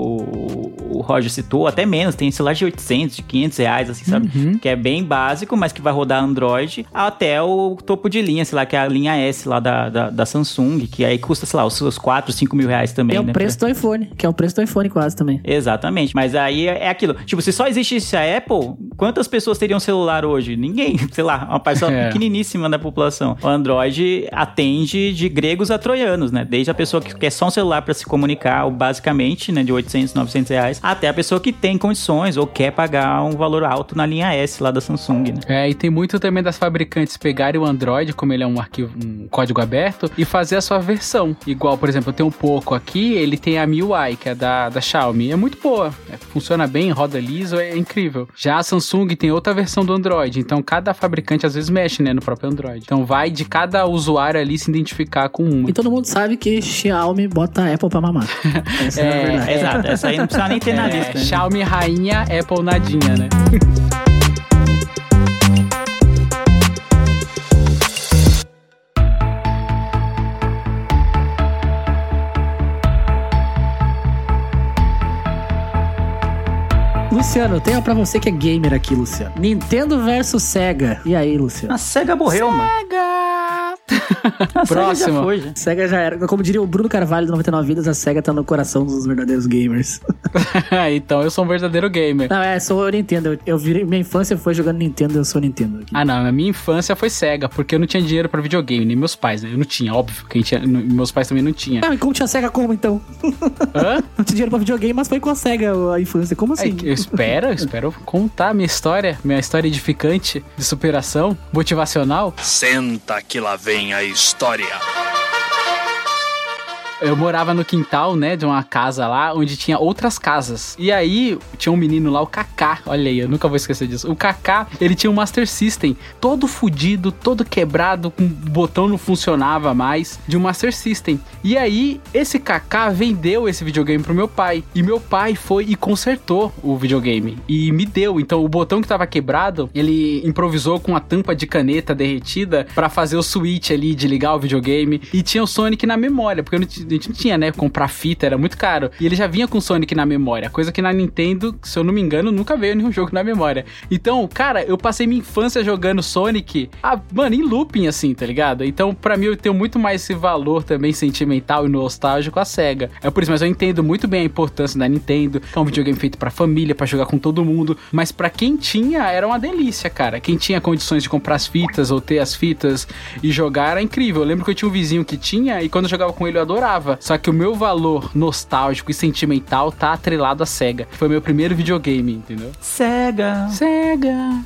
o 0.91 1.01
Roger 1.07 1.31
citou, 1.31 1.67
até 1.67 1.85
menos. 1.87 2.15
Tem 2.15 2.31
celular 2.31 2.55
de 2.55 2.65
800, 2.65 3.17
de 3.17 3.23
500 3.23 3.59
reais, 3.59 3.91
assim, 3.91 4.05
sabe? 4.05 4.59
Que 4.59 4.69
é 4.69 4.77
bem 4.77 5.05
básico, 5.05 5.57
mas 5.57 5.73
que 5.73 5.81
vai 5.81 5.93
rodar 5.97 6.23
Android 6.23 6.87
até 6.95 7.41
o 7.43 7.77
topo 7.85 8.09
de 8.09 8.23
linha, 8.23 8.45
sei 8.45 8.57
lá, 8.57 8.65
que 8.67 8.77
é 8.77 8.79
a 8.79 8.87
linha 8.87 9.17
S 9.17 9.49
lá 9.49 9.59
da, 9.61 9.89
da, 9.89 10.11
da 10.11 10.27
Samsung, 10.27 10.87
que 10.87 11.05
aí 11.05 11.19
custa, 11.19 11.47
sei 11.47 11.57
lá, 11.59 11.65
os 11.67 11.75
seus 11.75 11.99
4, 11.99 12.33
5 12.33 12.55
mil 12.57 12.69
reais 12.69 12.93
também, 12.93 13.17
É 13.17 13.21
o 13.21 13.25
né? 13.25 13.33
preço 13.33 13.59
do 13.61 13.69
iPhone, 13.69 14.11
que 14.17 14.25
é 14.25 14.29
o 14.29 14.33
preço 14.33 14.55
do 14.57 14.63
iPhone 14.63 14.89
quase 14.89 15.17
também. 15.17 15.41
Exatamente, 15.45 16.15
mas 16.15 16.35
aí 16.35 16.69
é 16.69 16.77
é 16.87 16.89
aquilo. 16.91 17.15
Tipo, 17.25 17.41
se 17.43 17.53
só 17.53 17.67
existisse 17.67 18.17
a 18.17 18.37
Apple, 18.37 18.75
quantas 18.97 19.27
pessoas 19.27 19.57
teriam 19.59 19.81
celular 19.81 20.25
hoje? 20.25 20.57
Ninguém, 20.57 20.97
sei 21.11 21.25
lá, 21.25 21.47
uma 21.49 21.59
parcela 21.61 21.87
É. 21.97 22.09
pequeniníssima 22.09 22.69
da 22.69 22.79
população. 22.79 23.37
O 23.43 23.47
Android 23.49 24.29
atende 24.31 25.13
de 25.13 25.29
gregos 25.29 25.71
a 25.71 25.79
troianos, 25.79 26.31
né? 26.31 26.45
Desde 26.45 26.71
a 26.71 26.75
pessoa 26.75 27.01
que 27.03 27.15
quer 27.15 27.31
só 27.31 27.47
um 27.47 27.51
celular 27.51 27.83
para 27.83 27.95
se 27.95 28.05
comunicar, 28.05 28.65
ou 28.65 28.71
basicamente, 28.71 29.51
né, 29.53 29.63
de 29.63 29.73
800, 29.73 30.15
900 30.15 30.51
reais, 30.51 30.81
até 30.83 31.09
a 31.09 31.15
pessoa 31.15 31.41
que 31.41 31.53
tem 31.53 31.79
condições 31.79 32.37
ou 32.37 32.47
quer 32.47 32.71
pagar 32.73 33.23
um 33.23 33.31
valor 33.33 33.65
alto 33.65 33.97
na 33.97 34.05
linha 34.05 34.33
S 34.35 34.63
lá 34.63 34.71
da 34.71 34.81
Samsung, 34.81 35.23
né? 35.33 35.41
É, 35.49 35.71
e 35.71 35.75
tem 35.77 35.91
muito 35.91 36.19
também 36.19 36.43
das 36.43 36.59
fabricantes 36.59 37.17
pegarem 37.17 37.61
o 37.61 37.65
Android, 37.65 38.13
como 38.13 38.33
ele 38.33 38.43
é 38.43 38.47
um 38.47 38.59
arquivo, 38.59 38.91
um 39.05 39.29
código 39.29 39.61
aberto, 39.61 40.11
e 40.17 40.25
fazer 40.25 40.57
a 40.57 40.61
sua 40.61 40.79
versão. 40.79 41.37
Igual, 41.47 41.77
por 41.79 41.89
exemplo, 41.89 42.11
eu 42.11 42.13
tenho 42.15 42.29
um 42.29 42.33
Poco 42.33 42.75
aqui, 42.75 43.15
ele 43.15 43.37
tem 43.37 43.59
a 43.59 43.67
MIUI, 43.67 44.17
que 44.17 44.29
é 44.29 44.35
da, 44.35 44.69
da 44.69 44.81
Xiaomi. 44.81 45.31
É 45.33 45.37
muito 45.37 45.59
boa, 45.63 45.93
é, 46.11 46.17
funciona 46.17 46.67
bem, 46.67 46.91
roda 46.91 47.19
liso, 47.21 47.57
é 47.59 47.77
incrível. 47.77 48.29
Já 48.37 48.59
a 48.59 48.63
Samsung 48.63 49.09
tem 49.17 49.31
outra 49.31 49.53
versão 49.55 49.85
do 49.85 49.93
Android, 49.93 50.41
então 50.41 50.63
cada 50.63 50.93
fabricante 50.95 51.47
às 51.47 51.55
vezes 51.55 51.71
mexe, 51.71 52.03
né, 52.03 52.13
no 52.13 52.21
próprio 52.21 52.51
Android. 52.51 52.83
Então 52.85 53.05
vai 53.05 53.31
de 53.31 53.45
cada 53.45 53.87
usuário 53.87 54.41
ali 54.41 54.59
se 54.59 54.71
identificar 54.71 55.29
com 55.29 55.45
uma. 55.45 55.69
E 55.71 55.73
todo 55.73 55.91
mundo 55.91 56.05
sabe 56.07 56.37
que 56.37 56.61
Xiaomi 56.63 57.29
bota 57.29 57.63
a 57.63 57.75
Apple 57.75 57.89
pra 57.89 58.01
mamar. 58.01 58.27
Essa 58.87 59.01
é, 59.01 59.05
a 59.05 59.07
É, 59.17 59.27
verdade. 59.27 59.53
Exato, 59.53 59.87
essa 59.89 60.09
aí 60.09 60.17
não 60.19 60.27
precisa 60.27 60.49
nem 60.49 60.59
ter 60.59 60.75
na 60.75 60.89
É, 60.89 60.99
lista. 60.99 61.19
né? 61.19 61.25
Xiaomi 61.25 61.63
rainha, 61.63 62.23
Apple 62.23 62.63
nadinha, 62.63 63.17
né? 63.17 63.29
Luciano, 77.27 77.61
tem 77.61 77.75
uma 77.75 77.83
pra 77.83 77.93
você 77.93 78.21
que 78.21 78.29
é 78.29 78.33
gamer 78.33 78.73
aqui, 78.73 78.95
Luciano. 78.95 79.35
Nintendo 79.37 80.01
versus 80.01 80.45
Sega. 80.45 81.01
E 81.05 81.15
aí, 81.15 81.37
Luciano? 81.37 81.75
A 81.75 81.77
SEGA 81.77 82.15
morreu, 82.15 82.49
mano. 82.53 82.63
A 82.63 83.77
SEGA 83.85 84.55
já 84.55 84.65
Próximo. 84.65 85.23
foi, 85.25 85.41
já. 85.41 85.51
Sega 85.57 85.89
já 85.89 85.99
era. 85.99 86.29
Como 86.29 86.41
diria 86.41 86.63
o 86.63 86.67
Bruno 86.67 86.89
Carvalho 86.89 87.27
do 87.27 87.33
99 87.33 87.67
Vidas, 87.67 87.89
a 87.89 87.95
Sega 87.95 88.23
tá 88.23 88.33
no 88.33 88.45
coração 88.45 88.87
dos 88.87 89.05
verdadeiros 89.07 89.45
gamers. 89.47 90.01
então 90.95 91.23
eu 91.23 91.31
sou 91.31 91.45
um 91.45 91.49
verdadeiro 91.49 91.89
gamer. 91.89 92.29
Não, 92.29 92.43
é, 92.43 92.59
sou 92.59 92.85
eu 92.85 92.93
Nintendo. 92.93 93.33
Eu, 93.33 93.39
eu 93.47 93.59
virei, 93.59 93.85
minha 93.85 94.01
infância 94.01 94.37
foi 94.37 94.55
jogando 94.55 94.79
Nintendo, 94.79 95.19
eu 95.19 95.25
sou 95.25 95.41
Nintendo. 95.41 95.79
Aqui. 95.79 95.91
Ah, 95.93 96.05
não, 96.05 96.23
na 96.23 96.33
minha 96.33 96.51
infância 96.51 96.95
foi 96.97 97.11
cega, 97.11 97.49
porque 97.49 97.75
eu 97.75 97.79
não 97.79 97.87
tinha 97.87 98.03
dinheiro 98.03 98.29
pra 98.29 98.41
videogame, 98.41 98.85
nem 98.85 98.97
meus 98.97 99.15
pais, 99.17 99.43
né? 99.43 99.51
Eu 99.53 99.59
não 99.59 99.65
tinha, 99.65 99.95
óbvio, 99.95 100.25
quem 100.29 100.43
tinha, 100.43 100.61
meus 100.67 101.11
pais 101.11 101.29
também 101.29 101.43
não 101.43 101.53
tinham. 101.53 101.83
Ah, 101.85 101.95
e 101.95 101.99
como 101.99 102.13
tinha 102.13 102.27
Sega 102.27 102.51
como 102.51 102.73
então? 102.73 103.01
Hã? 103.75 104.03
Não 104.17 104.25
tinha 104.25 104.37
dinheiro 104.37 104.51
pra 104.51 104.59
videogame, 104.59 104.93
mas 104.93 105.09
foi 105.09 105.21
com 105.21 105.31
a 105.31 105.35
Sega 105.35 105.73
a 105.93 106.01
infância. 106.01 106.35
Como 106.35 106.55
Ai, 106.59 106.69
assim? 106.69 106.77
eu 106.83 106.93
espero, 106.93 107.47
eu 107.49 107.53
espero 107.53 107.95
contar 108.05 108.55
minha 108.55 108.67
história, 108.67 109.19
minha 109.25 109.39
história 109.39 109.69
edificante, 109.69 110.45
de 110.57 110.65
superação, 110.65 111.37
motivacional. 111.53 112.35
Senta 112.43 113.21
que 113.23 113.39
lá 113.41 113.57
vem 113.57 113.93
a 113.93 114.03
história. 114.03 114.67
Eu 117.01 117.15
morava 117.15 117.53
no 117.53 117.63
quintal, 117.65 118.17
né, 118.17 118.37
de 118.37 118.47
uma 118.47 118.63
casa 118.63 119.07
lá, 119.07 119.35
onde 119.35 119.55
tinha 119.57 119.79
outras 119.79 120.19
casas. 120.19 120.75
E 120.79 120.91
aí, 120.91 121.39
tinha 121.59 121.71
um 121.71 121.77
menino 121.77 122.11
lá, 122.11 122.23
o 122.23 122.27
Kaká. 122.27 122.79
Olha 122.87 123.11
aí, 123.11 123.19
eu 123.19 123.29
nunca 123.29 123.47
vou 123.49 123.57
esquecer 123.57 123.87
disso. 123.87 124.11
O 124.11 124.17
Kaká, 124.17 124.67
ele 124.81 124.95
tinha 124.95 125.11
um 125.11 125.15
Master 125.15 125.47
System, 125.47 125.95
todo 126.19 126.49
fudido, 126.49 127.13
todo 127.13 127.45
quebrado, 127.45 128.11
com 128.11 128.25
o 128.25 128.29
botão 128.29 128.89
não 128.89 128.97
funcionava 128.97 129.75
mais, 129.75 130.19
de 130.27 130.39
um 130.39 130.41
Master 130.41 130.75
System. 130.75 131.21
E 131.45 131.55
aí, 131.59 132.01
esse 132.15 132.39
Kaká 132.39 132.89
vendeu 132.89 133.47
esse 133.47 133.63
videogame 133.63 134.03
pro 134.03 134.15
meu 134.15 134.27
pai. 134.27 134.65
E 134.75 134.83
meu 134.83 134.99
pai 134.99 135.35
foi 135.35 135.67
e 135.69 135.77
consertou 135.77 136.51
o 136.63 136.79
videogame. 136.79 137.37
E 137.47 137.71
me 137.73 137.85
deu. 137.85 138.19
Então, 138.19 138.43
o 138.43 138.49
botão 138.49 138.81
que 138.81 138.89
tava 138.89 139.07
quebrado, 139.07 139.69
ele 139.75 140.27
improvisou 140.27 140.81
com 140.81 140.97
a 140.97 141.01
tampa 141.01 141.37
de 141.37 141.47
caneta 141.47 141.95
derretida 141.95 142.67
pra 142.75 142.89
fazer 142.89 143.17
o 143.19 143.23
switch 143.23 143.71
ali 143.71 143.95
de 143.95 144.09
ligar 144.09 144.35
o 144.35 144.39
videogame. 144.41 145.03
E 145.13 145.23
tinha 145.23 145.45
o 145.45 145.47
Sonic 145.47 145.85
na 145.87 145.99
memória, 145.99 146.43
porque 146.43 146.57
eu 146.57 146.61
não 146.61 146.67
ti- 146.67 146.86
a 146.89 146.93
gente 146.95 147.09
não 147.09 147.17
tinha, 147.17 147.39
né? 147.39 147.53
Comprar 147.53 147.89
fita 147.89 148.27
era 148.27 148.39
muito 148.39 148.57
caro. 148.57 148.91
E 149.01 149.07
ele 149.07 149.17
já 149.17 149.27
vinha 149.27 149.49
com 149.49 149.61
Sonic 149.61 149.95
na 149.95 150.07
memória, 150.07 150.51
coisa 150.51 150.73
que 150.73 150.83
na 150.83 150.93
Nintendo, 150.93 151.55
se 151.63 151.79
eu 151.79 151.85
não 151.85 151.93
me 151.93 152.01
engano, 152.01 152.31
nunca 152.31 152.57
veio 152.57 152.75
nenhum 152.75 152.93
jogo 152.93 153.11
na 153.13 153.23
memória. 153.23 153.65
Então, 153.91 154.27
cara, 154.29 154.63
eu 154.63 154.77
passei 154.77 155.07
minha 155.07 155.21
infância 155.21 155.63
jogando 155.65 156.03
Sonic, 156.03 156.71
ah, 156.83 156.99
mano, 157.13 157.35
em 157.35 157.43
looping 157.43 157.87
assim, 157.87 158.15
tá 158.15 158.27
ligado? 158.27 158.65
Então, 158.65 158.95
pra 158.95 159.17
mim, 159.17 159.27
eu 159.27 159.37
tenho 159.37 159.55
muito 159.55 159.79
mais 159.79 160.03
esse 160.03 160.15
valor 160.15 160.63
também 160.63 160.93
sentimental 160.93 161.67
e 161.67 161.69
nostálgico 161.69 162.39
a 162.39 162.45
SEGA. 162.45 162.91
É 163.03 163.11
por 163.11 163.23
isso, 163.23 163.33
mas 163.33 163.43
eu 163.43 163.49
entendo 163.49 163.83
muito 163.83 164.07
bem 164.07 164.23
a 164.23 164.25
importância 164.25 164.79
da 164.79 164.89
Nintendo, 164.89 165.41
que 165.41 165.59
é 165.59 165.61
um 165.61 165.65
videogame 165.65 165.99
feito 165.99 166.19
pra 166.19 166.31
família, 166.31 166.75
pra 166.75 166.87
jogar 166.87 167.07
com 167.07 167.19
todo 167.19 167.45
mundo. 167.45 167.77
Mas 167.93 168.13
pra 168.13 168.31
quem 168.31 168.57
tinha, 168.57 169.05
era 169.11 169.27
uma 169.27 169.39
delícia, 169.39 169.89
cara. 169.89 170.21
Quem 170.21 170.37
tinha 170.37 170.61
condições 170.61 171.03
de 171.03 171.09
comprar 171.09 171.37
as 171.37 171.47
fitas 171.47 171.91
ou 171.91 172.01
ter 172.01 172.19
as 172.19 172.35
fitas 172.35 172.87
e 173.23 173.31
jogar 173.31 173.73
era 173.73 173.83
incrível. 173.83 174.23
Eu 174.23 174.29
lembro 174.29 174.45
que 174.45 174.51
eu 174.51 174.55
tinha 174.55 174.69
um 174.69 174.73
vizinho 174.73 175.05
que 175.05 175.17
tinha 175.17 175.63
e 175.63 175.69
quando 175.69 175.85
eu 175.85 175.91
jogava 175.91 176.13
com 176.13 176.27
ele 176.27 176.39
eu 176.39 176.43
adorava. 176.43 176.76
Só 177.01 177.17
que 177.19 177.31
o 177.31 177.33
meu 177.33 177.55
valor 177.55 178.11
nostálgico 178.15 178.91
e 178.91 178.95
sentimental 178.95 179.71
tá 179.73 179.93
atrelado 179.93 180.43
à 180.43 180.47
SEGA. 180.47 180.87
Foi 180.93 181.09
meu 181.09 181.21
primeiro 181.21 181.55
videogame, 181.55 182.15
entendeu? 182.15 182.53
SEGA. 182.61 183.49
SEGA! 183.51 184.43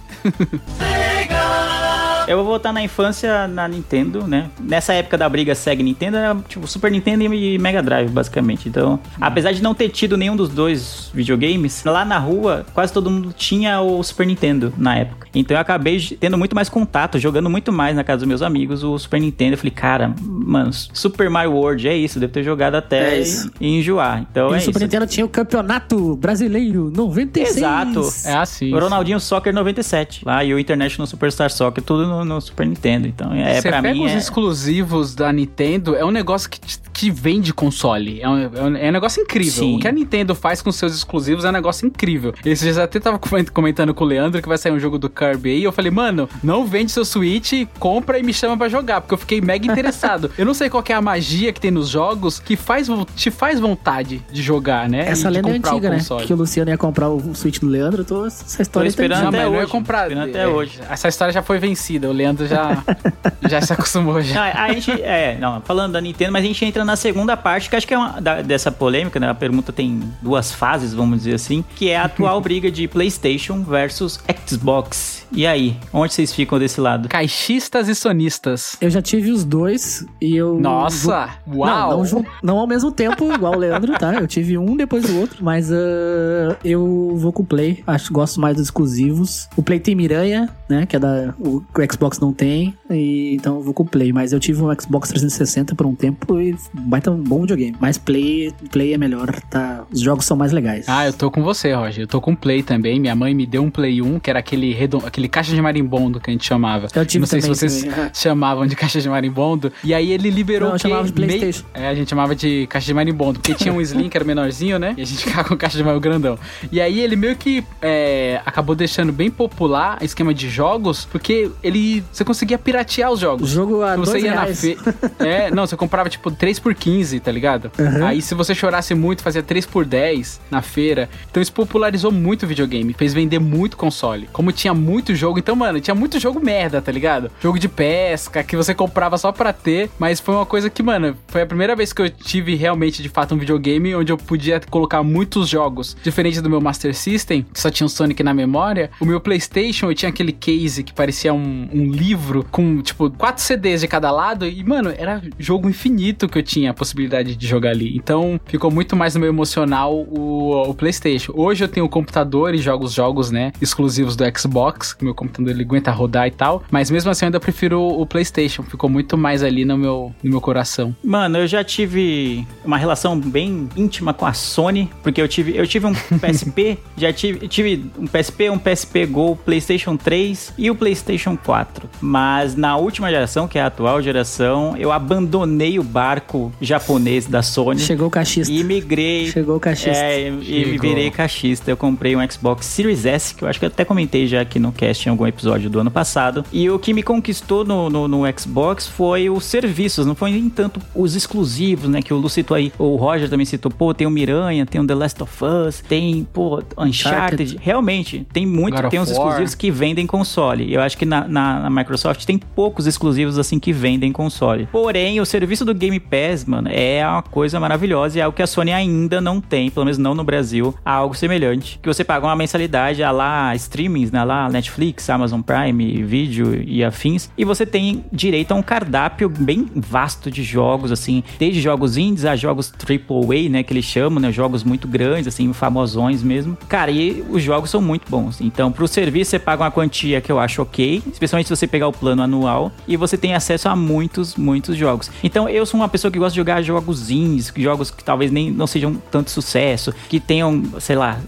Eu 2.30 2.36
vou 2.36 2.46
voltar 2.46 2.72
na 2.72 2.80
infância 2.80 3.48
na 3.48 3.66
Nintendo, 3.66 4.24
né? 4.24 4.50
Nessa 4.60 4.92
época 4.92 5.18
da 5.18 5.28
briga 5.28 5.52
Sega 5.52 5.80
e 5.80 5.84
Nintendo, 5.84 6.16
era 6.16 6.36
tipo 6.48 6.64
Super 6.64 6.88
Nintendo 6.88 7.24
e 7.24 7.58
Mega 7.58 7.82
Drive, 7.82 8.08
basicamente. 8.08 8.68
Então, 8.68 9.00
apesar 9.20 9.50
de 9.50 9.60
não 9.60 9.74
ter 9.74 9.88
tido 9.88 10.16
nenhum 10.16 10.36
dos 10.36 10.48
dois 10.48 11.10
videogames, 11.12 11.82
lá 11.84 12.04
na 12.04 12.18
rua, 12.18 12.64
quase 12.72 12.92
todo 12.92 13.10
mundo 13.10 13.34
tinha 13.36 13.80
o 13.80 14.00
Super 14.04 14.28
Nintendo 14.28 14.72
na 14.78 14.96
época. 14.96 15.26
Então 15.34 15.56
eu 15.56 15.60
acabei 15.60 16.00
tendo 16.20 16.38
muito 16.38 16.54
mais 16.54 16.68
contato, 16.68 17.18
jogando 17.18 17.50
muito 17.50 17.72
mais 17.72 17.96
na 17.96 18.04
casa 18.04 18.18
dos 18.18 18.28
meus 18.28 18.42
amigos 18.42 18.84
o 18.84 18.96
Super 18.96 19.20
Nintendo. 19.20 19.54
Eu 19.54 19.58
falei, 19.58 19.72
cara, 19.72 20.14
mano, 20.50 20.70
Super 20.72 21.30
Mario 21.30 21.52
World 21.52 21.86
é 21.88 21.96
isso, 21.96 22.18
devo 22.18 22.32
ter 22.32 22.42
jogado 22.42 22.74
até 22.74 23.14
É 23.16 23.20
isso. 23.20 23.50
e, 23.60 23.66
e 23.68 23.78
enjoar. 23.78 24.26
Então 24.30 24.50
e 24.50 24.54
é 24.54 24.56
o 24.58 24.60
Super 24.60 24.70
isso. 24.76 24.84
Nintendo 24.84 25.06
tinha 25.06 25.24
o 25.24 25.28
Campeonato 25.28 26.16
Brasileiro 26.16 26.90
96. 26.94 27.56
Exato. 27.56 28.02
É 28.24 28.34
assim. 28.34 28.72
O 28.74 28.78
Ronaldinho 28.78 29.20
Soccer 29.20 29.54
97, 29.54 30.24
lá, 30.24 30.42
e 30.44 30.52
o 30.52 30.58
International 30.58 31.06
Superstar 31.06 31.50
Soccer, 31.50 31.82
tudo 31.82 32.06
no, 32.06 32.24
no 32.24 32.40
Super 32.40 32.66
Nintendo. 32.66 33.06
Então, 33.06 33.32
é, 33.32 33.60
pega 33.62 33.82
mim, 33.92 34.04
os 34.04 34.12
é... 34.12 34.16
exclusivos 34.18 35.14
da 35.14 35.32
Nintendo, 35.32 35.94
é 35.94 36.04
um 36.04 36.10
negócio 36.10 36.48
que, 36.50 36.60
que 36.92 37.10
vende 37.10 37.52
console. 37.52 38.20
É 38.20 38.28
um, 38.28 38.38
é 38.38 38.62
um- 38.62 38.76
é 38.76 38.88
um 38.88 38.92
negócio 38.92 39.22
incrível. 39.22 39.52
Sim. 39.52 39.76
O 39.76 39.78
que 39.80 39.88
a 39.88 39.92
Nintendo 39.92 40.34
faz 40.34 40.60
com 40.62 40.72
seus 40.72 40.94
exclusivos 40.94 41.44
é 41.44 41.48
um 41.48 41.52
negócio 41.52 41.86
incrível. 41.86 42.34
Esses 42.44 42.64
dias 42.64 42.78
até 42.78 42.98
tava 42.98 43.18
coment- 43.18 43.50
comentando 43.50 43.94
com 43.94 44.04
o 44.04 44.06
Leandro 44.06 44.40
que 44.42 44.48
vai 44.48 44.58
sair 44.58 44.72
um 44.72 44.80
jogo 44.80 44.98
do 44.98 45.08
Kirby 45.08 45.50
aí. 45.50 45.62
Eu 45.64 45.72
falei, 45.72 45.90
mano, 45.90 46.28
não 46.42 46.64
vende 46.66 46.90
seu 46.90 47.04
Switch, 47.04 47.52
compra 47.78 48.18
e 48.18 48.22
me 48.22 48.32
chama 48.32 48.56
pra 48.56 48.68
jogar, 48.68 49.00
porque 49.00 49.14
eu 49.14 49.18
fiquei 49.18 49.40
mega 49.40 49.70
interessado. 49.70 50.30
eu 50.40 50.46
não 50.46 50.54
sei 50.54 50.70
qual 50.70 50.82
que 50.82 50.90
é 50.90 50.96
a 50.96 51.02
magia 51.02 51.52
que 51.52 51.60
tem 51.60 51.70
nos 51.70 51.90
jogos 51.90 52.40
que 52.40 52.56
faz, 52.56 52.88
te 53.14 53.30
faz 53.30 53.60
vontade 53.60 54.22
de 54.32 54.40
jogar, 54.40 54.88
né? 54.88 55.06
Essa 55.06 55.28
E 55.28 55.32
lenda 55.32 55.50
é 55.50 55.52
antiga, 55.52 55.90
né? 55.90 55.98
Que 56.26 56.32
o 56.32 56.36
Luciano 56.36 56.70
ia 56.70 56.78
comprar 56.78 57.10
o 57.10 57.34
Switch 57.34 57.58
do 57.58 57.66
Leandro. 57.66 58.00
Eu 58.00 58.04
tô, 58.06 58.24
essa 58.24 58.56
Tô 58.56 58.62
história 58.62 58.86
tá 58.86 58.90
esperando 58.90 59.20
Não, 59.20 59.28
até 59.28 59.36
mas 59.36 59.46
não 59.46 59.54
ia 59.54 59.60
hoje. 59.64 59.70
comprar. 59.70 60.08
Esperando 60.08 60.30
até 60.30 60.42
é, 60.44 60.48
hoje. 60.48 60.80
Essa 60.88 61.08
história 61.08 61.30
já 61.34 61.42
foi 61.42 61.58
vencida. 61.58 62.08
O 62.08 62.12
Leandro 62.12 62.46
já, 62.46 62.82
já 63.48 63.60
se 63.60 63.70
acostumou 63.74 64.22
já. 64.22 64.34
Não, 64.54 64.62
a 64.62 64.72
gente, 64.72 64.90
é, 64.92 65.36
não, 65.38 65.60
falando 65.60 65.92
da 65.92 66.00
Nintendo, 66.00 66.32
mas 66.32 66.42
a 66.42 66.46
gente 66.46 66.64
entra 66.64 66.86
na 66.86 66.96
segunda 66.96 67.36
parte, 67.36 67.68
que 67.68 67.76
acho 67.76 67.86
que 67.86 67.92
é 67.92 67.98
uma, 67.98 68.18
da- 68.18 68.40
dessa 68.40 68.72
polêmica, 68.72 69.20
né? 69.20 69.28
A 69.28 69.34
pergunta 69.34 69.72
tem 69.74 70.00
duas 70.22 70.52
fases, 70.52 70.94
vamos 70.94 71.18
dizer 71.18 71.34
assim, 71.34 71.62
que 71.76 71.90
é 71.90 71.98
a 71.98 72.04
atual 72.04 72.40
briga 72.40 72.70
de 72.70 72.88
PlayStation 72.88 73.62
versus 73.62 74.18
Xbox. 74.48 75.26
E 75.32 75.46
aí, 75.46 75.76
onde 75.92 76.12
vocês 76.12 76.32
ficam 76.34 76.58
desse 76.58 76.80
lado? 76.80 77.08
Caixistas 77.08 77.88
e 77.88 77.94
sonistas. 77.94 78.76
Eu 78.80 78.90
já 78.90 79.00
tive 79.02 79.30
os 79.30 79.44
dois 79.44 80.04
e 80.20 80.36
eu. 80.36 80.58
Nossa, 80.58 81.30
vou- 81.46 81.60
uau. 81.60 82.04
Não, 82.04 82.04
não, 82.04 82.26
não 82.42 82.58
ao 82.58 82.66
mesmo 82.66 82.90
tempo, 82.92 83.32
igual 83.32 83.54
o 83.54 83.58
Leandro, 83.58 83.92
tá? 83.98 84.14
Eu 84.14 84.26
tive 84.26 84.56
um 84.58 84.76
depois 84.76 85.04
do 85.04 85.18
outro, 85.20 85.44
mas 85.44 85.70
ah, 85.72 86.56
eu 86.64 87.14
vou 87.16 87.32
com 87.32 87.42
o 87.42 87.46
Play. 87.46 87.82
Acho 87.86 88.12
gosto 88.12 88.40
mais 88.40 88.56
dos 88.56 88.64
exclusivos. 88.66 89.48
O 89.56 89.62
Play 89.62 89.80
tem 89.80 89.94
Miranha, 89.94 90.48
né? 90.68 90.86
Que 90.86 90.96
é 90.96 90.98
da. 90.98 91.34
O, 91.38 91.56
o 91.58 91.92
Xbox 91.92 92.18
não 92.18 92.32
tem. 92.32 92.74
E, 92.90 93.34
então 93.34 93.56
eu 93.56 93.62
vou 93.62 93.74
com 93.74 93.82
o 93.82 93.86
Play. 93.86 94.12
Mas 94.12 94.32
eu 94.32 94.40
tive 94.40 94.62
um 94.62 94.68
Xbox 94.78 95.08
360 95.10 95.74
por 95.74 95.86
um 95.86 95.94
tempo 95.94 96.38
e 96.40 96.56
baita 96.72 97.10
um 97.10 97.22
bom 97.22 97.40
videogame. 97.42 97.76
Mas 97.80 97.98
Play, 97.98 98.52
Play 98.70 98.94
é 98.94 98.98
melhor, 98.98 99.30
tá? 99.48 99.84
Os 99.92 100.00
jogos 100.00 100.24
são 100.24 100.36
mais 100.36 100.52
legais. 100.52 100.86
Ah, 100.88 101.06
eu 101.06 101.12
tô 101.12 101.30
com 101.30 101.42
você, 101.42 101.72
Roger. 101.72 102.02
Eu 102.04 102.08
tô 102.08 102.20
com 102.20 102.34
Play 102.34 102.62
também. 102.62 102.98
Minha 103.00 103.14
mãe 103.14 103.34
me 103.34 103.46
deu 103.46 103.62
um 103.62 103.70
Play 103.70 104.00
1, 104.02 104.18
que 104.20 104.30
era 104.30 104.38
aquele, 104.38 104.72
redon... 104.72 105.02
aquele 105.04 105.28
caixa 105.28 105.54
de 105.54 105.60
marimbondo 105.62 106.20
que 106.20 106.30
a 106.30 106.32
gente 106.32 106.46
chamava. 106.46 106.88
Eu 106.94 107.06
tive 107.06 107.20
Não 107.20 107.26
sei 107.26 107.40
também 107.40 107.54
se 107.54 107.68
vocês 107.68 107.84
também. 107.84 108.10
chamavam 108.14 108.66
de 108.66 108.76
caixa 108.76 109.00
de 109.00 109.08
marimbondo. 109.08 109.72
E 109.84 109.94
aí 109.94 110.09
ele 110.12 110.30
liberou 110.30 110.68
Não, 110.70 110.76
o 110.76 110.78
chamava 110.78 111.04
de 111.04 111.12
Meio- 111.14 111.26
PlayStation. 111.38 111.64
É, 111.74 111.88
a 111.88 111.94
gente 111.94 112.08
chamava 112.10 112.34
de 112.34 112.66
caixa 112.68 112.86
de 112.86 112.94
marimbondo, 112.94 113.38
porque 113.40 113.54
tinha 113.54 113.72
um 113.72 113.80
Slim 113.80 114.08
que 114.08 114.16
era 114.16 114.24
menorzinho, 114.24 114.78
né? 114.78 114.94
E 114.96 115.02
a 115.02 115.06
gente 115.06 115.24
ficava 115.24 115.48
com 115.48 115.56
caixa 115.56 115.76
de 115.76 115.82
marimbondo 115.84 116.00
grandão. 116.08 116.38
E 116.72 116.80
aí 116.80 117.00
ele 117.00 117.16
meio 117.16 117.36
que 117.36 117.64
é, 117.82 118.40
acabou 118.44 118.74
deixando 118.74 119.12
bem 119.12 119.30
popular 119.30 119.98
o 120.00 120.04
esquema 120.04 120.32
de 120.34 120.48
jogos, 120.48 121.04
porque 121.10 121.50
ele 121.62 122.02
você 122.12 122.24
conseguia 122.24 122.58
piratear 122.58 123.10
os 123.10 123.18
O 123.18 123.22
jogos. 123.22 123.50
jogo 123.50 123.82
a 123.82 123.96
Você 123.96 124.12
dois 124.12 124.24
ia 124.24 124.34
na 124.34 124.42
reais. 124.42 124.60
fe... 124.60 124.76
É, 125.18 125.50
não, 125.50 125.66
você 125.66 125.76
comprava 125.76 126.08
tipo 126.08 126.30
3 126.30 126.58
por 126.58 126.74
15, 126.74 127.20
tá 127.20 127.30
ligado? 127.30 127.70
Uhum. 127.78 128.06
Aí 128.06 128.22
se 128.22 128.34
você 128.34 128.54
chorasse 128.54 128.94
muito, 128.94 129.22
fazia 129.22 129.42
3 129.42 129.66
por 129.66 129.84
10 129.84 130.40
na 130.50 130.62
feira. 130.62 131.08
Então 131.30 131.42
isso 131.42 131.52
popularizou 131.52 132.10
muito 132.10 132.44
o 132.44 132.46
videogame, 132.46 132.92
fez 132.94 133.12
vender 133.14 133.38
muito 133.38 133.76
console. 133.76 134.28
Como 134.32 134.52
tinha 134.52 134.72
muito 134.74 135.14
jogo, 135.14 135.38
então, 135.38 135.54
mano, 135.56 135.80
tinha 135.80 135.94
muito 135.94 136.18
jogo 136.18 136.40
merda, 136.40 136.80
tá 136.80 136.90
ligado? 136.92 137.30
Jogo 137.42 137.58
de 137.58 137.68
pesca 137.68 138.42
que 138.42 138.56
você 138.56 138.74
comprava 138.74 139.16
só 139.18 139.32
pra 139.32 139.52
ter, 139.52 139.90
mas 140.00 140.18
foi 140.18 140.34
uma 140.34 140.46
coisa 140.46 140.70
que, 140.70 140.82
mano, 140.82 141.14
foi 141.28 141.42
a 141.42 141.46
primeira 141.46 141.76
vez 141.76 141.92
que 141.92 142.00
eu 142.00 142.08
tive 142.08 142.54
realmente 142.54 143.02
de 143.02 143.08
fato 143.10 143.34
um 143.34 143.38
videogame 143.38 143.94
onde 143.94 144.10
eu 144.10 144.16
podia 144.16 144.58
colocar 144.58 145.02
muitos 145.02 145.46
jogos. 145.46 145.94
Diferente 146.02 146.40
do 146.40 146.48
meu 146.48 146.58
Master 146.60 146.94
System, 146.94 147.42
que 147.52 147.60
só 147.60 147.70
tinha 147.70 147.86
o 147.86 147.90
Sonic 147.90 148.22
na 148.22 148.32
memória, 148.32 148.90
o 148.98 149.04
meu 149.04 149.20
PlayStation 149.20 149.90
eu 149.90 149.94
tinha 149.94 150.08
aquele 150.08 150.32
case 150.32 150.82
que 150.82 150.92
parecia 150.92 151.34
um, 151.34 151.68
um 151.70 151.90
livro 151.90 152.46
com, 152.50 152.80
tipo, 152.80 153.10
quatro 153.10 153.42
CDs 153.42 153.82
de 153.82 153.88
cada 153.88 154.10
lado 154.10 154.46
e, 154.46 154.64
mano, 154.64 154.90
era 154.96 155.20
jogo 155.38 155.68
infinito 155.68 156.28
que 156.28 156.38
eu 156.38 156.42
tinha 156.42 156.70
a 156.70 156.74
possibilidade 156.74 157.36
de 157.36 157.46
jogar 157.46 157.70
ali. 157.70 157.94
Então, 157.94 158.40
ficou 158.46 158.70
muito 158.70 158.96
mais 158.96 159.14
no 159.14 159.20
meu 159.20 159.28
emocional 159.28 159.94
o, 159.94 160.70
o 160.70 160.74
PlayStation. 160.74 161.32
Hoje 161.36 161.64
eu 161.64 161.68
tenho 161.68 161.84
o 161.84 161.88
computador 161.90 162.54
e 162.54 162.58
jogo 162.58 162.86
os 162.86 162.92
jogos, 162.94 163.30
né, 163.30 163.52
exclusivos 163.60 164.16
do 164.16 164.24
Xbox, 164.38 164.94
que 164.94 165.04
meu 165.04 165.14
computador 165.14 165.52
ele 165.52 165.62
aguenta 165.62 165.90
rodar 165.90 166.26
e 166.26 166.30
tal, 166.30 166.62
mas 166.70 166.90
mesmo 166.90 167.10
assim 167.10 167.26
eu 167.26 167.28
ainda 167.28 167.40
prefiro 167.40 167.82
o 167.82 168.06
PlayStation, 168.06 168.62
ficou 168.62 168.88
muito 168.88 169.18
mais 169.18 169.42
ali 169.42 169.64
no 169.64 169.76
meu, 169.76 169.89
no 170.22 170.30
meu 170.30 170.40
coração. 170.40 170.94
Mano, 171.02 171.38
eu 171.38 171.46
já 171.46 171.62
tive 171.64 172.46
uma 172.64 172.76
relação 172.78 173.18
bem 173.18 173.68
íntima 173.76 174.12
com 174.14 174.26
a 174.26 174.32
Sony, 174.32 174.90
porque 175.02 175.20
eu 175.20 175.28
tive, 175.28 175.56
eu 175.56 175.66
tive 175.66 175.86
um 175.86 175.94
PSP, 176.20 176.78
já 176.96 177.12
tive, 177.12 177.48
tive 177.48 177.84
um 177.98 178.06
PSP, 178.06 178.50
um 178.50 178.58
PSP 178.58 179.06
Go, 179.06 179.36
PlayStation 179.36 179.96
3 179.96 180.54
e 180.56 180.70
o 180.70 180.74
PlayStation 180.74 181.36
4. 181.36 181.88
Mas 182.00 182.54
na 182.54 182.76
última 182.76 183.10
geração, 183.10 183.46
que 183.48 183.58
é 183.58 183.62
a 183.62 183.66
atual 183.66 184.02
geração, 184.02 184.76
eu 184.76 184.92
abandonei 184.92 185.78
o 185.78 185.82
barco 185.82 186.52
japonês 186.60 187.26
da 187.26 187.42
Sony 187.42 187.80
Chegou 187.80 188.08
o 188.08 188.10
cachista. 188.10 188.52
e 188.52 188.62
migrei 188.64 189.26
Chegou 189.30 189.56
o 189.56 189.60
cachista. 189.60 189.90
é, 189.96 190.28
e 190.28 190.78
virei 190.78 191.10
caixista. 191.10 191.70
Eu 191.70 191.76
comprei 191.76 192.16
um 192.16 192.30
Xbox 192.30 192.66
Series 192.66 193.04
S, 193.04 193.34
que 193.34 193.44
eu 193.44 193.48
acho 193.48 193.58
que 193.58 193.64
eu 193.64 193.68
até 193.68 193.84
comentei 193.84 194.26
já 194.26 194.40
aqui 194.40 194.58
no 194.58 194.72
cast 194.72 195.06
em 195.06 195.10
algum 195.10 195.26
episódio 195.26 195.70
do 195.70 195.80
ano 195.80 195.90
passado. 195.90 196.44
E 196.52 196.68
o 196.70 196.78
que 196.78 196.92
me 196.92 197.02
conquistou 197.02 197.64
no, 197.64 197.88
no, 197.90 198.08
no 198.08 198.22
Xbox 198.38 198.86
foi 198.86 199.30
os 199.30 199.44
serviços, 199.80 200.06
não 200.06 200.14
foi 200.14 200.32
nem 200.32 200.48
tanto 200.50 200.80
os 200.94 201.16
exclusivos, 201.16 201.88
né? 201.88 202.02
Que 202.02 202.12
o 202.12 202.18
Lu 202.18 202.28
citou 202.28 202.54
aí, 202.54 202.72
o 202.78 202.96
Roger 202.96 203.28
também 203.30 203.46
citou, 203.46 203.70
pô, 203.70 203.94
tem 203.94 204.06
o 204.06 204.10
Miranha, 204.10 204.66
tem 204.66 204.80
o 204.80 204.86
The 204.86 204.94
Last 204.94 205.22
of 205.22 205.44
Us, 205.44 205.80
tem, 205.80 206.26
pô, 206.32 206.62
Uncharted. 206.76 207.42
Uncharted. 207.44 207.58
Realmente, 207.60 208.26
tem 208.32 208.44
muito, 208.44 208.80
God 208.80 208.90
tem 208.90 209.00
uns 209.00 209.10
exclusivos 209.10 209.54
que 209.54 209.70
vendem 209.70 210.06
console. 210.06 210.72
Eu 210.72 210.82
acho 210.82 210.98
que 210.98 211.06
na, 211.06 211.26
na, 211.26 211.60
na 211.60 211.70
Microsoft 211.70 212.24
tem 212.24 212.38
poucos 212.38 212.86
exclusivos 212.86 213.38
assim 213.38 213.58
que 213.58 213.72
vendem 213.72 214.12
console. 214.12 214.68
Porém, 214.70 215.20
o 215.20 215.26
serviço 215.26 215.64
do 215.64 215.74
Game 215.74 215.98
Pass, 215.98 216.44
mano, 216.44 216.68
é 216.70 217.06
uma 217.06 217.22
coisa 217.22 217.58
maravilhosa 217.58 218.18
e 218.18 218.20
é 218.20 218.24
algo 218.24 218.36
que 218.36 218.42
a 218.42 218.46
Sony 218.46 218.72
ainda 218.72 219.20
não 219.20 219.40
tem, 219.40 219.70
pelo 219.70 219.86
menos 219.86 219.98
não 219.98 220.14
no 220.14 220.24
Brasil, 220.24 220.74
algo 220.84 221.14
semelhante. 221.14 221.78
Que 221.82 221.88
você 221.88 222.04
paga 222.04 222.26
uma 222.26 222.36
mensalidade 222.36 223.02
a 223.02 223.10
lá 223.10 223.54
streamings, 223.54 224.10
né, 224.10 224.22
lá 224.24 224.48
Netflix, 224.48 225.08
Amazon 225.08 225.40
Prime, 225.40 226.02
vídeo 226.02 226.62
e 226.66 226.84
afins, 226.84 227.30
e 227.36 227.44
você 227.44 227.64
tem 227.64 228.04
direito 228.12 228.52
a 228.52 228.54
um 228.54 228.62
cardápio 228.62 229.28
bem 229.28 229.69
vasto 229.74 230.30
de 230.30 230.42
jogos, 230.42 230.92
assim, 230.92 231.22
desde 231.38 231.60
jogos 231.60 231.96
indies 231.96 232.24
a 232.24 232.36
jogos 232.36 232.72
AAA, 232.72 233.48
né, 233.50 233.62
que 233.62 233.72
eles 233.72 233.84
chamam, 233.84 234.20
né, 234.20 234.32
jogos 234.32 234.64
muito 234.64 234.88
grandes, 234.88 235.28
assim, 235.28 235.52
famosões 235.52 236.22
mesmo. 236.22 236.56
Cara, 236.68 236.90
e 236.90 237.24
os 237.28 237.42
jogos 237.42 237.70
são 237.70 237.80
muito 237.80 238.10
bons. 238.10 238.40
Então, 238.40 238.72
pro 238.72 238.88
serviço 238.88 239.30
você 239.30 239.38
paga 239.38 239.64
uma 239.64 239.70
quantia 239.70 240.20
que 240.20 240.30
eu 240.30 240.38
acho 240.38 240.62
ok, 240.62 241.02
especialmente 241.12 241.46
se 241.46 241.56
você 241.56 241.66
pegar 241.66 241.88
o 241.88 241.92
plano 241.92 242.22
anual, 242.22 242.72
e 242.86 242.96
você 242.96 243.16
tem 243.16 243.34
acesso 243.34 243.68
a 243.68 243.76
muitos, 243.76 244.36
muitos 244.36 244.76
jogos. 244.76 245.10
Então, 245.22 245.48
eu 245.48 245.64
sou 245.66 245.78
uma 245.78 245.88
pessoa 245.88 246.10
que 246.10 246.18
gosta 246.18 246.32
de 246.32 246.36
jogar 246.36 246.62
jogos 246.62 247.10
indies, 247.10 247.52
jogos 247.56 247.90
que 247.90 248.02
talvez 248.02 248.30
nem 248.30 248.50
não 248.50 248.66
sejam 248.66 248.94
tanto 249.10 249.30
sucesso, 249.30 249.92
que 250.08 250.18
tenham, 250.18 250.62
sei 250.78 250.96
lá, 250.96 251.20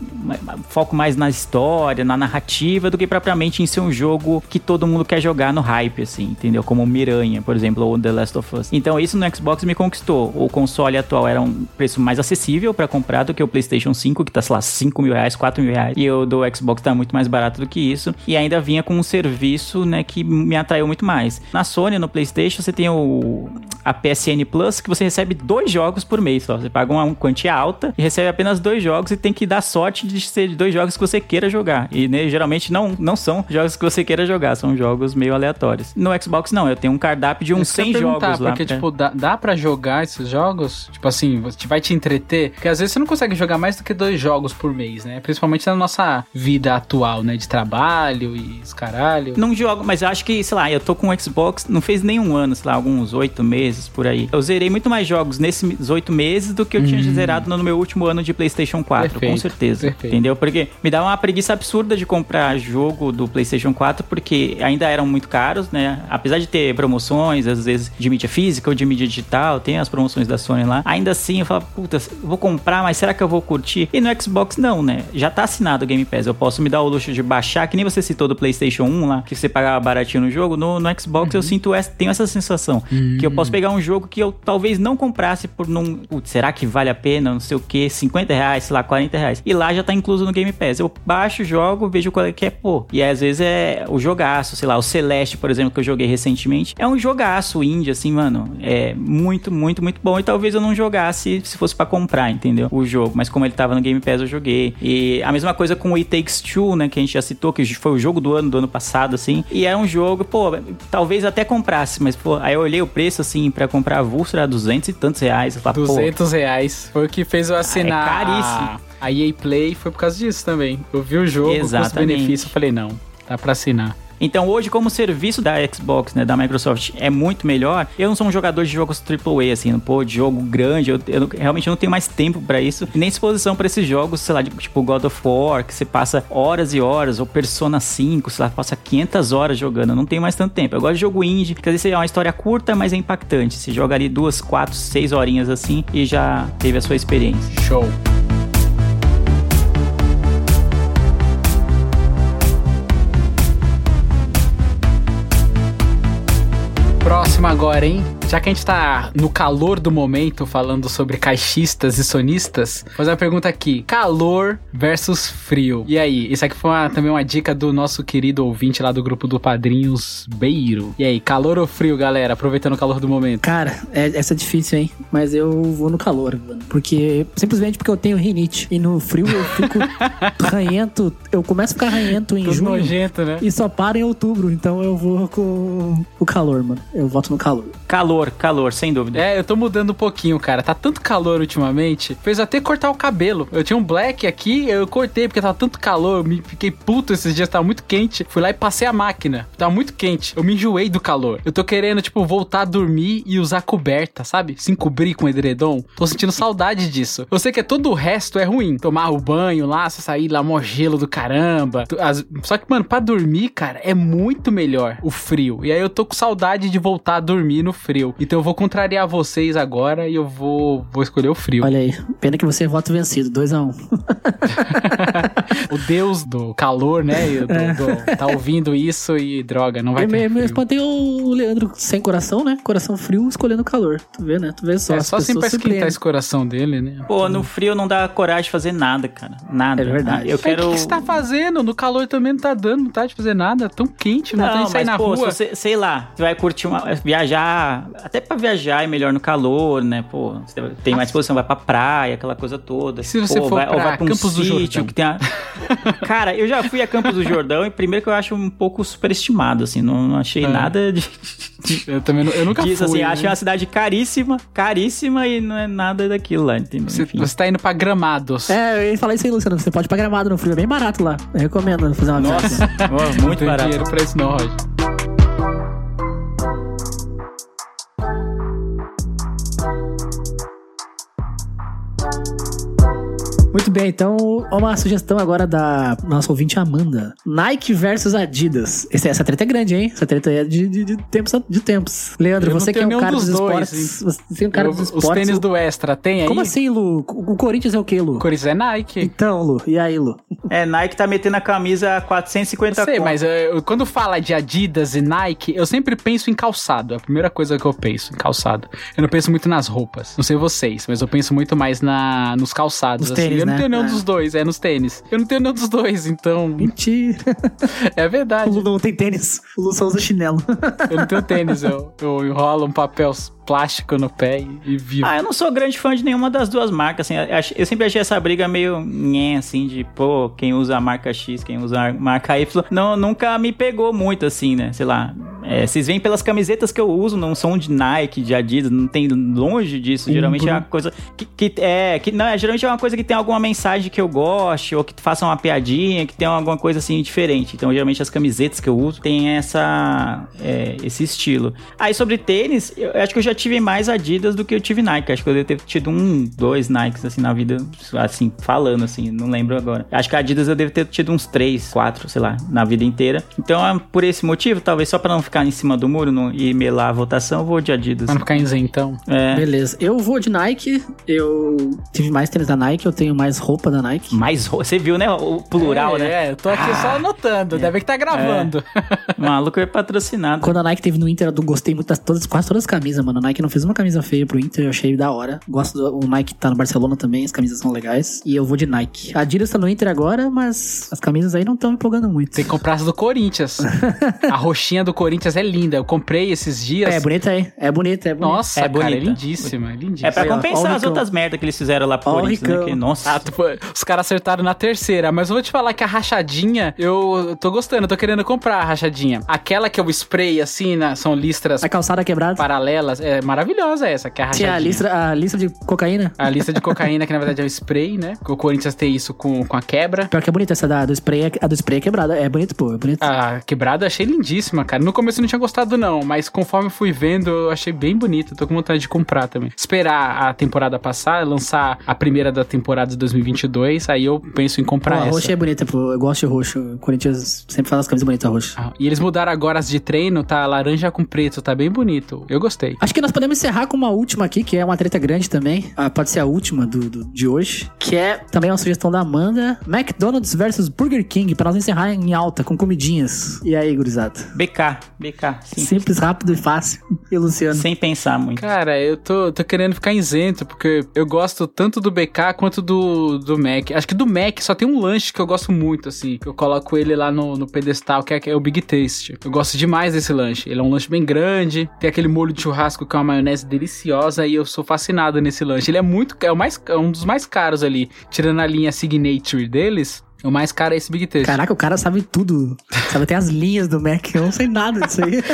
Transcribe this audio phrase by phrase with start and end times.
[0.68, 4.86] foco mais na história, na narrativa, do que propriamente em ser um jogo que todo
[4.86, 6.62] mundo quer jogar no hype, assim, entendeu?
[6.62, 8.72] Como Miranha, por exemplo, ou The Last of Us.
[8.72, 10.32] Então, isso no Xbox me conquistou.
[10.34, 14.24] O console atual era um preço mais acessível pra comprar do que o PlayStation 5,
[14.24, 15.94] que tá, sei lá, 5 mil reais, 4 mil reais.
[15.96, 18.14] E o do Xbox tá muito mais barato do que isso.
[18.26, 21.40] E ainda vinha com um serviço, né, que me atraiu muito mais.
[21.52, 23.50] Na Sony, no PlayStation, você tem o
[23.84, 26.56] a PSN Plus, que você recebe dois jogos por mês só.
[26.56, 30.06] Você paga uma quantia alta e recebe apenas dois jogos e tem que dar sorte
[30.06, 31.88] de ser dois jogos que você queira jogar.
[31.90, 35.92] E né, geralmente não, não são jogos que você queira jogar, são jogos meio aleatórios.
[35.96, 38.36] No Xbox não, eu tenho um cardápio de uns que eu 100 ia jogos lá.
[38.50, 40.88] Porque, pra- tipo, dá, dá pra jogar esses jogos?
[40.92, 42.50] Tipo assim, você vai te entreter?
[42.52, 45.20] Porque às vezes você não consegue jogar mais do que dois jogos por mês, né?
[45.20, 47.36] Principalmente na nossa vida atual, né?
[47.36, 49.34] De trabalho e os caralho.
[49.36, 52.02] Não jogo, mas eu acho que, sei lá, eu tô com o Xbox, não fez
[52.02, 54.28] nenhum ano, sei lá, alguns oito meses por aí.
[54.32, 57.78] Eu zerei muito mais jogos nesses oito meses do que eu tinha zerado no meu
[57.78, 59.20] último ano de PlayStation 4, com Hum.
[59.20, 59.86] Perfeito, certeza.
[59.88, 60.12] perfeito.
[60.14, 60.36] Entendeu?
[60.36, 65.06] Porque me dá uma preguiça absurda de comprar jogo do PlayStation 4, porque ainda eram
[65.06, 66.02] muito caros, né?
[66.10, 69.88] Apesar de ter promoções, às vezes de mídia física ou de mídia digital, tem as
[69.88, 70.82] promoções da Sony lá.
[70.84, 73.88] Ainda assim, eu falo, puta, vou comprar, mas será que eu vou curtir?
[73.92, 75.04] E no Xbox, não, né?
[75.14, 76.26] Já tá assinado o Game Pass.
[76.26, 79.06] Eu posso me dar o luxo de baixar, que nem você citou do PlayStation 1
[79.06, 80.56] lá, que você pagava baratinho no jogo.
[80.56, 82.82] No, no Xbox eu sinto essa, tenho essa sensação.
[83.18, 85.94] Que eu posso pegar um jogo que eu talvez não comprasse por não.
[85.94, 87.32] Putz, será que vale a pena?
[87.32, 89.42] Não sei o que, 50 reais, sei lá, 40 reais.
[89.44, 90.80] E lá já tá incluso no Game Pass.
[90.80, 92.86] Eu baixo, jogo, vejo qual é que é, pô.
[92.92, 96.06] E às vezes é o jogaço, sei lá, o Celeste, por exemplo, que eu joguei
[96.06, 96.74] recentemente.
[96.78, 97.62] É um jogaço
[97.92, 98.56] indie, assim, mano.
[98.60, 100.18] É muito, muito, muito bom.
[100.18, 102.68] E talvez eu não jogasse se fosse pra comprar, entendeu?
[102.70, 103.12] O jogo.
[103.14, 104.74] Mas como ele tava no Game Pass, eu joguei.
[104.80, 106.88] E a mesma coisa com o It Takes Two, né?
[106.88, 109.44] Que a gente já citou, que foi o jogo do ano, do ano passado, assim.
[109.50, 110.56] E é um jogo, pô,
[110.90, 114.46] talvez até comprasse, mas, pô, aí eu olhei o preço, assim, pra comprar avulso, era
[114.46, 115.56] 200 e tantos reais.
[115.56, 116.90] Eu falo, pô, 200 reais.
[116.92, 118.02] Foi o que fez eu assinar.
[118.02, 118.80] É caríssimo.
[119.00, 120.78] A EA Play foi por causa disso também.
[120.92, 122.90] Eu vi o jogo, custo-benefício, eu falei, não,
[123.28, 123.96] dá pra assinar.
[124.22, 128.14] Então hoje, como o serviço da Xbox, né, da Microsoft é muito melhor, eu não
[128.14, 131.90] sou um jogador de jogos AAA, assim, pô, jogo grande, eu, eu realmente não tenho
[131.90, 135.64] mais tempo pra isso, nem disposição pra esses jogos, sei lá, tipo God of War,
[135.64, 139.90] que você passa horas e horas, ou Persona 5, sei lá, passa 500 horas jogando,
[139.90, 140.76] eu não tenho mais tanto tempo.
[140.76, 143.56] Eu gosto de jogo indie, que às vezes é uma história curta, mas é impactante.
[143.56, 147.60] Você joga ali duas, quatro, seis horinhas assim, e já teve a sua experiência.
[147.62, 147.84] Show.
[157.32, 158.04] Próximo agora, hein?
[158.28, 162.94] Já que a gente tá no calor do momento falando sobre caixistas e sonistas, vou
[162.96, 165.82] fazer uma pergunta aqui: calor versus frio.
[165.88, 166.30] E aí?
[166.30, 169.40] Isso aqui foi uma- também uma dica do nosso querido ouvinte lá do grupo do
[169.40, 170.94] Padrinhos Beiro.
[170.98, 172.34] E aí, calor ou frio, galera?
[172.34, 173.40] Aproveitando o calor do momento.
[173.40, 174.90] Cara, é- essa é difícil, hein?
[175.10, 176.60] Mas eu vou no calor, mano.
[176.68, 178.68] Porque, simplesmente porque eu tenho rinite.
[178.70, 179.78] E no frio eu fico
[180.52, 181.10] ranhento.
[181.30, 182.70] Eu começo a ficar ranhento em Tudo junho.
[182.72, 183.38] nojento, né?
[183.40, 184.50] E só para em outubro.
[184.50, 186.80] Então eu vou com o calor, mano.
[186.94, 187.64] Eu voto no calor.
[187.86, 189.20] Calor, calor, sem dúvida.
[189.20, 190.62] É, eu tô mudando um pouquinho, cara.
[190.62, 192.16] Tá tanto calor ultimamente.
[192.22, 193.48] Fez até cortar o cabelo.
[193.52, 196.18] Eu tinha um black aqui, eu cortei porque tava tanto calor.
[196.18, 198.26] Eu me fiquei puto esses dias, tava muito quente.
[198.28, 199.48] Fui lá e passei a máquina.
[199.56, 200.34] Tava muito quente.
[200.36, 201.40] Eu me enjoei do calor.
[201.44, 204.56] Eu tô querendo, tipo, voltar a dormir e usar coberta, sabe?
[204.58, 205.82] Se encobrir com edredom.
[205.96, 207.26] Tô sentindo saudade disso.
[207.30, 208.76] Eu sei que todo o resto é ruim.
[208.78, 211.84] Tomar o banho lá, você sair lá, mó gelo do caramba.
[212.00, 215.60] As- Só que, mano, pra dormir, cara, é muito melhor o frio.
[215.64, 218.14] E aí eu tô com saudade de voltar a dormir no frio.
[218.18, 221.64] Então eu vou contrariar vocês agora e eu vou, vou escolher o frio.
[221.64, 221.94] Olha aí.
[222.20, 223.30] Pena que você é voto vencido.
[223.30, 223.62] 2x1.
[223.62, 223.72] Um.
[225.70, 227.14] O deus do calor, né?
[227.40, 230.44] do- do- tá ouvindo isso e droga, não vai Eu ter frio.
[230.44, 232.58] espantei o Leandro sem coração, né?
[232.62, 234.00] Coração frio escolhendo calor.
[234.12, 234.52] Tu vê, né?
[234.56, 234.94] Tu vê só.
[234.94, 237.04] É as só assim pra pessoas esquentar esse coração dele, né?
[237.08, 239.36] Pô, no frio não dá coragem de fazer nada, cara.
[239.50, 239.82] Nada.
[239.82, 240.28] É verdade.
[240.28, 240.62] Eu Mas quero.
[240.64, 241.62] O que, que você tá fazendo?
[241.62, 243.68] No calor também não tá dando vontade de fazer nada.
[243.68, 245.16] Tão quente, não, tem que sair mas na pô, rua.
[245.16, 246.82] se você, sei lá, você vai curtir uma.
[247.04, 247.88] Viajar.
[248.02, 250.04] Até pra viajar é melhor no calor, né?
[250.10, 253.02] Pô, você tem mais disposição, vai pra praia, aquela coisa toda.
[253.02, 254.84] Se você Pô, for vai, ou pra vai pra um Campos do sítio Jordão?
[254.86, 255.18] que tem a...
[256.06, 258.84] Cara, eu já fui a Campos do Jordão e primeiro que eu acho um pouco
[258.84, 260.48] superestimado, assim, não, não achei É.
[260.48, 261.02] nada de,
[261.86, 263.00] Eu também não- eu nunca disso, fui.
[263.02, 263.12] assim, né?
[263.12, 266.88] acho uma cidade caríssima, caríssima e não é nada daquilo lá, entendeu?
[266.90, 267.18] Você, Enfim.
[267.18, 268.50] você tá indo pra Gramados.
[268.50, 269.58] É, eu ia falar isso aí, Luciano.
[269.58, 270.52] Você pode ir pra gramado no frio.
[270.52, 271.16] É bem barato lá.
[271.34, 272.76] Eu recomendo fazer uma Nossa, viagem.
[273.18, 273.64] Não muito tem barato.
[273.70, 274.50] dinheiro pra isso não, Roger.
[283.52, 284.16] Muito bem, então,
[284.50, 287.14] uma sugestão agora da nossa ouvinte Amanda.
[287.26, 288.86] Nike versus Adidas.
[288.90, 289.90] Esse- essa treta é grande, hein?
[289.94, 292.14] Essa treta é de, de, de tempos a- de tempos.
[292.18, 294.02] Leandro, Eu não você que é um cara dos, dos dois, esportes.
[294.02, 295.26] Você tem um cara Eu- dos os esportes.
[295.26, 296.28] tênis do Extra, tem aí?
[296.28, 297.00] Como assim, Lu?
[297.06, 298.16] O Corinthians é o quê, Lu?
[298.16, 299.00] O Corinthians é Nike.
[299.00, 300.18] Então, Lu, e aí, Lu?
[300.48, 303.04] É, Nike tá metendo a camisa a 450 Eu sei, conto.
[303.04, 306.94] mas eh, eu- quando fala de Adidas e Nike, eu sempre penso em calçado.
[306.94, 308.68] É a primeira coisa que eu penso, em calçado.
[308.96, 310.14] Eu não penso muito nas roupas.
[310.16, 313.10] Não sei vocês, mas eu penso muito mais na, nos calçados.
[313.10, 313.28] Nos assim.
[313.28, 313.58] tênis, eu não né?
[313.58, 313.88] tenho nenhum É.
[313.88, 315.02] dos dois, é nos tênis.
[315.10, 317.18] Eu não tenho nenhum dos dois, então Mentira.
[317.96, 318.50] é O verdade.
[318.50, 319.40] Lu não tem tênis.
[319.56, 320.42] O Lu só usa chinelo.
[320.90, 323.12] Eu não tenho tênis, eu, eu enrolo um papel
[323.44, 325.06] plástico no pé e, e vivo.
[325.06, 327.14] Ah, eu não sou grande fã de nenhuma das duas marcas, assim,
[327.56, 331.42] eu sempre achei essa briga meio nhé, assim, de, pô, quem usa a marca X,
[331.42, 335.14] quem usa a marca Y, não, nunca me pegou muito, assim, né, sei lá,
[335.44, 338.86] é, vocês veem pelas camisetas que eu uso, não são de Nike, de Adidas, não
[338.86, 342.68] tem longe disso, geralmente é uma coisa que, que é, que, não, é, geralmente é
[342.68, 346.14] uma coisa que tem alguma mensagem que eu goste, ou que faça uma piadinha, que
[346.14, 350.76] tem alguma coisa, assim, diferente, então, geralmente as camisetas que eu uso tem essa, é,
[350.82, 351.52] esse estilo.
[351.78, 354.82] Aí, sobre tênis, eu acho que eu já tive mais Adidas do que eu tive
[354.82, 355.12] Nike.
[355.12, 357.56] Acho que eu devo ter tido um, dois Nikes, assim, na vida,
[357.98, 359.86] assim, falando, assim, não lembro agora.
[359.90, 362.84] Acho que a Adidas eu devo ter tido uns três, quatro, sei lá, na vida
[362.84, 363.22] inteira.
[363.38, 366.32] Então, é por esse motivo, talvez só pra não ficar em cima do muro não,
[366.32, 368.06] e melar a votação, eu vou de Adidas.
[368.06, 368.96] Pra não ficar isentão.
[369.06, 369.76] É, Beleza.
[369.80, 370.82] Eu vou de Nike.
[371.06, 371.56] Eu
[371.92, 372.86] tive mais tênis da Nike.
[372.86, 374.14] Eu tenho mais roupa da Nike.
[374.14, 376.26] mais, ro- você viu, né, o plural, é, né?
[376.26, 378.62] É, eu tô aqui só anotando, deve que tá gravando.
[379.18, 380.42] O maluco é patrocinado.
[380.42, 383.04] Quando a Nike teve no Inter, eu gostei muito das todas, quase todas as camisas,
[383.04, 383.20] mano.
[383.22, 385.40] Nike não fez uma camisa feia pro Inter, eu achei da hora.
[385.48, 388.20] Gosto do o Nike tá no Barcelona também, as camisas são legais.
[388.26, 389.12] E eu vou de Nike.
[389.16, 392.32] A Adidas tá no Inter agora, mas as camisas aí não estão empolgando muito.
[392.32, 393.58] Tem que comprar as do Corinthians.
[394.30, 395.76] a roxinha do Corinthians é linda.
[395.76, 396.92] Eu comprei esses dias.
[396.94, 397.52] É bonita, hein?
[397.56, 398.34] É bonita, é bonita.
[398.36, 399.06] Nossa, É cara, é bonita.
[399.10, 400.08] lindíssima, é lindíssima.
[400.08, 402.10] É pra Aí, ó, ó compensar o as outras merdas que eles fizeram lá pro
[402.10, 402.64] Ó Corinthians, né?
[402.66, 403.12] Que, nossa.
[403.12, 403.32] Ah, tu-
[403.74, 407.50] os caras acertaram na terceira, mas eu vou te falar que a rachadinha, eu tô
[407.50, 409.20] gostando, eu tô querendo comprar a rachadinha.
[409.28, 412.36] Aquela que é o spray, assim, na- são listras A calçada quebrada.
[412.36, 414.48] paralelas, é maravilhosa essa, que é a rachadinha.
[414.48, 416.12] Tinha a lista, a lista de cocaína.
[416.18, 418.14] A lista de cocaína, que na verdade é o spray, né?
[418.28, 420.06] O Corinthians tem isso com, com a quebra.
[420.06, 421.22] Pior que é bonita essa da, do spray.
[421.24, 422.16] é- A do spray é quebrada.
[422.16, 422.72] É bonito, pô.
[422.74, 423.02] É bonito.
[423.02, 424.82] A quebrada eu achei lindíssima, cara.
[424.82, 428.34] No começo eu não tinha gostado, não, mas conforme fui vendo, eu achei bem bonita.
[428.34, 429.50] Tô com vontade de comprar também.
[429.56, 434.64] Esperar a temporada passar, lançar a primeira da temporada de 2022, aí eu penso em
[434.64, 435.10] Pô, comprar a essa.
[435.10, 435.92] roxa é bonita, pô.
[435.92, 436.58] Eu gosto de roxo.
[436.74, 438.54] O Corinthians sempre faz as camisas bonitas roxas.
[438.56, 442.24] Ah, E eles mudaram agora as de treino, tá laranja com preto, tá bem bonito.
[442.28, 442.76] Eu gostei.
[442.80, 445.72] Acho que nós podemos encerrar com uma última aqui, que é uma treta grande também.
[445.76, 447.70] Ah, pode ser a última do, do- de hoje.
[447.78, 452.14] Que é também uma sugestão da Amanda: McDonald's versus Burger King, pra nós encerrar em
[452.14, 453.40] alta, com comidinhas.
[453.44, 454.18] E aí, gurizada?
[454.34, 455.60] BK, BK, sim.
[455.64, 456.80] Simples, rápido e fácil.
[457.10, 457.54] E Luciano?
[457.54, 458.40] Sem pensar muito.
[458.40, 463.18] Cara, eu tô, tô querendo ficar isento, porque eu gosto tanto do BK quanto do,
[463.18, 463.70] do Mac.
[463.74, 466.18] Acho que do Mac só tem um lanche que eu gosto muito, assim.
[466.18, 469.14] Que eu coloco ele lá no, no pedestal, que é, que é o Big Taste.
[469.24, 470.48] Eu gosto demais desse lanche.
[470.48, 473.46] Ele é um lanche bem grande, tem aquele molho de churrasco que é uma maionese
[473.46, 475.70] deliciosa e eu sou fascinado nesse lanche.
[475.70, 476.14] Ele é muito.
[476.20, 477.88] É, o mais, é um dos mais caros ali.
[478.10, 481.24] Tirando a linha Signature deles, o mais caro é esse Big Taste.
[481.26, 482.54] Caraca, o cara sabe tudo.
[482.90, 484.14] Sabe até as linhas do Mac.
[484.14, 485.22] Eu não sei nada disso aí.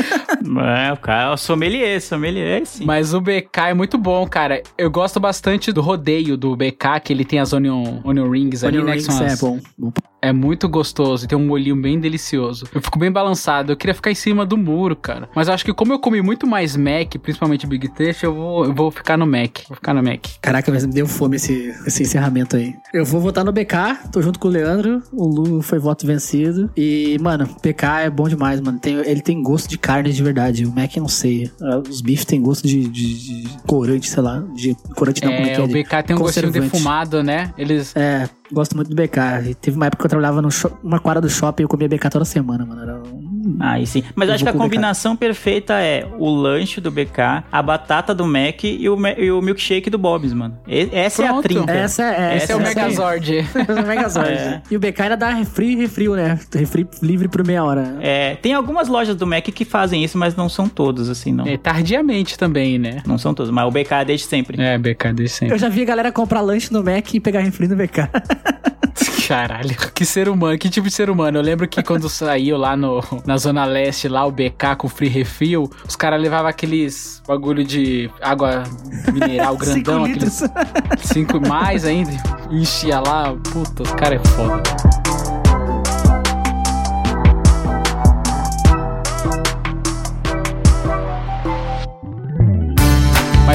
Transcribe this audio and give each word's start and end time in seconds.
É, 0.89 0.93
o 0.93 0.97
cara, 0.97 1.33
o 1.35 1.37
sommelier, 1.37 2.01
sommelier, 2.01 2.65
sim. 2.65 2.85
Mas 2.87 3.13
o 3.13 3.21
BK 3.21 3.69
é 3.71 3.75
muito 3.75 3.99
bom, 3.99 4.27
cara. 4.27 4.63
Eu 4.79 4.91
gosto 4.91 5.21
bastante 5.21 5.73
do 5.73 5.83
rodeio 5.83 6.37
do 6.39 6.57
BK, 6.57 7.01
que 7.05 7.13
ele 7.13 7.25
tem 7.25 7.39
as 7.39 7.53
onion, 7.53 8.01
onion 8.05 8.31
rings 8.31 8.65
ali, 8.65 8.79
Onion 8.79 8.87
né? 8.87 8.97
que 8.97 9.03
rings 9.03 9.15
são 9.15 9.27
é 9.27 9.33
as- 9.33 9.41
bom. 9.41 9.59
bom. 9.77 9.93
É 10.21 10.33
muito 10.33 10.69
gostoso 10.69 11.25
e 11.25 11.29
tem 11.29 11.39
um 11.39 11.47
molhinho 11.47 11.77
bem 11.81 11.99
delicioso. 12.01 12.67
Eu 12.75 12.83
fico 12.83 12.99
bem 12.99 13.11
balançado. 13.11 13.73
Eu 13.73 13.77
queria 13.77 13.95
ficar 13.95 14.11
em 14.11 14.15
cima 14.17 14.45
do 14.45 14.57
muro, 14.57 14.97
cara. 14.97 15.29
Mas 15.35 15.47
eu 15.49 15.55
acho 15.55 15.65
que 15.65 15.73
como 15.73 15.93
eu 15.93 15.99
comi 16.01 16.21
muito 16.21 16.47
mais 16.47 16.77
Mac, 16.77 17.15
principalmente 17.23 17.67
Big 17.67 17.89
Taste, 17.89 18.25
eu 18.25 18.35
vou, 18.35 18.65
eu 18.65 18.75
vou 18.75 18.91
ficar 18.91 19.17
no 19.17 19.27
Mac. 19.27 19.59
Vou 19.69 19.77
ficar 19.77 19.95
no 19.95 20.03
Mac. 20.03 20.27
Caraca, 20.43 20.73
mas 20.73 20.85
me 20.85 20.93
deu 20.93 21.07
fome 21.07 21.37
esse, 21.37 21.73
esse 21.87 22.03
encerramento 22.03 22.57
aí. 22.57 22.75
Eu 22.93 23.05
vou 23.05 23.21
votar 23.21 23.45
no 23.45 23.53
BK, 23.53 24.11
tô 24.13 24.21
junto 24.21 24.39
com 24.41 24.49
o 24.49 24.51
Leandro. 24.51 25.03
O 25.13 25.27
Lu 25.27 25.63
foi 25.63 25.79
voto 25.79 26.05
vencido. 26.07 26.69
E, 26.77 27.17
mano, 27.21 27.47
BK 27.63 27.85
é 28.05 28.11
bom 28.11 28.29
demais, 28.29 28.61
mano. 28.61 28.79
Tem- 28.81 28.97
ele 28.97 29.21
tem 29.23 29.41
gosto 29.41 29.69
de 29.69 29.79
carne 29.79 30.13
de 30.13 30.23
verdade. 30.23 30.65
O 30.67 30.73
Mac 30.75 30.97
não 30.97 31.09
sei. 31.09 31.49
Ah, 31.63 31.79
Os 31.89 32.01
bifes 32.01 32.25
tem 32.25 32.43
gosto 32.43 32.67
de, 32.67 32.89
de- 32.89 33.45
de 33.45 33.49
corante, 33.67 34.09
sei 34.11 34.23
lá. 34.23 34.41
De 34.55 34.75
corante 34.97 35.23
não, 35.25 35.33
como 35.33 35.47
é 35.47 35.51
É, 35.53 35.55
que 35.55 35.61
é? 35.61 35.65
o 35.65 35.69
BK 35.69 36.03
tem 36.03 36.17
um 36.17 36.19
gostinho 36.19 36.51
defumado, 36.51 37.23
né? 37.23 37.53
Eles. 37.57 37.95
É, 37.95 38.29
gosto 38.53 38.75
muito 38.77 38.89
do 38.89 38.97
BK. 38.97 39.55
Teve 39.61 39.77
uma 39.77 39.87
época 39.87 40.03
que 40.03 40.07
eu 40.07 40.11
trabalhava 40.11 40.41
no 40.43 40.51
sho- 40.51 40.77
uma 40.83 40.99
quadra 40.99 41.21
do 41.21 41.29
shopping 41.29 41.63
e 41.63 41.65
eu 41.65 41.69
comia 41.69 41.89
BK 41.89 42.09
toda 42.11 42.25
semana, 42.25 42.65
mano. 42.65 42.83
Era 42.83 42.99
um... 43.03 43.38
Aí 43.61 43.87
sim. 43.87 44.03
Mas 44.15 44.29
Eu 44.29 44.35
acho 44.35 44.45
que 44.45 44.49
a 44.51 44.53
com 44.53 44.59
o 44.59 44.61
BK. 44.63 44.69
combinação 44.69 45.17
perfeita 45.17 45.75
é 45.75 46.07
o 46.19 46.29
lanche 46.31 46.81
do 46.81 46.91
BK, 46.91 47.45
a 47.51 47.63
batata 47.63 48.15
do 48.15 48.27
Mac 48.27 48.65
e 48.65 48.89
o, 48.89 48.97
e 49.19 49.31
o 49.31 49.41
milkshake 49.43 49.89
do 49.91 49.99
Bob's, 49.99 50.33
mano. 50.33 50.59
E- 50.67 50.89
essa 50.93 51.23
é 51.23 51.27
a 51.27 51.29
Pronto. 51.31 51.43
trinca. 51.43 51.73
Essa 51.73 52.03
é, 52.05 52.37
Esse 52.37 52.53
é 52.53 52.57
o 52.57 52.61
essa 52.61 52.69
aí. 52.69 52.75
Megazord. 52.75 53.47
o 53.85 53.87
Megazord. 53.87 54.29
É. 54.39 54.63
E 54.71 54.77
o 54.77 54.81
BK 54.81 55.01
ainda 55.03 55.17
dá 55.17 55.31
refri 55.31 55.73
e 55.73 55.77
refrio, 55.77 56.15
né? 56.15 56.39
Refri 56.55 56.87
livre 57.03 57.29
por 57.29 57.45
meia 57.47 57.65
hora. 57.65 57.97
É, 58.01 58.35
tem 58.37 58.53
algumas 58.55 58.89
lojas 58.89 59.17
do 59.17 59.27
Mac 59.27 59.45
que 59.45 59.65
fazem 59.65 60.03
isso, 60.05 60.17
mas 60.19 60.37
não 60.37 60.49
são 60.49 60.69
todas, 60.69 61.09
assim, 61.09 61.33
não. 61.33 61.47
É, 61.47 61.57
tardiamente 61.57 62.37
também, 62.39 62.79
né? 62.79 63.03
Não 63.07 63.19
são 63.19 63.33
todas, 63.35 63.51
mas 63.51 63.67
o 63.67 63.71
BK 63.71 63.93
é 63.95 64.05
desde 64.05 64.27
sempre. 64.27 64.61
É, 64.63 64.77
BK 64.79 65.13
desde 65.15 65.35
sempre. 65.37 65.55
Eu 65.55 65.59
já 65.59 65.69
vi 65.69 65.83
a 65.83 65.85
galera 65.85 66.13
comprar 66.13 66.41
lanche 66.41 66.73
no 66.73 66.83
Mac 66.85 67.13
e 67.15 67.21
pegar 67.21 67.41
refri 67.41 67.67
no 67.69 67.77
BK. 67.77 68.09
Caralho, 69.29 69.77
que 69.95 70.05
ser 70.07 70.29
humano, 70.29 70.57
que 70.59 70.71
tipo 70.71 70.89
de 70.89 70.93
ser 70.95 71.11
humano? 71.11 71.37
Eu 71.39 71.43
lembro 71.43 71.69
que 71.69 71.83
quando 71.83 72.09
saiu 72.09 72.57
lá 72.57 72.75
no, 72.77 73.03
na 73.27 73.38
Zona 73.39 73.65
Leste, 73.65 74.09
lá 74.09 74.25
o 74.27 74.31
BK 74.31 74.77
com 74.77 74.89
free 74.89 75.09
refill, 75.09 75.71
os 75.87 75.97
caras 75.97 76.21
levavam 76.21 76.49
aqueles 76.49 77.23
bagulho 77.27 77.65
de 77.65 78.11
água 78.21 78.65
mineral 79.13 79.57
grandão, 79.59 80.05
Cinco 80.05 80.17
aqueles 80.17 80.41
litros. 80.41 81.09
cinco 81.09 81.41
mais 81.49 81.85
ainda, 81.85 82.11
enchia 82.51 83.01
lá, 83.01 83.35
puta, 83.53 83.83
os 83.83 83.93
caras 83.93 84.21
é 84.21 84.29
foda. 84.29 84.63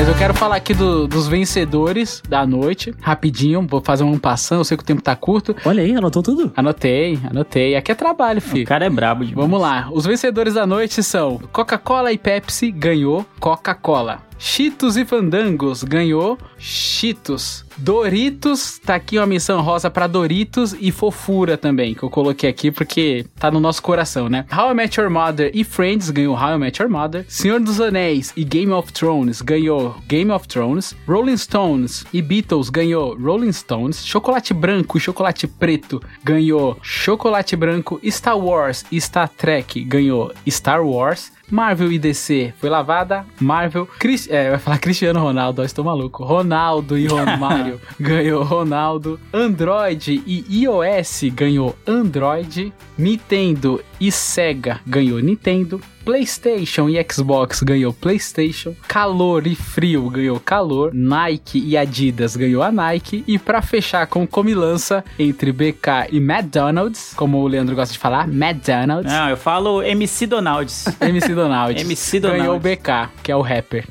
Mas 0.05 0.09
eu 0.11 0.17
quero 0.17 0.33
falar 0.33 0.57
aqui 0.57 0.73
do- 0.73 1.07
dos 1.07 1.29
vencedores 1.29 2.21
da 2.27 2.45
noite, 2.45 2.93
rapidinho, 2.99 3.65
vou 3.65 3.79
fazer 3.79 4.03
um 4.03 4.19
passando, 4.19 4.59
eu 4.59 4.65
sei 4.65 4.75
que 4.75 4.83
o 4.83 4.85
tempo 4.85 5.01
tá 5.01 5.15
curto. 5.15 5.55
Olha 5.63 5.81
aí, 5.81 5.95
anotou 5.95 6.21
tudo? 6.21 6.51
Anotei, 6.57 7.17
anotei. 7.31 7.73
Aqui 7.77 7.93
é 7.93 7.95
trabalho, 7.95 8.39
O 8.39 8.41
filho. 8.41 8.65
cara 8.67 8.83
é 8.83 8.89
brabo 8.89 9.23
demais. 9.23 9.41
Vamos 9.47 9.61
lá. 9.61 9.87
Os 9.93 10.05
vencedores 10.05 10.55
da 10.55 10.67
noite 10.67 11.01
são 11.01 11.39
Coca-Cola 11.53 12.11
e 12.11 12.17
Pepsi 12.17 12.69
ganhou 12.69 13.25
Coca-Cola. 13.39 14.19
Cheetos 14.37 14.97
e 14.97 15.05
Fandangos 15.05 15.83
ganhou 15.83 16.37
Cheetos. 16.57 17.65
Doritos, 17.77 18.79
tá 18.79 18.95
aqui 18.95 19.17
uma 19.17 19.25
missão 19.25 19.61
rosa 19.61 19.89
pra 19.89 20.05
Doritos 20.05 20.75
e 20.79 20.91
Fofura 20.91 21.57
também, 21.57 21.95
que 21.95 22.03
eu 22.03 22.09
coloquei 22.09 22.49
aqui 22.49 22.71
porque 22.71 23.25
tá 23.39 23.49
no 23.49 23.59
nosso 23.59 23.81
coração, 23.81 24.29
né? 24.29 24.45
How 24.55 24.71
I 24.71 24.73
Met 24.75 24.99
Your 24.99 25.09
Mother 25.09 25.51
e 25.53 25.63
Friends 25.63 26.09
ganhou 26.11 26.35
How 26.35 26.55
I 26.55 26.57
Met 26.59 26.81
Your 26.81 26.91
Mother. 26.91 27.25
Senhor 27.27 27.59
dos 27.59 27.81
Anéis 27.81 28.31
e 28.37 28.43
Game 28.43 28.71
of 28.71 28.93
Thrones 28.93 29.41
ganhou 29.41 29.95
Game 30.07 30.31
of 30.31 30.47
Thrones. 30.47 30.95
Rolling 31.07 31.37
Stones 31.37 32.05
e 32.13 32.21
Beatles 32.21 32.69
ganhou 32.69 33.17
Rolling 33.17 33.51
Stones. 33.51 34.05
Chocolate 34.05 34.53
branco 34.53 34.97
e 34.97 35.01
chocolate 35.01 35.47
preto 35.47 36.01
ganhou 36.23 36.77
Chocolate 36.81 37.55
branco. 37.55 37.99
Star 38.05 38.37
Wars 38.37 38.85
e 38.91 39.01
Star 39.01 39.27
Trek 39.29 39.83
ganhou 39.83 40.31
Star 40.47 40.85
Wars. 40.85 41.31
Marvel 41.53 41.91
e 41.91 41.99
DC 41.99 42.51
foi 42.57 42.67
lavada. 42.67 43.23
Marvel. 43.39 43.85
Cris, 43.99 44.27
é, 44.27 44.49
vai 44.49 44.57
falar 44.57 44.79
Cristiano 44.79 45.19
Ronaldo, 45.19 45.61
ó, 45.61 45.65
estou 45.65 45.85
maluco. 45.85 46.23
Ronaldo 46.23 46.97
e 46.97 47.05
Romário 47.05 47.79
ganhou 47.99 48.43
Ronaldo. 48.43 49.19
Android 49.31 50.23
e 50.25 50.63
iOS 50.63 51.25
ganhou 51.31 51.75
Android. 51.85 52.73
Nintendo 52.97 53.83
e 54.07 54.11
Sega 54.11 54.79
ganhou 54.85 55.19
Nintendo. 55.19 55.79
PlayStation 56.05 56.89
e 56.89 56.97
Xbox 57.09 57.63
ganhou 57.63 57.93
PlayStation. 57.93 58.75
Calor 58.89 59.47
e 59.47 59.55
frio 59.55 60.09
ganhou 60.09 60.37
calor. 60.37 60.91
Nike 60.93 61.57
e 61.65 61.77
Adidas 61.77 62.35
ganhou 62.35 62.61
a 62.61 62.73
Nike. 62.73 63.23
E 63.25 63.39
pra 63.39 63.61
fechar 63.61 64.05
com 64.07 64.27
comilança 64.27 65.01
entre 65.17 65.53
BK 65.53 66.09
e 66.11 66.17
McDonald's, 66.17 67.13
como 67.15 67.37
o 67.37 67.47
Leandro 67.47 67.73
gosta 67.73 67.93
de 67.93 67.99
falar, 67.99 68.27
McDonald's. 68.27 69.09
Não, 69.09 69.29
eu 69.29 69.37
falo 69.37 69.81
MC 69.81 70.27
Donalds. 70.27 70.85
MC 70.99 71.33
Donald. 71.33 71.79
MC 71.79 72.19
Donald. 72.19 72.39
Ganhou 72.41 72.57
o 72.57 72.59
BK, 72.59 73.09
que 73.23 73.31
é 73.31 73.35
o 73.37 73.41
rapper. 73.41 73.85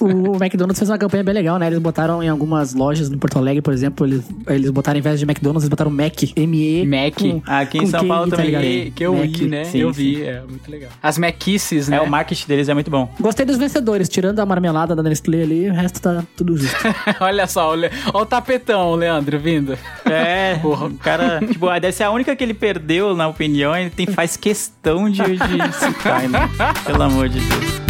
O 0.00 0.36
McDonald's 0.42 0.78
fez 0.78 0.88
uma 0.88 0.96
campanha 0.96 1.22
bem 1.24 1.34
legal, 1.34 1.58
né? 1.58 1.66
Eles 1.66 1.80
botaram 1.80 2.22
em 2.22 2.28
algumas 2.30 2.72
lojas 2.72 3.10
no 3.10 3.18
Porto 3.18 3.36
Alegre, 3.36 3.60
por 3.60 3.74
exemplo, 3.74 4.06
eles, 4.06 4.24
eles 4.46 4.70
botaram 4.70 4.98
em 4.98 5.02
vez 5.02 5.18
de 5.18 5.26
McDonald's, 5.26 5.64
eles 5.64 5.68
botaram 5.68 5.90
Mac. 5.90 6.14
M-E. 6.34 6.86
Mac. 6.86 7.14
com- 7.18 7.42
Aqui 7.44 7.78
em 7.78 7.86
São 7.86 8.06
Paulo 8.08 8.30
tá 8.30 8.36
também. 8.36 8.46
ligado? 8.52 8.62
Que, 8.62 8.90
que 8.92 9.04
eu 9.04 9.14
Mac. 9.14 9.26
vi, 9.28 9.46
né? 9.58 9.64
Sim, 9.64 9.78
eu 9.78 9.92
sim. 9.92 10.02
vi, 10.02 10.22
é 10.24 10.40
muito 10.40 10.70
legal. 10.70 10.90
As 11.02 11.18
Macisses, 11.18 11.88
né? 11.88 11.96
É, 11.96 12.00
o 12.00 12.08
marketing 12.08 12.46
deles 12.46 12.68
é 12.68 12.74
muito 12.74 12.90
bom. 12.90 13.12
Gostei 13.20 13.44
dos 13.44 13.56
vencedores, 13.56 14.08
tirando 14.08 14.38
a 14.40 14.46
marmelada 14.46 14.94
da 14.94 15.02
Nestlé 15.02 15.42
ali, 15.42 15.70
o 15.70 15.74
resto 15.74 16.00
tá 16.00 16.24
tudo 16.36 16.56
justo. 16.56 16.78
Olha 17.20 17.46
só, 17.46 17.70
olha, 17.70 17.90
olha 18.12 18.22
o 18.22 18.26
tapetão, 18.26 18.94
Leandro, 18.94 19.38
vindo. 19.38 19.78
É, 20.04 20.58
o 20.64 20.94
cara, 20.98 21.40
tipo, 21.40 21.68
deve 21.80 21.92
ser 21.92 22.04
a 22.04 22.10
única 22.10 22.34
que 22.34 22.44
ele 22.44 22.54
perdeu, 22.54 23.14
na 23.14 23.28
opinião, 23.28 23.76
ele 23.76 23.90
tem, 23.90 24.06
faz 24.06 24.36
questão 24.36 25.10
de, 25.10 25.22
de 25.22 25.72
citar, 25.74 26.28
né? 26.28 26.48
Pelo 26.84 27.02
amor 27.02 27.28
de 27.28 27.40
Deus. 27.40 27.87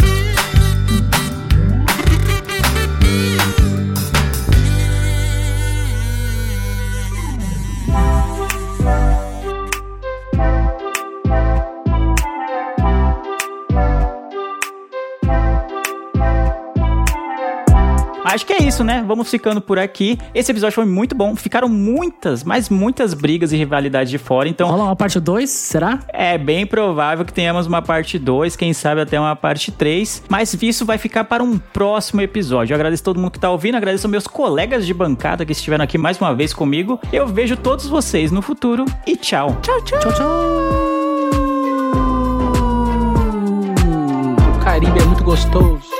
Acho 18.29 18.45
que 18.45 18.53
é 18.53 18.61
isso, 18.61 18.83
né? 18.83 19.03
Vamos 19.07 19.27
ficando 19.27 19.59
por 19.59 19.79
aqui. 19.79 20.19
Esse 20.35 20.51
episódio 20.51 20.75
foi 20.75 20.85
muito 20.85 21.15
bom. 21.15 21.35
Ficaram 21.35 21.67
muitas, 21.67 22.43
mas 22.43 22.69
muitas 22.69 23.15
brigas 23.15 23.51
e 23.51 23.57
rivalidades 23.57 24.11
de 24.11 24.19
fora. 24.19 24.47
Então, 24.47 24.69
Rola 24.69 24.83
uma 24.83 24.95
parte 24.95 25.19
2, 25.19 25.49
será? 25.49 25.99
é 26.13 26.37
bem 26.37 26.63
provável 26.65 27.25
que 27.25 27.33
tenhamos 27.33 27.65
uma 27.65 27.81
parte 27.81 28.19
2, 28.19 28.55
quem 28.55 28.71
sabe 28.71 29.01
até 29.01 29.19
uma 29.19 29.35
parte 29.35 29.71
3. 29.71 30.25
Mas 30.29 30.53
isso 30.61 30.85
vai 30.85 30.99
ficar 30.99 31.23
para 31.23 31.43
um 31.43 31.57
próximo 31.57 32.21
episódio. 32.21 32.73
Eu 32.73 32.75
agradeço 32.75 33.03
todo 33.03 33.19
mundo 33.19 33.31
que 33.31 33.39
tá 33.39 33.49
ouvindo, 33.49 33.75
agradeço 33.75 34.07
meus 34.07 34.27
colegas 34.27 34.85
de 34.85 34.93
bancada 34.93 35.43
que 35.43 35.51
estiveram 35.51 35.83
aqui 35.83 35.97
mais 35.97 36.19
uma 36.19 36.35
vez 36.35 36.53
comigo. 36.53 36.99
Eu 37.11 37.25
vejo 37.25 37.57
todos 37.57 37.87
vocês 37.87 38.31
no 38.31 38.43
futuro 38.43 38.85
e 39.07 39.15
tchau. 39.15 39.57
Tchau, 39.63 39.81
tchau. 39.81 39.99
Tchau, 39.99 40.13
tchau. 40.13 40.29
O 44.55 44.59
Caribe 44.59 44.99
é 44.99 45.05
muito 45.05 45.23
gostoso. 45.23 45.98